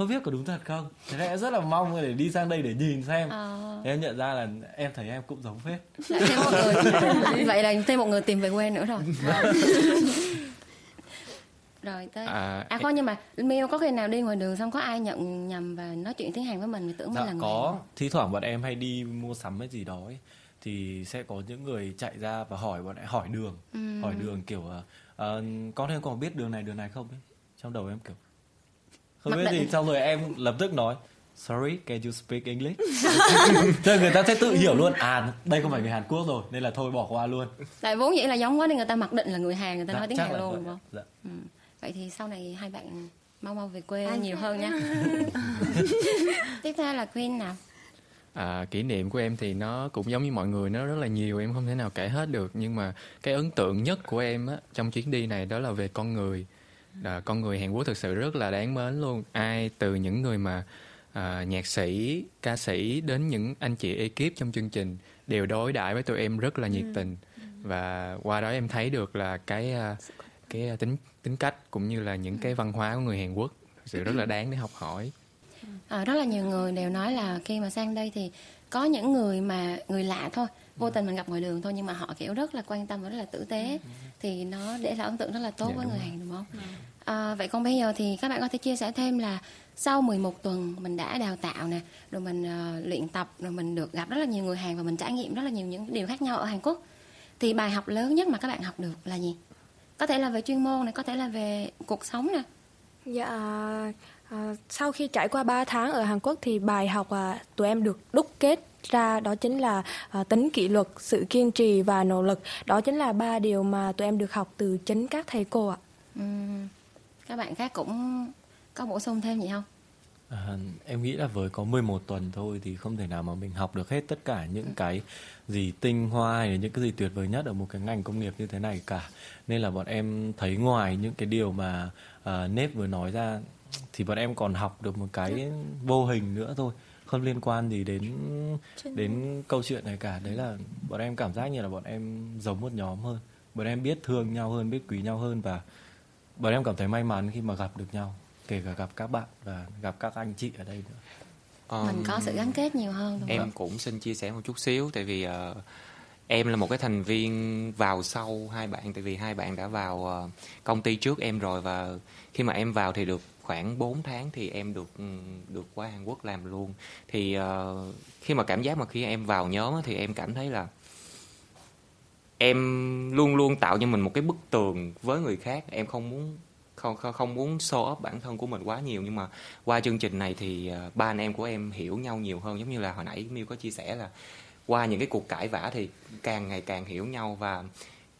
không 0.00 0.08
biết 0.08 0.22
có 0.24 0.30
đúng 0.30 0.44
thật 0.44 0.58
không? 0.64 0.88
Thế 1.10 1.18
này 1.18 1.38
rất 1.38 1.52
là 1.52 1.60
mong 1.60 2.02
để 2.02 2.12
đi 2.12 2.30
sang 2.30 2.48
đây 2.48 2.62
để 2.62 2.74
nhìn 2.74 3.02
xem. 3.02 3.28
À. 3.28 3.80
em 3.84 4.00
nhận 4.00 4.16
ra 4.16 4.34
là 4.34 4.48
em 4.76 4.90
thấy 4.94 5.08
em 5.08 5.22
cũng 5.26 5.42
giống 5.42 5.58
phết. 5.58 5.80
Thêm 6.08 6.38
một 6.44 6.50
người. 6.50 7.44
Vậy 7.46 7.62
là 7.62 7.74
thêm 7.86 7.98
một 7.98 8.06
người 8.06 8.20
tìm 8.20 8.40
về 8.40 8.50
quê 8.50 8.70
nữa 8.70 8.84
rồi. 8.84 9.02
Vâng. 9.22 9.54
rồi 11.82 12.08
tới. 12.14 12.26
À, 12.26 12.66
à 12.68 12.78
không 12.82 12.94
nhưng 12.94 13.06
mà 13.06 13.16
Miu 13.36 13.68
có 13.68 13.78
khi 13.78 13.90
nào 13.90 14.08
đi 14.08 14.20
ngoài 14.20 14.36
đường 14.36 14.56
xong 14.56 14.70
có 14.70 14.80
ai 14.80 15.00
nhận 15.00 15.48
nhầm 15.48 15.76
và 15.76 15.84
nói 15.84 16.14
chuyện 16.14 16.32
tiếng 16.32 16.44
Hàn 16.44 16.58
với 16.58 16.68
mình 16.68 16.94
tưởng 16.98 17.12
dạ, 17.14 17.20
mình 17.20 17.34
là 17.34 17.40
có. 17.40 17.72
Người... 17.72 17.82
thi 17.96 18.08
thoảng 18.08 18.32
bọn 18.32 18.42
em 18.42 18.62
hay 18.62 18.74
đi 18.74 19.04
mua 19.04 19.34
sắm 19.34 19.58
cái 19.58 19.68
gì 19.68 19.84
đó 19.84 20.02
ấy 20.04 20.18
thì 20.60 21.04
sẽ 21.04 21.22
có 21.22 21.42
những 21.48 21.64
người 21.64 21.94
chạy 21.98 22.18
ra 22.18 22.44
và 22.44 22.56
hỏi 22.56 22.82
bọn 22.82 22.96
em 22.96 23.06
hỏi 23.06 23.28
đường. 23.28 23.58
Ừ. 23.72 24.00
hỏi 24.00 24.14
đường 24.14 24.42
kiểu 24.42 24.60
uh, 24.60 24.74
con 25.74 25.90
em 25.90 26.02
còn 26.02 26.20
biết 26.20 26.36
đường 26.36 26.50
này 26.50 26.62
đường 26.62 26.76
này 26.76 26.88
không 26.88 27.08
ấy? 27.08 27.20
Trong 27.62 27.72
đầu 27.72 27.88
em 27.88 27.98
kiểu 27.98 28.16
không 29.18 29.30
Mặc 29.30 29.36
biết 29.36 29.50
gì. 29.50 29.68
Xong 29.72 29.86
rồi 29.86 29.96
em 29.96 30.34
lập 30.36 30.56
tức 30.58 30.72
nói 30.72 30.96
sorry 31.34 31.76
can 31.86 32.00
you 32.04 32.12
speak 32.12 32.44
english? 32.44 32.80
Cho 33.84 33.96
người 33.96 34.10
ta 34.14 34.22
sẽ 34.26 34.34
tự 34.34 34.54
hiểu 34.54 34.74
luôn 34.74 34.92
à 34.92 35.32
đây 35.44 35.62
không 35.62 35.70
phải 35.70 35.80
người 35.80 35.90
hàn 35.90 36.02
quốc 36.08 36.26
rồi 36.26 36.42
nên 36.50 36.62
là 36.62 36.70
thôi 36.70 36.90
bỏ 36.90 37.06
qua 37.08 37.26
luôn. 37.26 37.48
Tại 37.80 37.96
vốn 37.96 38.16
dĩ 38.16 38.22
là 38.22 38.34
giống 38.34 38.60
quá 38.60 38.66
nên 38.66 38.76
người 38.76 38.86
ta 38.86 38.96
mặc 38.96 39.12
định 39.12 39.28
là 39.28 39.38
người 39.38 39.54
hàn 39.54 39.76
người 39.76 39.86
ta 39.86 39.92
dạ, 39.92 39.98
nói 39.98 40.08
tiếng 40.08 40.18
hàn 40.18 40.38
luôn 40.38 40.54
đúng 40.54 40.64
không? 40.64 40.78
Dạ. 40.92 41.02
ừ. 41.24 41.30
vậy 41.80 41.92
thì 41.92 42.10
sau 42.10 42.28
này 42.28 42.56
hai 42.60 42.70
bạn 42.70 43.08
mau 43.42 43.54
mau 43.54 43.68
về 43.68 43.80
quê 43.80 44.04
Anh 44.04 44.22
nhiều 44.22 44.36
hơn 44.36 44.60
nha. 44.60 44.70
Tiếp 46.62 46.74
theo 46.76 46.94
là 46.94 47.04
queen 47.04 47.38
nào 47.38 47.56
à, 48.32 48.64
kỷ 48.70 48.82
niệm 48.82 49.10
của 49.10 49.18
em 49.18 49.36
thì 49.36 49.54
nó 49.54 49.88
cũng 49.88 50.10
giống 50.10 50.22
như 50.22 50.32
mọi 50.32 50.48
người 50.48 50.70
nó 50.70 50.86
rất 50.86 50.94
là 50.94 51.06
nhiều 51.06 51.38
em 51.38 51.54
không 51.54 51.66
thể 51.66 51.74
nào 51.74 51.90
kể 51.90 52.08
hết 52.08 52.26
được. 52.30 52.50
Nhưng 52.54 52.76
mà 52.76 52.94
cái 53.22 53.34
ấn 53.34 53.50
tượng 53.50 53.82
nhất 53.82 53.98
của 54.06 54.18
em 54.18 54.46
á 54.46 54.56
trong 54.74 54.90
chuyến 54.90 55.10
đi 55.10 55.26
này 55.26 55.46
đó 55.46 55.58
là 55.58 55.72
về 55.72 55.88
con 55.88 56.12
người. 56.12 56.46
Là 57.02 57.20
con 57.20 57.40
người 57.40 57.60
Hàn 57.60 57.72
Quốc 57.72 57.86
thực 57.86 57.96
sự 57.96 58.14
rất 58.14 58.36
là 58.36 58.50
đáng 58.50 58.74
mến 58.74 59.00
luôn. 59.00 59.22
Ai 59.32 59.70
từ 59.78 59.94
những 59.94 60.22
người 60.22 60.38
mà 60.38 60.64
à, 61.12 61.44
nhạc 61.44 61.66
sĩ 61.66 62.24
ca 62.42 62.56
sĩ 62.56 63.00
đến 63.00 63.28
những 63.28 63.54
anh 63.58 63.76
chị 63.76 63.96
ekip 63.96 64.36
trong 64.36 64.52
chương 64.52 64.70
trình 64.70 64.96
đều 65.26 65.46
đối 65.46 65.72
đãi 65.72 65.94
với 65.94 66.02
tụi 66.02 66.18
em 66.18 66.38
rất 66.38 66.58
là 66.58 66.68
nhiệt 66.68 66.82
ừ. 66.82 66.92
tình. 66.94 67.16
Và 67.62 68.16
qua 68.22 68.40
đó 68.40 68.50
em 68.50 68.68
thấy 68.68 68.90
được 68.90 69.16
là 69.16 69.36
cái 69.36 69.72
à, 69.72 69.96
cái 70.50 70.76
tính 70.76 70.96
tính 71.22 71.36
cách 71.36 71.70
cũng 71.70 71.88
như 71.88 72.00
là 72.00 72.16
những 72.16 72.38
cái 72.38 72.54
văn 72.54 72.72
hóa 72.72 72.94
của 72.94 73.00
người 73.00 73.18
Hàn 73.18 73.34
Quốc 73.34 73.52
thực 73.76 73.88
sự 73.88 74.04
rất 74.04 74.14
là 74.14 74.24
đáng 74.26 74.50
để 74.50 74.56
học 74.56 74.70
hỏi 74.74 75.12
à, 75.88 76.04
rất 76.04 76.14
là 76.14 76.24
nhiều 76.24 76.44
người 76.44 76.72
đều 76.72 76.90
nói 76.90 77.12
là 77.12 77.38
khi 77.44 77.60
mà 77.60 77.70
sang 77.70 77.94
đây 77.94 78.12
thì 78.14 78.30
có 78.70 78.84
những 78.84 79.12
người 79.12 79.40
mà 79.40 79.76
người 79.88 80.04
lạ 80.04 80.30
thôi 80.32 80.46
vô 80.76 80.90
tình 80.90 81.06
mình 81.06 81.16
gặp 81.16 81.28
ngoài 81.28 81.40
đường 81.40 81.62
thôi 81.62 81.72
nhưng 81.72 81.86
mà 81.86 81.92
họ 81.92 82.14
kiểu 82.18 82.34
rất 82.34 82.54
là 82.54 82.62
quan 82.66 82.86
tâm 82.86 83.02
và 83.02 83.08
rất 83.08 83.16
là 83.16 83.24
tử 83.24 83.44
tế 83.44 83.78
thì 84.20 84.44
nó 84.44 84.78
để 84.78 84.94
lại 84.94 85.06
ấn 85.06 85.16
tượng 85.16 85.32
rất 85.32 85.40
là 85.40 85.50
tốt 85.50 85.68
dạ, 85.68 85.76
với 85.76 85.86
người 85.86 85.98
Hàn 85.98 86.20
đúng 86.20 86.30
không? 86.30 86.44
À, 87.04 87.34
vậy 87.34 87.48
còn 87.48 87.62
bây 87.62 87.76
giờ 87.76 87.92
thì 87.96 88.16
các 88.20 88.28
bạn 88.28 88.40
có 88.40 88.48
thể 88.48 88.58
chia 88.58 88.76
sẻ 88.76 88.92
thêm 88.92 89.18
là 89.18 89.38
sau 89.76 90.02
11 90.02 90.42
tuần 90.42 90.76
mình 90.80 90.96
đã 90.96 91.18
đào 91.18 91.36
tạo 91.36 91.68
nè, 91.68 91.80
rồi 92.10 92.20
mình 92.20 92.42
uh, 92.42 92.86
luyện 92.86 93.08
tập, 93.08 93.32
rồi 93.38 93.50
mình 93.50 93.74
được 93.74 93.92
gặp 93.92 94.08
rất 94.08 94.16
là 94.16 94.24
nhiều 94.24 94.44
người 94.44 94.56
Hàn 94.56 94.76
và 94.76 94.82
mình 94.82 94.96
trải 94.96 95.12
nghiệm 95.12 95.34
rất 95.34 95.42
là 95.42 95.50
nhiều 95.50 95.66
những 95.66 95.92
điều 95.92 96.06
khác 96.06 96.22
nhau 96.22 96.38
ở 96.38 96.44
Hàn 96.44 96.60
Quốc. 96.60 96.82
Thì 97.40 97.52
bài 97.52 97.70
học 97.70 97.88
lớn 97.88 98.14
nhất 98.14 98.28
mà 98.28 98.38
các 98.38 98.48
bạn 98.48 98.62
học 98.62 98.80
được 98.80 98.94
là 99.04 99.16
gì? 99.16 99.36
Có 99.98 100.06
thể 100.06 100.18
là 100.18 100.30
về 100.30 100.40
chuyên 100.40 100.64
môn 100.64 100.84
này, 100.84 100.92
có 100.92 101.02
thể 101.02 101.16
là 101.16 101.28
về 101.28 101.70
cuộc 101.86 102.04
sống 102.04 102.28
nè. 102.32 102.42
Dạ, 103.04 103.28
à, 104.30 104.54
sau 104.68 104.92
khi 104.92 105.08
trải 105.08 105.28
qua 105.28 105.42
3 105.42 105.64
tháng 105.64 105.92
ở 105.92 106.02
Hàn 106.02 106.20
Quốc 106.20 106.38
thì 106.42 106.58
bài 106.58 106.88
học 106.88 107.10
à, 107.10 107.40
tụi 107.56 107.68
em 107.68 107.82
được 107.82 107.98
đúc 108.12 108.30
kết 108.38 108.60
ra 108.88 109.20
đó 109.20 109.34
chính 109.34 109.58
là 109.58 109.82
uh, 110.20 110.28
tính 110.28 110.48
kỷ 110.52 110.68
luật, 110.68 110.88
sự 110.98 111.24
kiên 111.30 111.52
trì 111.52 111.82
và 111.82 112.04
nỗ 112.04 112.22
lực. 112.22 112.40
Đó 112.66 112.80
chính 112.80 112.96
là 112.96 113.12
ba 113.12 113.38
điều 113.38 113.62
mà 113.62 113.92
tụi 113.92 114.08
em 114.08 114.18
được 114.18 114.32
học 114.32 114.54
từ 114.56 114.78
chính 114.86 115.08
các 115.08 115.26
thầy 115.26 115.44
cô 115.44 115.68
ạ. 115.68 115.76
Ừ. 116.14 116.22
Các 117.28 117.36
bạn 117.36 117.54
khác 117.54 117.72
cũng 117.72 118.26
có 118.74 118.86
bổ 118.86 119.00
sung 119.00 119.20
thêm 119.20 119.40
gì 119.40 119.48
không? 119.48 119.62
À, 120.28 120.56
em 120.86 121.02
nghĩ 121.02 121.12
là 121.12 121.26
với 121.26 121.50
có 121.50 121.64
11 121.64 122.02
tuần 122.06 122.30
thôi 122.32 122.60
thì 122.64 122.76
không 122.76 122.96
thể 122.96 123.06
nào 123.06 123.22
mà 123.22 123.34
mình 123.34 123.50
học 123.50 123.76
được 123.76 123.88
hết 123.88 124.04
tất 124.08 124.24
cả 124.24 124.46
những 124.46 124.64
ừ. 124.64 124.72
cái 124.76 125.02
gì 125.48 125.72
tinh 125.80 126.10
hoa 126.10 126.38
hay 126.38 126.50
là 126.50 126.56
những 126.56 126.72
cái 126.72 126.84
gì 126.84 126.90
tuyệt 126.90 127.10
vời 127.14 127.28
nhất 127.28 127.46
ở 127.46 127.52
một 127.52 127.66
cái 127.70 127.80
ngành 127.80 128.02
công 128.02 128.20
nghiệp 128.20 128.34
như 128.38 128.46
thế 128.46 128.58
này 128.58 128.82
cả. 128.86 129.08
Nên 129.48 129.60
là 129.60 129.70
bọn 129.70 129.86
em 129.86 130.32
thấy 130.36 130.56
ngoài 130.56 130.96
những 130.96 131.14
cái 131.14 131.26
điều 131.26 131.52
mà 131.52 131.90
uh, 132.22 132.50
Nếp 132.50 132.74
vừa 132.74 132.86
nói 132.86 133.10
ra 133.10 133.40
thì 133.92 134.04
bọn 134.04 134.18
em 134.18 134.34
còn 134.34 134.54
học 134.54 134.82
được 134.82 134.98
một 134.98 135.06
cái 135.12 135.52
vô 135.82 136.06
hình 136.06 136.34
nữa 136.34 136.54
thôi. 136.56 136.72
Không 137.06 137.22
liên 137.22 137.40
quan 137.40 137.68
gì 137.68 137.84
đến 137.84 138.12
đến 138.94 139.42
câu 139.48 139.62
chuyện 139.62 139.84
này 139.84 139.96
cả. 140.00 140.20
Đấy 140.24 140.34
là 140.34 140.56
bọn 140.88 141.00
em 141.00 141.16
cảm 141.16 141.32
giác 141.32 141.46
như 141.46 141.62
là 141.62 141.68
bọn 141.68 141.84
em 141.84 142.30
giống 142.40 142.60
một 142.60 142.72
nhóm 142.72 142.98
hơn. 142.98 143.18
Bọn 143.54 143.66
em 143.66 143.82
biết 143.82 143.98
thương 144.02 144.32
nhau 144.32 144.50
hơn 144.50 144.70
biết 144.70 144.82
quý 144.88 145.02
nhau 145.02 145.18
hơn 145.18 145.40
và 145.40 145.60
bọn 146.36 146.52
em 146.52 146.64
cảm 146.64 146.76
thấy 146.76 146.88
may 146.88 147.04
mắn 147.04 147.30
khi 147.30 147.40
mà 147.40 147.54
gặp 147.54 147.76
được 147.76 147.86
nhau 147.92 148.14
kể 148.48 148.62
cả 148.64 148.72
gặp 148.72 148.90
các 148.96 149.06
bạn 149.06 149.24
và 149.44 149.66
gặp 149.82 149.96
các 150.00 150.14
anh 150.14 150.34
chị 150.36 150.52
ở 150.58 150.64
đây 150.64 150.76
nữa. 150.76 150.98
Um, 151.68 151.86
mình 151.86 152.04
có 152.06 152.20
sự 152.22 152.32
gắn 152.32 152.52
kết 152.52 152.74
nhiều 152.74 152.92
hơn 152.92 153.18
đúng 153.20 153.28
em 153.28 153.40
không? 153.40 153.50
cũng 153.54 153.78
xin 153.78 153.98
chia 153.98 154.14
sẻ 154.14 154.30
một 154.30 154.40
chút 154.44 154.58
xíu 154.58 154.90
tại 154.90 155.04
vì 155.04 155.26
uh, 155.26 155.56
em 156.26 156.48
là 156.48 156.56
một 156.56 156.70
cái 156.70 156.78
thành 156.78 157.02
viên 157.02 157.72
vào 157.76 158.02
sau 158.02 158.48
hai 158.52 158.66
bạn 158.66 158.92
tại 158.92 159.02
vì 159.02 159.16
hai 159.16 159.34
bạn 159.34 159.56
đã 159.56 159.66
vào 159.66 160.24
uh, 160.26 160.30
công 160.64 160.82
ty 160.82 160.96
trước 160.96 161.18
em 161.18 161.38
rồi 161.38 161.60
và 161.60 161.88
khi 162.34 162.44
mà 162.44 162.52
em 162.52 162.72
vào 162.72 162.92
thì 162.92 163.04
được 163.04 163.20
khoảng 163.50 163.78
4 163.78 164.02
tháng 164.02 164.30
thì 164.32 164.50
em 164.50 164.74
được 164.74 164.88
ừ, 164.98 165.04
được 165.48 165.66
qua 165.74 165.88
Hàn 165.88 166.04
Quốc 166.04 166.24
làm 166.24 166.50
luôn. 166.50 166.74
Thì 167.08 167.38
uh, 167.38 167.42
khi 168.20 168.34
mà 168.34 168.44
cảm 168.44 168.62
giác 168.62 168.78
mà 168.78 168.86
khi 168.86 169.04
em 169.04 169.24
vào 169.24 169.48
nhóm 169.48 169.74
thì 169.84 169.94
em 169.96 170.14
cảm 170.14 170.34
thấy 170.34 170.50
là 170.50 170.68
em 172.38 172.56
luôn 173.12 173.36
luôn 173.36 173.56
tạo 173.56 173.78
cho 173.78 173.86
mình 173.86 174.00
một 174.00 174.14
cái 174.14 174.22
bức 174.22 174.36
tường 174.50 174.92
với 175.02 175.20
người 175.20 175.36
khác. 175.36 175.64
Em 175.70 175.86
không 175.86 176.10
muốn 176.10 176.36
không 176.74 176.96
không, 176.96 177.12
không 177.12 177.34
muốn 177.34 177.58
show 177.58 177.92
up 177.92 178.00
bản 178.00 178.20
thân 178.20 178.38
của 178.38 178.46
mình 178.46 178.62
quá 178.62 178.80
nhiều. 178.80 179.02
Nhưng 179.02 179.16
mà 179.16 179.28
qua 179.64 179.80
chương 179.80 179.98
trình 179.98 180.18
này 180.18 180.34
thì 180.38 180.72
uh, 180.86 180.96
ba 180.96 181.10
anh 181.10 181.18
em 181.18 181.32
của 181.32 181.44
em 181.44 181.70
hiểu 181.70 181.98
nhau 181.98 182.18
nhiều 182.18 182.40
hơn. 182.40 182.58
Giống 182.58 182.70
như 182.70 182.80
là 182.80 182.92
hồi 182.92 183.04
nãy 183.04 183.26
Miu 183.30 183.46
có 183.46 183.56
chia 183.56 183.70
sẻ 183.70 183.94
là 183.94 184.10
qua 184.66 184.86
những 184.86 184.98
cái 185.00 185.08
cuộc 185.08 185.28
cãi 185.28 185.48
vã 185.48 185.70
thì 185.74 185.88
càng 186.22 186.48
ngày 186.48 186.60
càng 186.60 186.84
hiểu 186.84 187.06
nhau. 187.06 187.36
Và 187.40 187.64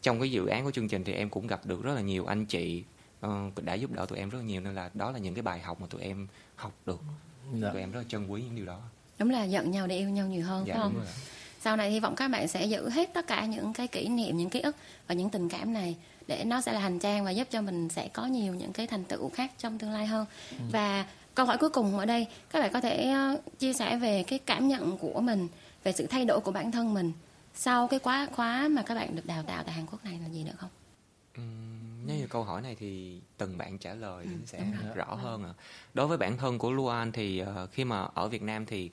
trong 0.01 0.19
cái 0.19 0.31
dự 0.31 0.45
án 0.45 0.63
của 0.63 0.71
chương 0.71 0.87
trình 0.87 1.03
thì 1.03 1.13
em 1.13 1.29
cũng 1.29 1.47
gặp 1.47 1.65
được 1.65 1.83
rất 1.83 1.93
là 1.95 2.01
nhiều 2.01 2.25
anh 2.25 2.45
chị 2.45 2.83
uh, 3.25 3.63
đã 3.63 3.73
giúp 3.73 3.91
đỡ 3.91 4.05
tụi 4.05 4.19
em 4.19 4.29
rất 4.29 4.37
là 4.39 4.45
nhiều 4.45 4.61
nên 4.61 4.75
là 4.75 4.89
đó 4.93 5.11
là 5.11 5.19
những 5.19 5.33
cái 5.33 5.41
bài 5.41 5.59
học 5.59 5.81
mà 5.81 5.87
tụi 5.87 6.01
em 6.01 6.27
học 6.55 6.73
được 6.85 6.99
dạ. 7.53 7.69
tụi 7.71 7.81
em 7.81 7.91
rất 7.91 7.99
là 7.99 8.05
trân 8.09 8.27
quý 8.27 8.41
những 8.41 8.55
điều 8.55 8.65
đó 8.65 8.79
đúng 9.19 9.29
là 9.29 9.43
giận 9.43 9.71
nhau 9.71 9.87
để 9.87 9.97
yêu 9.97 10.09
nhau 10.09 10.27
nhiều 10.27 10.45
hơn 10.45 10.63
dạ, 10.67 10.73
phải 10.73 10.83
không 10.83 11.05
sau 11.61 11.75
này 11.75 11.91
hy 11.91 11.99
vọng 11.99 12.15
các 12.15 12.27
bạn 12.27 12.47
sẽ 12.47 12.65
giữ 12.65 12.89
hết 12.89 13.13
tất 13.13 13.27
cả 13.27 13.45
những 13.45 13.73
cái 13.73 13.87
kỷ 13.87 14.07
niệm 14.07 14.37
những 14.37 14.49
ký 14.49 14.59
ức 14.59 14.75
và 15.07 15.15
những 15.15 15.29
tình 15.29 15.49
cảm 15.49 15.73
này 15.73 15.95
để 16.27 16.43
nó 16.43 16.61
sẽ 16.61 16.73
là 16.73 16.79
hành 16.79 16.99
trang 16.99 17.25
và 17.25 17.31
giúp 17.31 17.47
cho 17.51 17.61
mình 17.61 17.89
sẽ 17.89 18.07
có 18.07 18.25
nhiều 18.25 18.53
những 18.53 18.73
cái 18.73 18.87
thành 18.87 19.03
tựu 19.03 19.29
khác 19.29 19.51
trong 19.57 19.77
tương 19.77 19.91
lai 19.91 20.07
hơn 20.07 20.25
ừ. 20.51 20.57
và 20.71 21.05
câu 21.35 21.45
hỏi 21.45 21.57
cuối 21.57 21.69
cùng 21.69 21.99
ở 21.99 22.05
đây 22.05 22.27
các 22.49 22.59
bạn 22.59 22.73
có 22.73 22.81
thể 22.81 23.11
ờ, 23.11 23.37
chia 23.59 23.73
sẻ 23.73 23.97
về 23.97 24.23
cái 24.23 24.39
cảm 24.39 24.67
nhận 24.67 24.97
của 24.97 25.21
mình 25.21 25.47
về 25.83 25.91
sự 25.91 26.07
thay 26.07 26.25
đổi 26.25 26.39
của 26.39 26.51
bản 26.51 26.71
thân 26.71 26.93
mình 26.93 27.11
sau 27.55 27.87
cái 27.87 27.99
khóa 27.99 28.27
khóa 28.35 28.67
mà 28.67 28.81
các 28.81 28.95
bạn 28.95 29.15
được 29.15 29.25
đào 29.25 29.43
tạo 29.43 29.63
tại 29.63 29.75
Hàn 29.75 29.85
Quốc 29.85 30.05
này 30.05 30.19
là 30.23 30.29
gì 30.29 30.43
nữa 30.43 30.53
không? 30.57 30.69
Uhm, 31.41 31.70
nếu 32.05 32.17
như 32.17 32.27
câu 32.27 32.43
hỏi 32.43 32.61
này 32.61 32.75
thì 32.79 33.21
từng 33.37 33.57
bạn 33.57 33.77
trả 33.77 33.93
lời 33.93 34.25
ừ, 34.25 34.31
sẽ 34.45 34.65
rõ 34.95 35.15
hơn 35.15 35.43
à. 35.43 35.53
Đối 35.93 36.07
với 36.07 36.17
bản 36.17 36.37
thân 36.37 36.57
của 36.57 36.71
Luan 36.71 37.11
thì 37.11 37.43
uh, 37.43 37.71
khi 37.71 37.83
mà 37.83 38.07
ở 38.13 38.27
Việt 38.27 38.41
Nam 38.41 38.65
thì 38.65 38.89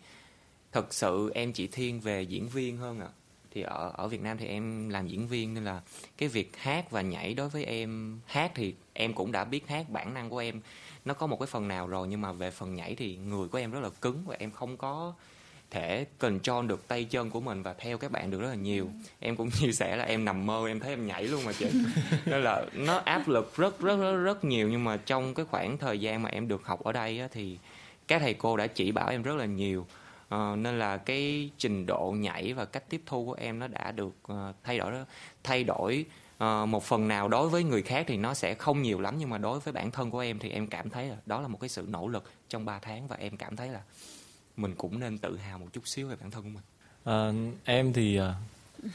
thật 0.72 0.94
sự 0.94 1.30
em 1.34 1.52
chỉ 1.52 1.66
thiên 1.66 2.00
về 2.00 2.22
diễn 2.22 2.48
viên 2.48 2.76
hơn 2.76 3.00
ạ. 3.00 3.06
À. 3.06 3.16
Thì 3.50 3.62
ở 3.62 3.92
ở 3.96 4.08
Việt 4.08 4.22
Nam 4.22 4.38
thì 4.38 4.46
em 4.46 4.88
làm 4.88 5.08
diễn 5.08 5.28
viên 5.28 5.54
nên 5.54 5.64
là 5.64 5.82
cái 6.16 6.28
việc 6.28 6.56
hát 6.56 6.90
và 6.90 7.02
nhảy 7.02 7.34
đối 7.34 7.48
với 7.48 7.64
em 7.64 8.20
hát 8.26 8.52
thì 8.54 8.74
em 8.92 9.14
cũng 9.14 9.32
đã 9.32 9.44
biết 9.44 9.68
hát 9.68 9.90
bản 9.90 10.14
năng 10.14 10.30
của 10.30 10.38
em 10.38 10.60
nó 11.04 11.14
có 11.14 11.26
một 11.26 11.36
cái 11.40 11.46
phần 11.46 11.68
nào 11.68 11.86
rồi 11.86 12.08
nhưng 12.08 12.20
mà 12.20 12.32
về 12.32 12.50
phần 12.50 12.74
nhảy 12.74 12.94
thì 12.94 13.16
người 13.16 13.48
của 13.48 13.58
em 13.58 13.70
rất 13.70 13.80
là 13.80 13.90
cứng 14.00 14.22
và 14.26 14.36
em 14.38 14.50
không 14.50 14.76
có 14.76 15.14
thể 15.70 16.06
control 16.18 16.66
được 16.66 16.88
tay 16.88 17.04
chân 17.04 17.30
của 17.30 17.40
mình 17.40 17.62
và 17.62 17.72
theo 17.72 17.98
các 17.98 18.10
bạn 18.10 18.30
được 18.30 18.40
rất 18.40 18.48
là 18.48 18.54
nhiều. 18.54 18.84
Ừ. 18.84 18.90
em 19.20 19.36
cũng 19.36 19.50
chia 19.60 19.72
sẻ 19.72 19.96
là 19.96 20.04
em 20.04 20.24
nằm 20.24 20.46
mơ 20.46 20.64
em 20.66 20.80
thấy 20.80 20.90
em 20.90 21.06
nhảy 21.06 21.24
luôn 21.24 21.44
mà 21.44 21.52
chị. 21.52 21.66
Nên 22.26 22.42
là 22.42 22.64
nó 22.74 22.96
áp 22.96 23.28
lực 23.28 23.56
rất 23.56 23.80
rất 23.80 23.96
rất 23.96 24.16
rất 24.16 24.44
nhiều. 24.44 24.68
Nhưng 24.68 24.84
mà 24.84 24.96
trong 24.96 25.34
cái 25.34 25.46
khoảng 25.50 25.78
thời 25.78 26.00
gian 26.00 26.22
mà 26.22 26.28
em 26.28 26.48
được 26.48 26.66
học 26.66 26.84
ở 26.84 26.92
đây 26.92 27.20
á, 27.20 27.28
thì 27.32 27.58
các 28.08 28.20
thầy 28.20 28.34
cô 28.34 28.56
đã 28.56 28.66
chỉ 28.66 28.92
bảo 28.92 29.08
em 29.08 29.22
rất 29.22 29.36
là 29.36 29.44
nhiều. 29.44 29.86
Uh, 30.34 30.58
nên 30.58 30.78
là 30.78 30.96
cái 30.96 31.50
trình 31.58 31.86
độ 31.86 32.14
nhảy 32.18 32.52
và 32.52 32.64
cách 32.64 32.84
tiếp 32.90 33.02
thu 33.06 33.26
của 33.26 33.32
em 33.32 33.58
nó 33.58 33.66
đã 33.66 33.92
được 33.92 34.14
uh, 34.32 34.38
thay 34.64 34.78
đổi 34.78 34.92
thay 35.44 35.64
đổi 35.64 36.04
uh, 36.44 36.68
một 36.68 36.84
phần 36.84 37.08
nào. 37.08 37.28
Đối 37.28 37.48
với 37.48 37.64
người 37.64 37.82
khác 37.82 38.04
thì 38.08 38.16
nó 38.16 38.34
sẽ 38.34 38.54
không 38.54 38.82
nhiều 38.82 39.00
lắm 39.00 39.14
nhưng 39.18 39.30
mà 39.30 39.38
đối 39.38 39.60
với 39.60 39.72
bản 39.72 39.90
thân 39.90 40.10
của 40.10 40.18
em 40.18 40.38
thì 40.38 40.50
em 40.50 40.66
cảm 40.66 40.90
thấy 40.90 41.06
là 41.06 41.16
đó 41.26 41.40
là 41.40 41.48
một 41.48 41.60
cái 41.60 41.68
sự 41.68 41.84
nỗ 41.88 42.08
lực 42.08 42.24
trong 42.48 42.64
3 42.64 42.78
tháng 42.78 43.08
và 43.08 43.16
em 43.20 43.36
cảm 43.36 43.56
thấy 43.56 43.68
là 43.68 43.80
mình 44.58 44.74
cũng 44.76 45.00
nên 45.00 45.18
tự 45.18 45.36
hào 45.36 45.58
một 45.58 45.66
chút 45.72 45.88
xíu 45.88 46.08
về 46.08 46.16
bản 46.20 46.30
thân 46.30 46.42
của 46.42 46.48
mình. 46.48 46.64
À, 47.04 47.32
em 47.64 47.92
thì 47.92 48.20
uh, 48.20 48.90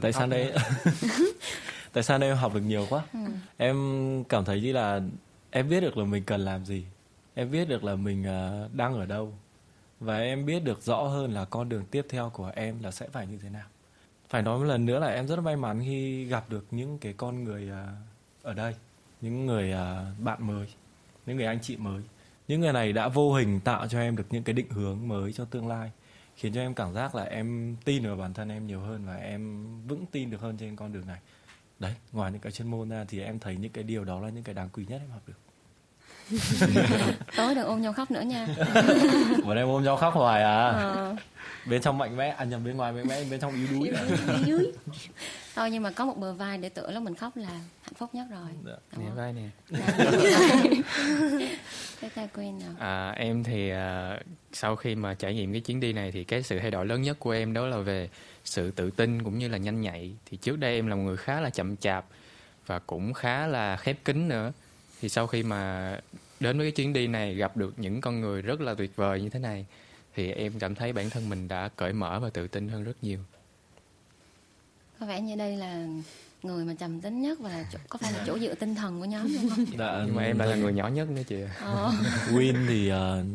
tại 0.00 0.12
sao 0.12 0.26
đây? 0.26 0.52
Tại 1.92 2.02
sao 2.02 2.18
đây 2.18 2.30
em 2.30 2.36
học 2.36 2.54
được 2.54 2.60
nhiều 2.60 2.86
quá? 2.90 3.02
Ừ. 3.12 3.18
em 3.56 4.24
cảm 4.24 4.44
thấy 4.44 4.60
như 4.60 4.72
là 4.72 5.00
em 5.50 5.68
biết 5.68 5.80
được 5.80 5.96
là 5.96 6.04
mình 6.04 6.24
cần 6.24 6.40
làm 6.40 6.64
gì. 6.64 6.84
Em 7.34 7.50
biết 7.50 7.68
được 7.68 7.84
là 7.84 7.94
mình 7.94 8.22
uh, 8.22 8.74
đang 8.74 8.94
ở 8.94 9.06
đâu. 9.06 9.32
Và 10.00 10.18
em 10.18 10.46
biết 10.46 10.64
được 10.64 10.82
rõ 10.82 11.02
hơn 11.02 11.32
là 11.32 11.44
con 11.44 11.68
đường 11.68 11.84
tiếp 11.90 12.06
theo 12.08 12.30
của 12.30 12.52
em 12.54 12.82
là 12.82 12.90
sẽ 12.90 13.08
phải 13.08 13.26
như 13.26 13.38
thế 13.42 13.48
nào. 13.48 13.66
Phải 14.28 14.42
nói 14.42 14.58
một 14.58 14.64
lần 14.64 14.86
nữa 14.86 14.98
là 14.98 15.06
em 15.06 15.28
rất 15.28 15.40
may 15.40 15.56
mắn 15.56 15.80
khi 15.84 16.24
gặp 16.24 16.50
được 16.50 16.66
những 16.70 16.98
cái 16.98 17.12
con 17.12 17.44
người 17.44 17.70
uh, 17.70 18.46
ở 18.46 18.54
đây. 18.54 18.74
Những 19.20 19.46
người 19.46 19.72
uh, 19.72 20.20
bạn 20.24 20.46
mới. 20.46 20.66
Những 21.26 21.36
người 21.36 21.46
anh 21.46 21.58
chị 21.62 21.76
mới 21.76 22.02
những 22.50 22.60
người 22.60 22.72
này 22.72 22.92
đã 22.92 23.08
vô 23.08 23.32
hình 23.34 23.60
tạo 23.60 23.88
cho 23.88 24.00
em 24.00 24.16
được 24.16 24.26
những 24.30 24.42
cái 24.42 24.52
định 24.52 24.70
hướng 24.70 25.08
mới 25.08 25.32
cho 25.32 25.44
tương 25.44 25.68
lai, 25.68 25.90
khiến 26.36 26.52
cho 26.52 26.60
em 26.60 26.74
cảm 26.74 26.94
giác 26.94 27.14
là 27.14 27.22
em 27.22 27.76
tin 27.84 28.06
vào 28.06 28.16
bản 28.16 28.34
thân 28.34 28.48
em 28.48 28.66
nhiều 28.66 28.80
hơn 28.80 29.06
và 29.06 29.16
em 29.16 29.66
vững 29.86 30.06
tin 30.06 30.30
được 30.30 30.40
hơn 30.40 30.56
trên 30.56 30.76
con 30.76 30.92
đường 30.92 31.06
này. 31.06 31.18
Đấy, 31.78 31.94
ngoài 32.12 32.32
những 32.32 32.40
cái 32.40 32.52
chuyên 32.52 32.70
môn 32.70 32.88
ra 32.88 33.04
thì 33.08 33.20
em 33.20 33.38
thấy 33.38 33.56
những 33.56 33.72
cái 33.72 33.84
điều 33.84 34.04
đó 34.04 34.20
là 34.20 34.28
những 34.28 34.44
cái 34.44 34.54
đáng 34.54 34.68
quý 34.72 34.84
nhất 34.88 35.00
em 35.00 35.10
học 35.10 35.22
được. 35.26 35.49
tối 37.36 37.54
đừng 37.54 37.64
ôm 37.64 37.82
nhau 37.82 37.92
khóc 37.92 38.10
nữa 38.10 38.20
nha. 38.20 38.46
Bọn 39.44 39.56
em 39.56 39.68
ôm 39.68 39.84
nhau 39.84 39.96
khóc 39.96 40.14
hoài 40.14 40.42
à? 40.42 40.68
Ờ. 40.68 41.16
bên 41.66 41.82
trong 41.82 41.98
mạnh 41.98 42.16
mẽ 42.16 42.28
à 42.28 42.44
nhầm 42.44 42.64
bên 42.64 42.76
ngoài 42.76 42.92
mạnh 42.92 43.08
mẽ 43.08 43.24
bên 43.30 43.40
trong 43.40 43.54
yếu 43.54 43.66
đuối. 43.70 43.92
Yếu 44.46 44.58
thôi 45.54 45.70
nhưng 45.70 45.82
mà 45.82 45.90
có 45.90 46.04
một 46.04 46.18
bờ 46.18 46.34
vai 46.34 46.58
để 46.58 46.68
tựa 46.68 46.90
lúc 46.90 47.02
mình 47.02 47.14
khóc 47.14 47.36
là 47.36 47.48
hạnh 47.82 47.94
phúc 47.96 48.10
nhất 48.12 48.26
rồi. 48.30 48.50
Dạ. 48.66 48.98
nè 48.98 49.06
vai 49.14 49.32
nè. 49.32 49.48
Cái 52.00 52.10
tay 52.14 52.28
quên 52.34 52.58
nào? 52.58 52.70
À, 52.78 53.10
em 53.10 53.44
thì 53.44 53.72
uh, 53.72 53.76
sau 54.52 54.76
khi 54.76 54.94
mà 54.94 55.14
trải 55.14 55.34
nghiệm 55.34 55.52
cái 55.52 55.60
chuyến 55.60 55.80
đi 55.80 55.92
này 55.92 56.12
thì 56.12 56.24
cái 56.24 56.42
sự 56.42 56.58
thay 56.58 56.70
đổi 56.70 56.86
lớn 56.86 57.02
nhất 57.02 57.16
của 57.18 57.30
em 57.30 57.52
đó 57.52 57.66
là 57.66 57.76
về 57.76 58.08
sự 58.44 58.70
tự 58.70 58.90
tin 58.90 59.22
cũng 59.22 59.38
như 59.38 59.48
là 59.48 59.58
nhanh 59.58 59.80
nhạy. 59.80 60.12
Thì 60.26 60.36
trước 60.36 60.58
đây 60.58 60.74
em 60.74 60.86
là 60.86 60.94
một 60.94 61.02
người 61.02 61.16
khá 61.16 61.40
là 61.40 61.50
chậm 61.50 61.76
chạp 61.76 62.04
và 62.66 62.78
cũng 62.78 63.12
khá 63.12 63.46
là 63.46 63.76
khép 63.76 63.96
kín 64.04 64.28
nữa 64.28 64.52
thì 65.00 65.08
sau 65.08 65.26
khi 65.26 65.42
mà 65.42 65.92
đến 66.40 66.58
với 66.58 66.66
cái 66.66 66.72
chuyến 66.72 66.92
đi 66.92 67.06
này 67.06 67.34
gặp 67.34 67.56
được 67.56 67.74
những 67.76 68.00
con 68.00 68.20
người 68.20 68.42
rất 68.42 68.60
là 68.60 68.74
tuyệt 68.74 68.96
vời 68.96 69.22
như 69.22 69.28
thế 69.28 69.40
này 69.40 69.66
thì 70.14 70.32
em 70.32 70.52
cảm 70.58 70.74
thấy 70.74 70.92
bản 70.92 71.10
thân 71.10 71.28
mình 71.28 71.48
đã 71.48 71.68
cởi 71.76 71.92
mở 71.92 72.20
và 72.20 72.30
tự 72.30 72.48
tin 72.48 72.68
hơn 72.68 72.84
rất 72.84 72.96
nhiều 73.02 73.18
có 75.00 75.06
vẻ 75.06 75.20
như 75.20 75.36
đây 75.36 75.56
là 75.56 75.86
người 76.42 76.64
mà 76.64 76.74
trầm 76.74 77.00
tính 77.00 77.22
nhất 77.22 77.38
và 77.40 77.50
là 77.50 77.64
chỗ, 77.72 77.78
có 77.88 77.98
phải 78.02 78.12
là 78.12 78.24
chỗ 78.26 78.38
dựa 78.38 78.54
tinh 78.54 78.74
thần 78.74 79.00
của 79.00 79.04
nhóm 79.04 79.28
đúng 79.34 79.50
không? 79.50 79.64
Dạ, 79.78 80.02
nhưng 80.06 80.14
mà 80.14 80.22
em 80.22 80.38
lại 80.38 80.48
là 80.48 80.56
người 80.56 80.72
nhỏ 80.72 80.88
nhất 80.88 81.10
nữa 81.10 81.22
chị. 81.26 81.36
Ờ. 81.60 81.92
Win 82.30 82.66
thì 82.68 82.92
uh, 82.92 83.26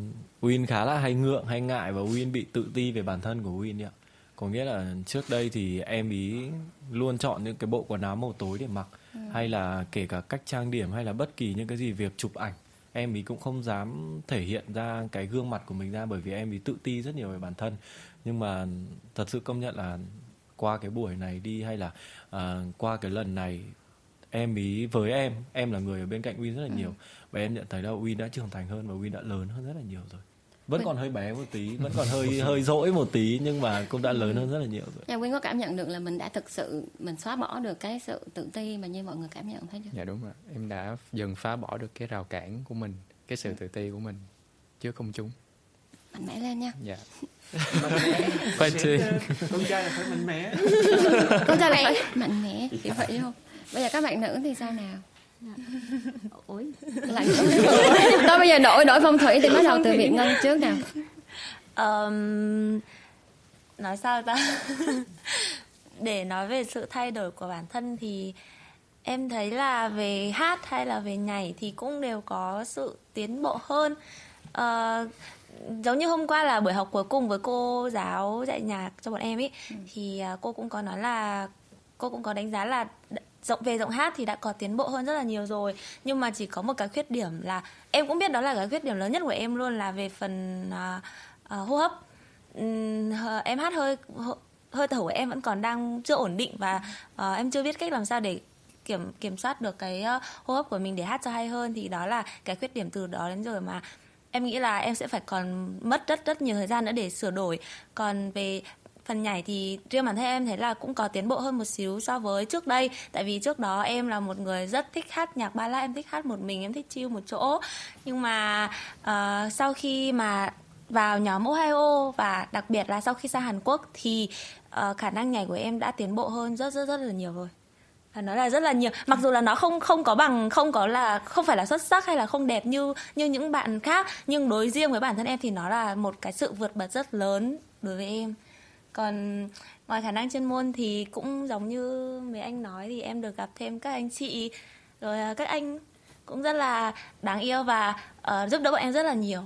Win 0.42 0.66
khá 0.66 0.86
là 0.86 1.00
hay 1.00 1.14
ngượng 1.14 1.46
hay 1.46 1.62
ngại 1.62 1.92
và 1.92 2.02
Win 2.02 2.32
bị 2.32 2.46
tự 2.54 2.66
ti 2.74 2.92
về 2.92 3.02
bản 3.02 3.22
thân 3.22 3.44
của 3.44 3.50
Win 3.50 3.86
ạ. 3.86 3.92
Có 4.36 4.48
nghĩa 4.48 4.66
là 4.66 4.96
trước 5.06 5.30
đây 5.30 5.50
thì 5.50 5.80
em 5.80 6.10
ý 6.10 6.44
luôn 6.92 7.18
chọn 7.18 7.44
những 7.44 7.56
cái 7.56 7.68
bộ 7.68 7.86
quần 7.88 8.02
áo 8.02 8.16
màu 8.16 8.34
tối 8.34 8.58
để 8.60 8.68
mặc 8.68 8.88
ừ. 9.16 9.20
hay 9.32 9.50
là 9.50 9.86
kể 9.92 10.06
cả 10.06 10.22
cách 10.22 10.42
trang 10.46 10.72
điểm 10.72 10.92
hay 10.92 11.06
là 11.06 11.14
bất 11.14 11.38
kỳ 11.38 11.54
những 11.54 11.68
cái 11.68 11.78
gì 11.78 11.92
việc 11.92 12.14
chụp 12.18 12.34
ảnh 12.34 12.54
em 12.94 13.14
ý 13.14 13.22
cũng 13.22 13.40
không 13.40 13.64
dám 13.64 14.22
thể 14.28 14.42
hiện 14.42 14.74
ra 14.74 15.08
cái 15.12 15.26
gương 15.26 15.50
mặt 15.50 15.64
của 15.66 15.74
mình 15.74 15.92
ra 15.92 16.06
bởi 16.06 16.22
vì 16.22 16.34
em 16.34 16.52
ý 16.52 16.58
tự 16.58 16.76
ti 16.84 17.02
rất 17.02 17.16
nhiều 17.16 17.30
về 17.30 17.40
bản 17.40 17.54
thân 17.54 17.76
nhưng 18.26 18.40
mà 18.40 18.66
thật 19.16 19.30
sự 19.30 19.40
công 19.40 19.60
nhận 19.60 19.76
là 19.76 19.98
qua 20.56 20.78
cái 20.78 20.92
buổi 20.92 21.16
này 21.16 21.40
đi 21.40 21.64
hay 21.64 21.78
là 21.78 21.92
uh, 22.36 22.42
qua 22.78 22.98
cái 22.98 23.12
lần 23.12 23.36
này 23.36 23.62
em 24.30 24.56
ý 24.56 24.86
với 24.86 25.12
em 25.12 25.34
em 25.54 25.72
là 25.72 25.80
người 25.80 26.00
ở 26.00 26.06
bên 26.06 26.22
cạnh 26.22 26.42
Win 26.42 26.56
rất 26.56 26.62
là 26.62 26.76
nhiều 26.76 26.90
ừ. 26.90 26.96
và 27.32 27.40
em 27.40 27.54
nhận 27.54 27.66
thấy 27.70 27.84
là 27.84 27.90
Win 27.90 28.18
đã 28.18 28.28
trưởng 28.28 28.50
thành 28.50 28.68
hơn 28.68 28.88
và 28.88 28.94
Win 28.94 29.12
đã 29.12 29.22
lớn 29.22 29.48
hơn 29.48 29.66
rất 29.66 29.74
là 29.76 29.82
nhiều 29.90 30.02
rồi 30.12 30.22
vẫn 30.68 30.82
còn 30.86 30.98
hơi 30.98 31.10
bé 31.10 31.34
một 31.34 31.46
tí 31.52 31.76
vẫn 31.78 31.92
còn 31.96 32.08
hơi 32.08 32.40
hơi 32.42 32.64
dỗi 32.64 32.92
một 32.92 33.12
tí 33.12 33.40
nhưng 33.44 33.62
mà 33.62 33.86
cũng 33.90 34.02
đã 34.02 34.14
lớn 34.14 34.36
hơn 34.36 34.50
rất 34.50 34.60
là 34.60 34.66
nhiều 34.66 34.84
rồi. 34.96 35.04
Nhà 35.08 35.18
Quyên 35.18 35.32
có 35.32 35.40
cảm 35.40 35.58
nhận 35.58 35.76
được 35.76 35.88
là 35.88 36.00
mình 36.00 36.18
đã 36.18 36.30
thực 36.30 36.50
sự 36.50 36.84
mình 37.00 37.18
xóa 37.18 37.36
bỏ 37.36 37.60
được 37.60 37.80
cái 37.80 38.00
sự 38.00 38.20
tự 38.34 38.48
ti 38.54 38.78
mà 38.78 38.88
như 38.88 39.04
mọi 39.04 39.16
người 39.16 39.28
cảm 39.32 39.50
nhận 39.50 39.68
thấy 39.68 39.82
chưa? 39.84 39.90
Dạ 39.94 40.04
đúng 40.04 40.22
rồi, 40.24 40.34
em 40.54 40.70
đã 40.70 40.98
dần 41.14 41.36
phá 41.36 41.56
bỏ 41.56 41.78
được 41.78 41.96
cái 41.96 42.08
rào 42.08 42.24
cản 42.24 42.64
của 42.64 42.76
mình, 42.76 42.94
cái 43.28 43.38
sự 43.38 43.50
ừ. 43.50 43.56
tự 43.60 43.68
ti 43.68 43.90
của 43.90 44.00
mình 44.00 44.16
trước 44.80 44.96
công 44.96 45.12
chúng. 45.12 45.32
Mạnh 46.14 46.26
mẽ 46.28 46.40
lên 46.40 46.60
nha. 46.60 46.72
Dạ. 46.84 46.98
phải 48.58 48.72
chi? 48.80 48.98
Con 49.52 49.66
trai 49.70 49.84
là 49.84 49.90
phải 49.90 50.06
mạnh 50.10 50.26
mẽ. 50.26 50.54
Con 51.48 51.58
trai 51.60 51.72
là 51.72 51.82
phải 51.84 51.96
mạnh 52.16 52.44
mẽ 52.44 52.68
thì 52.84 52.90
vậy 52.98 53.20
không? 53.22 53.34
Bây 53.74 53.84
giờ 53.84 53.90
các 53.92 54.04
bạn 54.04 54.22
nữ 54.22 54.40
thì 54.44 54.56
sao 54.56 54.72
nào? 54.72 54.98
Ôi 56.48 56.72
lạnh 56.96 57.28
thôi 58.28 58.40
bây 58.40 58.50
giờ 58.50 58.60
đổi 58.60 58.86
đổi 58.86 59.00
phong 59.04 59.18
thủy 59.18 59.40
thì 59.44 59.50
bắt 59.50 59.62
đầu 59.64 59.80
từ 59.84 59.92
việt 59.98 60.10
ngân 60.10 60.28
trước 60.44 60.58
nào. 60.58 60.76
Um, 61.76 62.80
nói 63.78 63.98
sao 63.98 64.22
ta? 64.22 64.36
Để 66.00 66.26
nói 66.26 66.48
về 66.48 66.64
sự 66.64 66.88
thay 66.90 67.12
đổi 67.12 67.32
của 67.32 67.48
bản 67.48 67.66
thân 67.70 67.98
thì 67.98 68.34
em 69.04 69.30
thấy 69.30 69.52
là 69.52 69.88
về 69.88 70.32
hát 70.36 70.66
hay 70.66 70.86
là 70.86 71.00
về 71.00 71.18
nhảy 71.18 71.54
thì 71.60 71.72
cũng 71.72 72.02
đều 72.02 72.22
có 72.22 72.64
sự 72.64 72.98
tiến 73.14 73.42
bộ 73.42 73.60
hơn. 73.64 73.96
Uh, 74.48 75.10
giống 75.84 75.98
như 75.98 76.08
hôm 76.08 76.28
qua 76.28 76.44
là 76.44 76.60
buổi 76.60 76.74
học 76.74 76.88
cuối 76.92 77.04
cùng 77.04 77.30
với 77.30 77.40
cô 77.40 77.90
giáo 77.92 78.44
dạy 78.48 78.62
nhạc 78.62 78.92
cho 79.02 79.12
bọn 79.12 79.22
em 79.22 79.40
ấy 79.40 79.52
ừ. 79.70 79.76
thì 79.94 80.24
uh, 80.34 80.42
cô 80.42 80.54
cũng 80.54 80.70
có 80.70 80.82
nói 80.82 81.00
là 81.00 81.48
cô 81.98 82.10
cũng 82.10 82.24
có 82.24 82.34
đánh 82.34 82.52
giá 82.52 82.66
là 82.66 82.86
rộng 83.46 83.60
về 83.64 83.78
giọng 83.78 83.90
hát 83.90 84.14
thì 84.18 84.26
đã 84.26 84.36
có 84.36 84.54
tiến 84.54 84.78
bộ 84.78 84.88
hơn 84.88 85.06
rất 85.06 85.14
là 85.14 85.24
nhiều 85.24 85.46
rồi. 85.46 85.76
Nhưng 86.04 86.20
mà 86.20 86.32
chỉ 86.32 86.46
có 86.46 86.62
một 86.62 86.74
cái 86.74 86.88
khuyết 86.88 87.12
điểm 87.12 87.42
là 87.42 87.62
em 87.92 88.08
cũng 88.08 88.20
biết 88.20 88.32
đó 88.32 88.42
là 88.42 88.56
cái 88.56 88.70
khuyết 88.70 88.84
điểm 88.84 88.96
lớn 88.96 89.12
nhất 89.12 89.22
của 89.24 89.30
em 89.30 89.56
luôn 89.56 89.78
là 89.78 89.92
về 89.92 90.10
phần 90.10 90.64
uh, 90.70 91.04
uh, 91.62 91.68
hô 91.68 91.78
hấp. 91.78 91.92
Um, 92.54 93.12
em 93.46 93.60
hát 93.60 93.74
hơi 93.74 93.98
hơi 94.72 94.88
thở 94.88 95.00
của 95.00 95.08
em 95.08 95.30
vẫn 95.30 95.42
còn 95.42 95.62
đang 95.62 96.02
chưa 96.02 96.16
ổn 96.16 96.38
định 96.38 96.56
và 96.58 96.82
uh, 97.16 97.38
em 97.38 97.52
chưa 97.52 97.64
biết 97.64 97.80
cách 97.80 97.92
làm 97.92 98.06
sao 98.06 98.20
để 98.20 98.40
kiểm 98.86 99.12
kiểm 99.20 99.38
soát 99.38 99.62
được 99.62 99.80
cái 99.80 100.06
uh, 100.18 100.24
hô 100.44 100.54
hấp 100.54 100.70
của 100.70 100.78
mình 100.78 100.96
để 100.96 101.04
hát 101.04 101.22
cho 101.24 101.32
hay 101.32 101.48
hơn. 101.48 101.74
Thì 101.74 101.88
đó 101.88 102.06
là 102.06 102.24
cái 102.46 102.56
khuyết 102.56 102.74
điểm 102.74 102.90
từ 102.90 103.08
đó 103.08 103.30
đến 103.30 103.44
giờ 103.44 103.60
mà 103.60 103.82
em 104.32 104.44
nghĩ 104.44 104.60
là 104.60 104.78
em 104.78 104.96
sẽ 104.96 105.08
phải 105.08 105.22
còn 105.26 105.76
mất 105.90 106.08
rất 106.08 106.26
rất 106.26 106.42
nhiều 106.42 106.56
thời 106.56 106.68
gian 106.68 106.86
nữa 106.86 106.92
để 106.92 107.10
sửa 107.10 107.32
đổi. 107.32 107.60
Còn 107.96 108.32
về 108.32 108.62
phần 109.06 109.24
nhảy 109.24 109.42
thì 109.42 109.80
riêng 109.90 110.06
bản 110.06 110.16
thân 110.16 110.26
em 110.26 110.46
thấy 110.46 110.58
là 110.58 110.74
cũng 110.74 110.94
có 110.94 111.08
tiến 111.08 111.28
bộ 111.28 111.40
hơn 111.40 111.58
một 111.58 111.66
xíu 111.66 112.00
so 112.00 112.20
với 112.20 112.46
trước 112.46 112.68
đây. 112.68 112.90
Tại 113.12 113.24
vì 113.24 113.40
trước 113.40 113.60
đó 113.60 113.82
em 113.82 114.08
là 114.08 114.20
một 114.20 114.40
người 114.40 114.68
rất 114.68 114.94
thích 114.94 115.06
hát 115.10 115.38
nhạc 115.38 115.56
ba 115.56 115.68
la 115.68 115.80
em 115.80 115.94
thích 115.94 116.08
hát 116.10 116.26
một 116.26 116.40
mình 116.40 116.62
em 116.62 116.74
thích 116.74 116.86
chill 116.90 117.10
một 117.10 117.20
chỗ. 117.26 117.60
Nhưng 118.06 118.22
mà 118.22 118.70
uh, 119.02 119.54
sau 119.54 119.74
khi 119.74 120.12
mà 120.12 120.54
vào 120.90 121.20
nhóm 121.20 121.46
Ohio 121.46 122.12
và 122.12 122.48
đặc 122.52 122.70
biệt 122.70 122.90
là 122.90 123.02
sau 123.02 123.14
khi 123.14 123.30
sang 123.30 123.42
Hàn 123.42 123.60
Quốc 123.64 123.90
thì 123.94 124.30
uh, 124.68 124.98
khả 124.98 125.10
năng 125.10 125.32
nhảy 125.32 125.46
của 125.46 125.54
em 125.54 125.80
đã 125.80 125.92
tiến 125.92 126.16
bộ 126.16 126.28
hơn 126.28 126.58
rất 126.58 126.74
rất 126.74 126.86
rất 126.86 126.98
là 126.98 127.14
nhiều 127.14 127.34
rồi. 127.34 127.48
Và 128.14 128.22
nói 128.22 128.36
là 128.36 128.50
rất 128.50 128.64
là 128.64 128.72
nhiều. 128.72 128.92
Mặc 129.08 129.20
dù 129.22 129.32
là 129.32 129.42
nó 129.42 129.56
không 129.56 129.80
không 129.80 130.04
có 130.04 130.16
bằng 130.16 130.50
không 130.50 130.72
có 130.72 130.88
là 130.88 131.20
không 131.20 131.46
phải 131.46 131.58
là 131.58 131.66
xuất 131.66 131.82
sắc 131.82 132.06
hay 132.06 132.16
là 132.16 132.26
không 132.26 132.48
đẹp 132.48 132.66
như 132.66 132.94
như 133.16 133.26
những 133.26 133.52
bạn 133.52 133.80
khác 133.80 134.08
nhưng 134.28 134.50
đối 134.50 134.70
riêng 134.70 134.92
với 134.92 135.00
bản 135.00 135.16
thân 135.16 135.26
em 135.26 135.40
thì 135.40 135.52
nó 135.52 135.70
là 135.70 135.96
một 135.96 136.16
cái 136.22 136.34
sự 136.34 136.52
vượt 136.52 136.76
bật 136.76 136.92
rất 136.92 137.14
lớn 137.14 137.58
đối 137.82 137.96
với 137.96 138.06
em 138.06 138.34
còn 138.96 139.48
ngoài 139.88 140.02
khả 140.02 140.12
năng 140.12 140.30
chuyên 140.30 140.46
môn 140.46 140.74
thì 140.74 141.06
cũng 141.12 141.48
giống 141.48 141.70
như 141.70 142.20
mấy 142.20 142.42
anh 142.42 142.64
nói 142.64 142.88
thì 142.88 143.02
em 143.02 143.22
được 143.22 143.38
gặp 143.38 143.50
thêm 143.56 143.80
các 143.80 143.92
anh 143.92 144.10
chị 144.10 144.52
rồi 145.02 145.20
à, 145.20 145.34
các 145.34 145.48
anh 145.48 145.80
cũng 146.26 146.42
rất 146.42 146.54
là 146.54 146.94
đáng 147.22 147.40
yêu 147.40 147.64
và 147.64 148.04
uh, 148.22 148.52
giúp 148.52 148.62
đỡ 148.62 148.72
bọn 148.72 148.82
em 148.82 148.94
rất 148.94 149.04
là 149.04 149.14
nhiều 149.14 149.42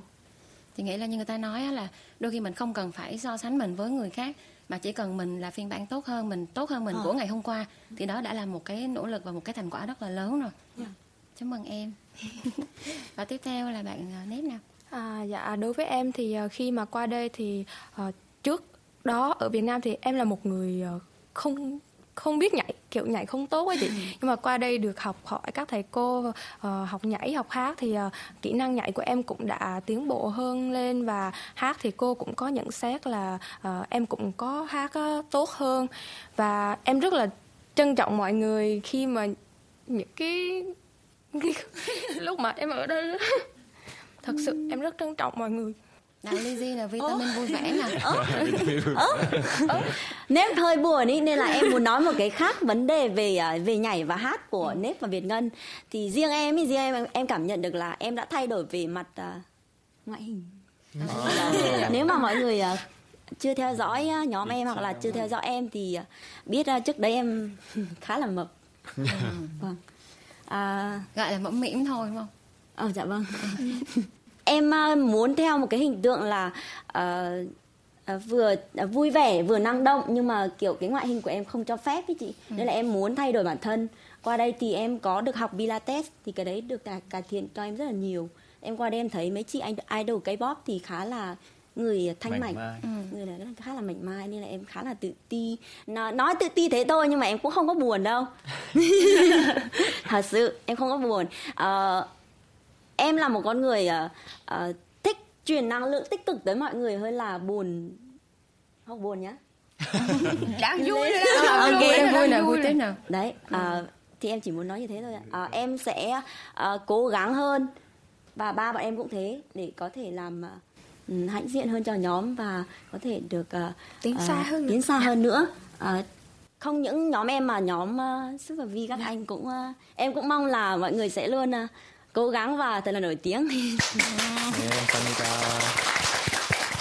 thì 0.78 0.84
nghĩ 0.84 0.98
là 0.98 1.06
như 1.06 1.16
người 1.16 1.26
ta 1.26 1.38
nói 1.38 1.62
là 1.62 1.88
đôi 2.20 2.32
khi 2.32 2.40
mình 2.40 2.54
không 2.54 2.74
cần 2.74 2.92
phải 2.92 3.18
so 3.18 3.38
sánh 3.38 3.58
mình 3.58 3.76
với 3.76 3.90
người 3.90 4.10
khác 4.10 4.36
mà 4.70 4.78
chỉ 4.78 4.92
cần 4.92 5.18
mình 5.18 5.42
là 5.42 5.52
phiên 5.52 5.70
bản 5.70 5.88
tốt 5.88 6.06
hơn 6.06 6.30
mình 6.30 6.46
tốt 6.46 6.70
hơn 6.70 6.86
mình 6.86 6.96
à. 6.96 7.02
của 7.04 7.14
ngày 7.14 7.28
hôm 7.28 7.42
qua 7.42 7.66
thì 7.98 8.06
đó 8.06 8.22
đã 8.22 8.34
là 8.34 8.46
một 8.46 8.66
cái 8.66 8.88
nỗ 8.88 9.06
lực 9.06 9.24
và 9.24 9.32
một 9.32 9.42
cái 9.46 9.54
thành 9.54 9.70
quả 9.70 9.86
rất 9.86 10.02
là 10.02 10.10
lớn 10.10 10.32
rồi 10.32 10.50
yeah. 10.50 10.52
Dạ. 10.78 10.86
chúc 11.38 11.48
mừng 11.48 11.64
em 11.66 11.94
và 13.16 13.26
tiếp 13.26 13.42
theo 13.44 13.72
là 13.72 13.84
bạn 13.84 14.12
uh, 14.24 14.28
nếp 14.28 14.44
nào 14.44 14.60
à, 14.90 15.24
dạ 15.24 15.56
đối 15.56 15.74
với 15.74 15.86
em 15.86 16.12
thì 16.12 16.38
uh, 16.46 16.52
khi 16.52 16.72
mà 16.72 16.86
qua 16.86 17.06
đây 17.06 17.30
thì 17.30 17.66
uh, 18.02 18.14
trước 18.44 18.79
đó 19.10 19.36
ở 19.40 19.50
Việt 19.50 19.62
Nam 19.62 19.82
thì 19.82 19.98
em 20.02 20.16
là 20.16 20.24
một 20.24 20.46
người 20.46 20.84
uh, 20.96 21.02
không 21.34 21.80
không 22.16 22.40
biết 22.40 22.54
nhảy 22.54 22.74
kiểu 22.92 23.06
nhảy 23.06 23.26
không 23.26 23.48
tốt 23.48 23.68
ấy 23.68 23.78
chị. 23.80 23.90
Nhưng 24.22 24.30
mà 24.30 24.36
qua 24.36 24.58
đây 24.58 24.78
được 24.78 25.00
học 25.00 25.16
hỏi 25.24 25.52
các 25.54 25.68
thầy 25.68 25.84
cô 25.92 26.20
uh, 26.30 26.34
học 26.62 27.06
nhảy 27.06 27.34
học 27.34 27.50
hát 27.50 27.76
thì 27.78 27.98
uh, 27.98 28.14
kỹ 28.42 28.54
năng 28.54 28.76
nhảy 28.76 28.92
của 28.92 29.02
em 29.06 29.24
cũng 29.24 29.48
đã 29.48 29.82
tiến 29.86 30.08
bộ 30.08 30.28
hơn 30.28 30.72
lên 30.72 31.06
và 31.06 31.32
hát 31.56 31.78
thì 31.82 31.92
cô 31.98 32.14
cũng 32.14 32.34
có 32.36 32.48
nhận 32.48 32.72
xét 32.72 33.08
là 33.08 33.40
uh, 33.68 33.90
em 33.90 34.06
cũng 34.06 34.32
có 34.32 34.68
hát 34.70 34.92
uh, 35.00 35.26
tốt 35.32 35.50
hơn. 35.50 35.88
Và 36.36 36.78
em 36.84 37.00
rất 37.00 37.14
là 37.14 37.30
trân 37.76 37.96
trọng 37.96 38.18
mọi 38.18 38.34
người 38.34 38.82
khi 38.84 39.08
mà 39.08 39.28
những 39.88 40.08
cái 40.16 40.64
lúc 42.20 42.40
mà 42.40 42.54
em 42.58 42.70
ở 42.70 42.88
đây 42.88 43.18
thật 44.24 44.36
sự 44.46 44.68
em 44.72 44.80
rất 44.80 44.96
trân 45.00 45.16
trọng 45.16 45.34
mọi 45.38 45.50
người 45.50 45.74
nào 46.24 46.34
Lizzy 46.34 46.76
là 46.76 46.88
vitamin 46.88 47.28
vui 47.36 47.46
vẻ 47.46 47.62
nè. 47.62 48.00
Nếp 50.30 50.58
hơi 50.58 50.78
buồn 50.78 51.08
ý 51.08 51.22
nên 51.22 51.40
là 51.40 51.46
em 51.46 51.72
muốn 51.72 51.84
nói 51.84 52.02
một 52.02 52.12
cái 52.18 52.30
khác 52.30 52.62
vấn 52.62 52.88
đề 52.88 53.08
về 53.08 53.38
à, 53.38 53.58
về 53.58 53.78
nhảy 53.78 54.04
và 54.04 54.16
hát 54.16 54.50
của 54.50 54.68
ừ. 54.68 54.76
nếp 54.76 55.00
và 55.00 55.08
Việt 55.08 55.26
Ngân. 55.26 55.50
Thì 55.92 56.12
riêng 56.12 56.30
em 56.30 56.56
ý, 56.56 56.68
riêng 56.68 56.78
em 56.78 57.06
em 57.14 57.28
cảm 57.28 57.48
nhận 57.48 57.62
được 57.62 57.76
là 57.76 57.96
em 58.00 58.16
đã 58.16 58.26
thay 58.30 58.48
đổi 58.48 58.66
về 58.66 58.88
mặt 58.88 59.08
uh, 59.22 59.42
ngoại 60.06 60.22
hình. 60.22 60.44
À. 61.00 61.90
nếu 61.92 62.06
mà 62.06 62.18
mọi 62.18 62.36
người 62.36 62.62
uh, 62.74 62.80
chưa 63.40 63.54
theo 63.54 63.76
dõi 63.76 64.10
uh, 64.22 64.28
nhóm 64.28 64.50
em 64.50 64.68
hoặc 64.68 64.82
là 64.82 64.94
chưa 64.94 65.12
theo 65.12 65.28
dõi 65.28 65.42
em 65.44 65.70
thì 65.70 65.98
uh, 66.00 66.06
biết 66.46 66.68
uh, 66.78 66.86
trước 66.86 67.00
đấy 67.00 67.14
em 67.14 67.58
khá 68.02 68.18
là 68.18 68.28
mập. 68.28 68.52
Ừ. 68.98 69.04
vâng. 69.62 69.76
À, 70.46 71.02
gọi 71.16 71.32
là 71.32 71.40
mẫm 71.40 71.60
mỉm 71.60 71.86
thôi 71.86 72.08
đúng 72.08 72.18
không? 72.18 72.28
Ờ 72.76 72.92
dạ 72.96 73.06
vâng 73.06 73.26
em 74.50 74.74
à, 74.74 74.96
muốn 74.96 75.36
theo 75.36 75.58
một 75.58 75.68
cái 75.70 75.80
hình 75.80 76.02
tượng 76.02 76.22
là 76.22 76.52
uh, 76.98 77.48
uh, 78.16 78.22
vừa 78.26 78.56
uh, 78.84 78.92
vui 78.92 79.10
vẻ 79.10 79.44
vừa 79.44 79.60
năng 79.60 79.84
động 79.84 80.04
nhưng 80.08 80.28
mà 80.28 80.50
kiểu 80.58 80.74
cái 80.74 80.90
ngoại 80.90 81.08
hình 81.08 81.22
của 81.22 81.30
em 81.30 81.46
không 81.46 81.64
cho 81.64 81.78
phép 81.78 82.08
ý 82.08 82.14
chị. 82.14 82.34
Ừ. 82.50 82.56
nên 82.58 82.68
là 82.68 82.74
em 82.74 82.94
muốn 82.94 83.16
thay 83.16 83.32
đổi 83.32 83.44
bản 83.44 83.58
thân. 83.58 83.88
Qua 84.24 84.38
đây 84.38 84.54
thì 84.60 84.74
em 84.74 85.00
có 85.00 85.22
được 85.22 85.36
học 85.36 85.52
pilates 85.58 86.06
thì 86.26 86.32
cái 86.32 86.46
đấy 86.46 86.62
được 86.62 86.84
cải, 86.86 87.02
cải 87.10 87.22
thiện 87.22 87.48
cho 87.56 87.64
em 87.64 87.76
rất 87.76 87.86
là 87.86 87.92
nhiều. 87.92 88.30
Em 88.62 88.78
qua 88.78 88.90
đây 88.90 89.00
em 89.00 89.10
thấy 89.10 89.32
mấy 89.32 89.44
chị 89.44 89.62
idol 89.98 90.22
K-pop 90.22 90.56
thì 90.68 90.80
khá 90.80 91.06
là 91.06 91.36
người 91.76 92.16
thanh 92.20 92.40
mảnh, 92.40 92.56
mảnh. 92.56 92.80
Ừ. 92.84 93.18
người 93.18 93.26
là 93.26 93.46
khá 93.58 93.74
là 93.74 93.82
mảnh 93.82 94.06
mai 94.06 94.28
nên 94.28 94.42
là 94.42 94.48
em 94.48 94.66
khá 94.66 94.84
là 94.84 94.94
tự 94.94 95.12
ti. 95.30 95.58
Nói, 95.88 96.12
nói 96.12 96.36
tự 96.40 96.48
ti 96.50 96.70
thế 96.70 96.86
thôi 96.90 97.08
nhưng 97.10 97.20
mà 97.20 97.26
em 97.26 97.40
cũng 97.40 97.52
không 97.52 97.68
có 97.68 97.74
buồn 97.74 98.04
đâu. 98.04 98.26
Thật 100.04 100.26
sự 100.26 100.60
em 100.66 100.78
không 100.78 100.90
có 100.90 100.98
buồn. 100.98 101.26
Uh, 101.52 102.08
em 103.00 103.16
là 103.16 103.28
một 103.28 103.42
con 103.44 103.62
người 103.62 103.88
uh, 104.06 104.12
uh, 104.54 104.76
thích 105.04 105.18
truyền 105.46 105.70
năng 105.70 105.86
lượng 105.86 106.04
tích 106.10 106.26
cực 106.26 106.44
tới 106.44 106.56
mọi 106.56 106.76
người 106.76 106.98
hơn 106.98 107.14
là 107.14 107.38
buồn. 107.38 107.92
Không 108.88 109.02
buồn 109.02 109.22
nhá. 109.22 109.34
Đáng 110.62 110.84
vui 110.86 111.10
đó. 111.10 111.52
Ok 111.60 111.82
em 111.82 112.14
vui 112.14 112.28
nào 112.28 112.44
vui 112.46 112.60
tết 112.64 112.76
nào. 112.76 112.96
Đấy 113.10 113.34
uh, 113.56 113.60
thì 114.20 114.30
em 114.30 114.42
chỉ 114.42 114.52
muốn 114.52 114.68
nói 114.68 114.80
như 114.80 114.88
thế 114.88 115.02
thôi 115.02 115.14
ạ. 115.14 115.44
Uh, 115.46 115.52
em 115.52 115.78
sẽ 115.78 116.22
uh, 116.76 116.82
cố 116.86 117.08
gắng 117.08 117.34
hơn. 117.34 117.68
Và 118.36 118.52
ba 118.52 118.72
bọn 118.72 118.82
em 118.82 118.98
cũng 118.98 119.10
thế 119.10 119.42
để 119.54 119.72
có 119.76 119.90
thể 119.96 120.12
làm 120.12 120.44
uh, 120.44 121.30
hãnh 121.30 121.48
diện 121.48 121.70
hơn 121.70 121.84
cho 121.84 121.94
nhóm 121.94 122.36
và 122.36 122.64
có 122.92 123.00
thể 123.02 123.22
được 123.30 123.48
uh, 123.68 123.74
tiến 124.02 124.18
xa 124.28 124.34
hơn 124.34 124.68
tiến 124.70 124.82
xa 124.82 125.00
hơn 125.00 125.22
nữa. 125.22 125.48
Uh, 125.84 126.06
không 126.60 126.82
những 126.82 127.10
nhóm 127.10 127.28
em 127.28 127.48
mà 127.48 127.60
nhóm 127.60 127.98
uh, 127.98 128.42
Super 128.42 128.68
V 128.74 128.78
các 128.90 129.00
anh 129.04 129.26
cũng 129.26 129.48
uh, 129.48 129.76
em 129.96 130.14
cũng 130.14 130.28
mong 130.28 130.46
là 130.46 130.78
mọi 130.78 130.94
người 130.94 131.10
sẽ 131.10 131.28
luôn 131.28 131.50
uh, 131.50 131.70
cố 132.14 132.30
gắng 132.30 132.58
và 132.58 132.82
thật 132.82 132.92
là 132.92 133.00
nổi 133.00 133.16
tiếng. 133.16 133.48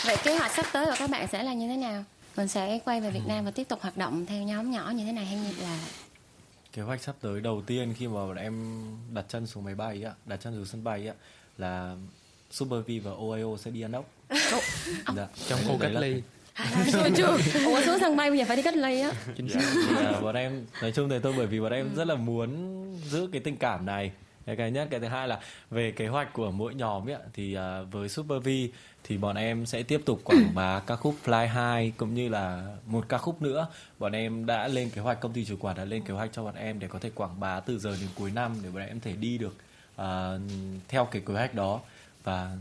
Vậy 0.04 0.16
kế 0.24 0.38
hoạch 0.38 0.52
sắp 0.52 0.66
tới 0.72 0.86
của 0.86 0.94
các 0.98 1.10
bạn 1.10 1.26
sẽ 1.32 1.42
là 1.42 1.52
như 1.52 1.68
thế 1.68 1.76
nào? 1.76 2.04
Mình 2.36 2.48
sẽ 2.48 2.78
quay 2.84 3.00
về 3.00 3.10
Việt 3.10 3.26
Nam 3.26 3.44
và 3.44 3.50
tiếp 3.50 3.68
tục 3.68 3.78
hoạt 3.82 3.96
động 3.96 4.26
theo 4.26 4.42
nhóm 4.42 4.70
nhỏ 4.70 4.92
như 4.94 5.04
thế 5.04 5.12
này 5.12 5.24
hay 5.24 5.36
như 5.36 5.52
là 5.62 5.78
kế 6.72 6.82
hoạch 6.82 7.02
sắp 7.02 7.16
tới 7.20 7.40
đầu 7.40 7.62
tiên 7.66 7.94
khi 7.98 8.08
mà 8.08 8.14
bọn 8.14 8.36
em 8.36 8.82
đặt 9.14 9.24
chân 9.28 9.46
xuống 9.46 9.64
máy 9.64 9.74
bay 9.74 10.02
á 10.04 10.12
đặt 10.26 10.36
chân 10.36 10.54
xuống 10.54 10.66
sân 10.66 10.84
bay 10.84 11.06
á 11.08 11.14
là 11.58 11.96
Super 12.50 12.80
V 12.86 12.90
và 13.04 13.10
OIO 13.10 13.56
sẽ 13.56 13.70
đi 13.70 13.82
ăn 13.82 13.92
ốc. 13.92 14.04
Dạ. 15.16 15.26
trong 15.48 15.58
khu 15.66 15.78
cách 15.80 15.90
ly. 15.94 16.22
Ủa 17.66 17.82
xuống 17.82 17.98
sân 18.00 18.16
bay 18.16 18.30
bây 18.30 18.38
giờ 18.38 18.44
phải 18.48 18.56
đi 18.56 18.62
cách 18.62 18.76
ly 18.76 19.00
á. 19.00 19.12
Dạ, 19.36 19.60
dạ, 20.02 20.20
bọn 20.20 20.34
em 20.34 20.66
nói 20.82 20.92
chung 20.92 21.08
thì 21.08 21.16
tôi 21.22 21.34
bởi 21.36 21.46
vì 21.46 21.60
bọn 21.60 21.72
em 21.72 21.94
rất 21.94 22.06
là 22.06 22.14
muốn 22.14 22.50
giữ 23.10 23.28
cái 23.32 23.40
tình 23.44 23.56
cảm 23.56 23.86
này 23.86 24.12
cái 24.48 24.56
cái 24.56 24.70
nhất. 24.70 24.88
Cái 24.90 25.00
thứ 25.00 25.06
hai 25.06 25.28
là 25.28 25.40
về 25.70 25.92
kế 25.92 26.08
hoạch 26.08 26.32
của 26.32 26.50
mỗi 26.50 26.74
nhóm 26.74 27.08
ấy, 27.08 27.16
thì 27.32 27.56
uh, 27.56 27.92
với 27.92 28.08
Super 28.08 28.42
V 28.44 28.48
thì 29.04 29.18
bọn 29.18 29.36
em 29.36 29.66
sẽ 29.66 29.82
tiếp 29.82 30.00
tục 30.04 30.20
quảng 30.24 30.50
bá 30.54 30.80
ca 30.80 30.96
khúc 30.96 31.14
Fly 31.24 31.46
High 31.46 31.96
cũng 31.96 32.14
như 32.14 32.28
là 32.28 32.76
một 32.86 33.04
ca 33.08 33.18
khúc 33.18 33.42
nữa. 33.42 33.66
Bọn 33.98 34.12
em 34.12 34.46
đã 34.46 34.68
lên 34.68 34.90
kế 34.90 35.00
hoạch 35.00 35.20
công 35.20 35.32
ty 35.32 35.44
chủ 35.44 35.56
quản 35.60 35.76
đã 35.76 35.84
lên 35.84 36.02
kế 36.04 36.14
hoạch 36.14 36.30
cho 36.32 36.44
bọn 36.44 36.54
em 36.54 36.78
để 36.78 36.88
có 36.88 36.98
thể 36.98 37.10
quảng 37.14 37.40
bá 37.40 37.60
từ 37.60 37.78
giờ 37.78 37.96
đến 38.00 38.08
cuối 38.14 38.30
năm 38.30 38.56
để 38.62 38.70
bọn 38.70 38.82
em 38.82 39.00
thể 39.00 39.12
đi 39.12 39.38
được 39.38 39.56
uh, 40.00 40.06
theo 40.88 41.04
cái 41.04 41.22
kế 41.26 41.34
hoạch 41.34 41.54
đó 41.54 41.80
và 42.24 42.56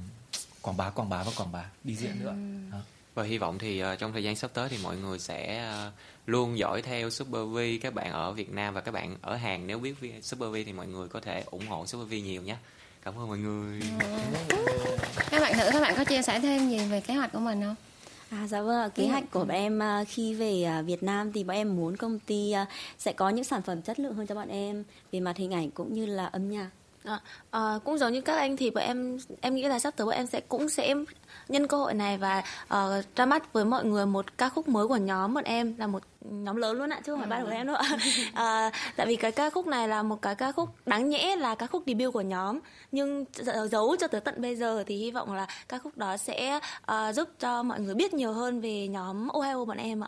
quảng 0.62 0.78
bá 0.78 0.90
quảng 0.90 1.10
bá 1.10 1.24
và 1.24 1.32
quảng 1.38 1.52
bá 1.52 1.66
đi 1.84 1.96
diễn 1.96 2.20
nữa 2.20 2.36
đó 2.72 2.78
và 3.18 3.24
hy 3.24 3.38
vọng 3.38 3.60
thì 3.60 3.84
uh, 3.84 4.00
trong 4.00 4.14
thời 4.14 4.24
gian 4.24 4.36
sắp 4.36 4.52
tới 4.54 4.70
thì 4.70 4.78
mọi 4.84 4.98
người 4.98 5.20
sẽ 5.20 5.70
uh, 5.88 5.94
luôn 6.26 6.58
dõi 6.58 6.82
theo 6.82 7.10
Super 7.10 7.42
V 7.48 7.58
các 7.82 7.94
bạn 7.94 8.12
ở 8.12 8.32
Việt 8.32 8.52
Nam 8.52 8.74
và 8.74 8.82
các 8.82 8.92
bạn 8.92 9.16
ở 9.22 9.36
Hàn. 9.36 9.68
Nếu 9.68 9.80
biết 9.80 9.96
Super 10.22 10.50
V 10.50 10.56
thì 10.66 10.74
mọi 10.74 10.88
người 10.88 11.08
có 11.08 11.20
thể 11.20 11.44
ủng 11.52 11.68
hộ 11.68 11.86
Super 11.86 12.08
V 12.08 12.12
nhiều 12.12 12.42
nhé. 12.42 12.56
Cảm 13.04 13.20
ơn 13.20 13.28
mọi 13.28 13.38
người. 13.38 13.82
Các 15.32 15.42
bạn 15.42 15.58
nữ 15.58 15.70
các 15.74 15.82
bạn 15.82 15.94
có 15.98 16.04
chia 16.04 16.22
sẻ 16.22 16.40
thêm 16.40 16.70
gì 16.70 16.80
về 16.80 17.02
kế 17.02 17.14
hoạch 17.14 17.32
của 17.32 17.40
mình 17.40 17.62
không? 17.62 17.76
À, 18.30 18.48
dạ 18.48 18.62
vâng, 18.62 18.92
kế 18.92 19.08
hoạch 19.08 19.24
của 19.32 19.40
bọn 19.40 19.50
em 19.50 19.82
khi 20.08 20.34
về 20.34 20.82
Việt 20.86 21.04
Nam 21.04 21.32
thì 21.32 21.44
bọn 21.44 21.58
em 21.58 21.76
muốn 21.76 21.98
công 21.98 22.20
ty 22.20 22.54
sẽ 22.98 23.14
có 23.14 23.30
những 23.30 23.44
sản 23.44 23.62
phẩm 23.62 23.82
chất 23.82 24.00
lượng 24.00 24.14
hơn 24.14 24.28
cho 24.28 24.36
bọn 24.36 24.50
em 24.50 24.84
về 25.12 25.20
mặt 25.20 25.38
hình 25.38 25.54
ảnh 25.54 25.72
cũng 25.72 25.94
như 25.94 26.06
là 26.06 26.26
âm 26.26 26.50
nhạc. 26.50 26.70
À, 27.08 27.20
à, 27.52 27.80
cũng 27.86 27.98
giống 27.98 28.14
như 28.14 28.22
các 28.22 28.38
anh 28.38 28.58
thì 28.58 28.70
bọn 28.72 28.84
em 28.84 29.18
em 29.42 29.56
nghĩ 29.56 29.68
là 29.68 29.80
sắp 29.80 29.94
tới 29.98 30.06
bọn 30.06 30.16
em 30.16 30.28
sẽ 30.28 30.42
cũng 30.42 30.70
sẽ 30.70 30.96
nhân 31.48 31.68
cơ 31.68 31.78
hội 31.78 31.94
này 31.94 32.18
và 32.18 32.44
uh, 32.64 33.16
ra 33.16 33.26
mắt 33.26 33.54
với 33.54 33.66
mọi 33.66 33.86
người 33.86 34.06
một 34.06 34.38
ca 34.38 34.50
khúc 34.50 34.68
mới 34.68 34.88
của 34.88 34.96
nhóm 34.96 35.34
bọn 35.34 35.44
em 35.44 35.76
là 35.78 35.88
một 35.88 36.04
nhóm 36.22 36.56
lớn 36.56 36.78
luôn 36.78 36.90
ạ 36.90 37.02
chứ 37.06 37.12
không 37.12 37.20
phải 37.20 37.30
ba 37.30 37.44
của 37.44 37.50
em 37.50 37.68
nữa 37.68 37.80
uh, 38.30 38.74
tại 38.96 39.08
vì 39.08 39.16
cái 39.16 39.32
ca 39.32 39.50
khúc 39.50 39.68
này 39.68 39.88
là 39.88 40.04
một 40.04 40.22
cái 40.22 40.36
ca 40.36 40.52
khúc 40.52 40.70
đáng 40.86 41.10
nhẽ 41.10 41.36
là 41.36 41.56
ca 41.56 41.68
khúc 41.68 41.84
debut 41.88 42.14
của 42.14 42.22
nhóm. 42.22 42.60
Nhưng 42.92 43.26
giấu 43.72 43.96
cho 44.00 44.08
tới 44.08 44.22
tận 44.22 44.42
bây 44.42 44.56
giờ 44.56 44.84
thì 44.88 44.96
hy 44.98 45.12
vọng 45.12 45.34
là 45.34 45.48
ca 45.70 45.78
khúc 45.78 45.98
đó 45.98 46.18
sẽ 46.18 46.60
uh, 46.92 47.16
giúp 47.16 47.30
cho 47.40 47.64
mọi 47.64 47.80
người 47.80 47.96
biết 47.96 48.14
nhiều 48.14 48.34
hơn 48.34 48.62
về 48.62 48.88
nhóm 48.88 49.28
Ohio 49.28 49.66
bọn 49.66 49.78
em 49.78 50.04
ạ 50.04 50.08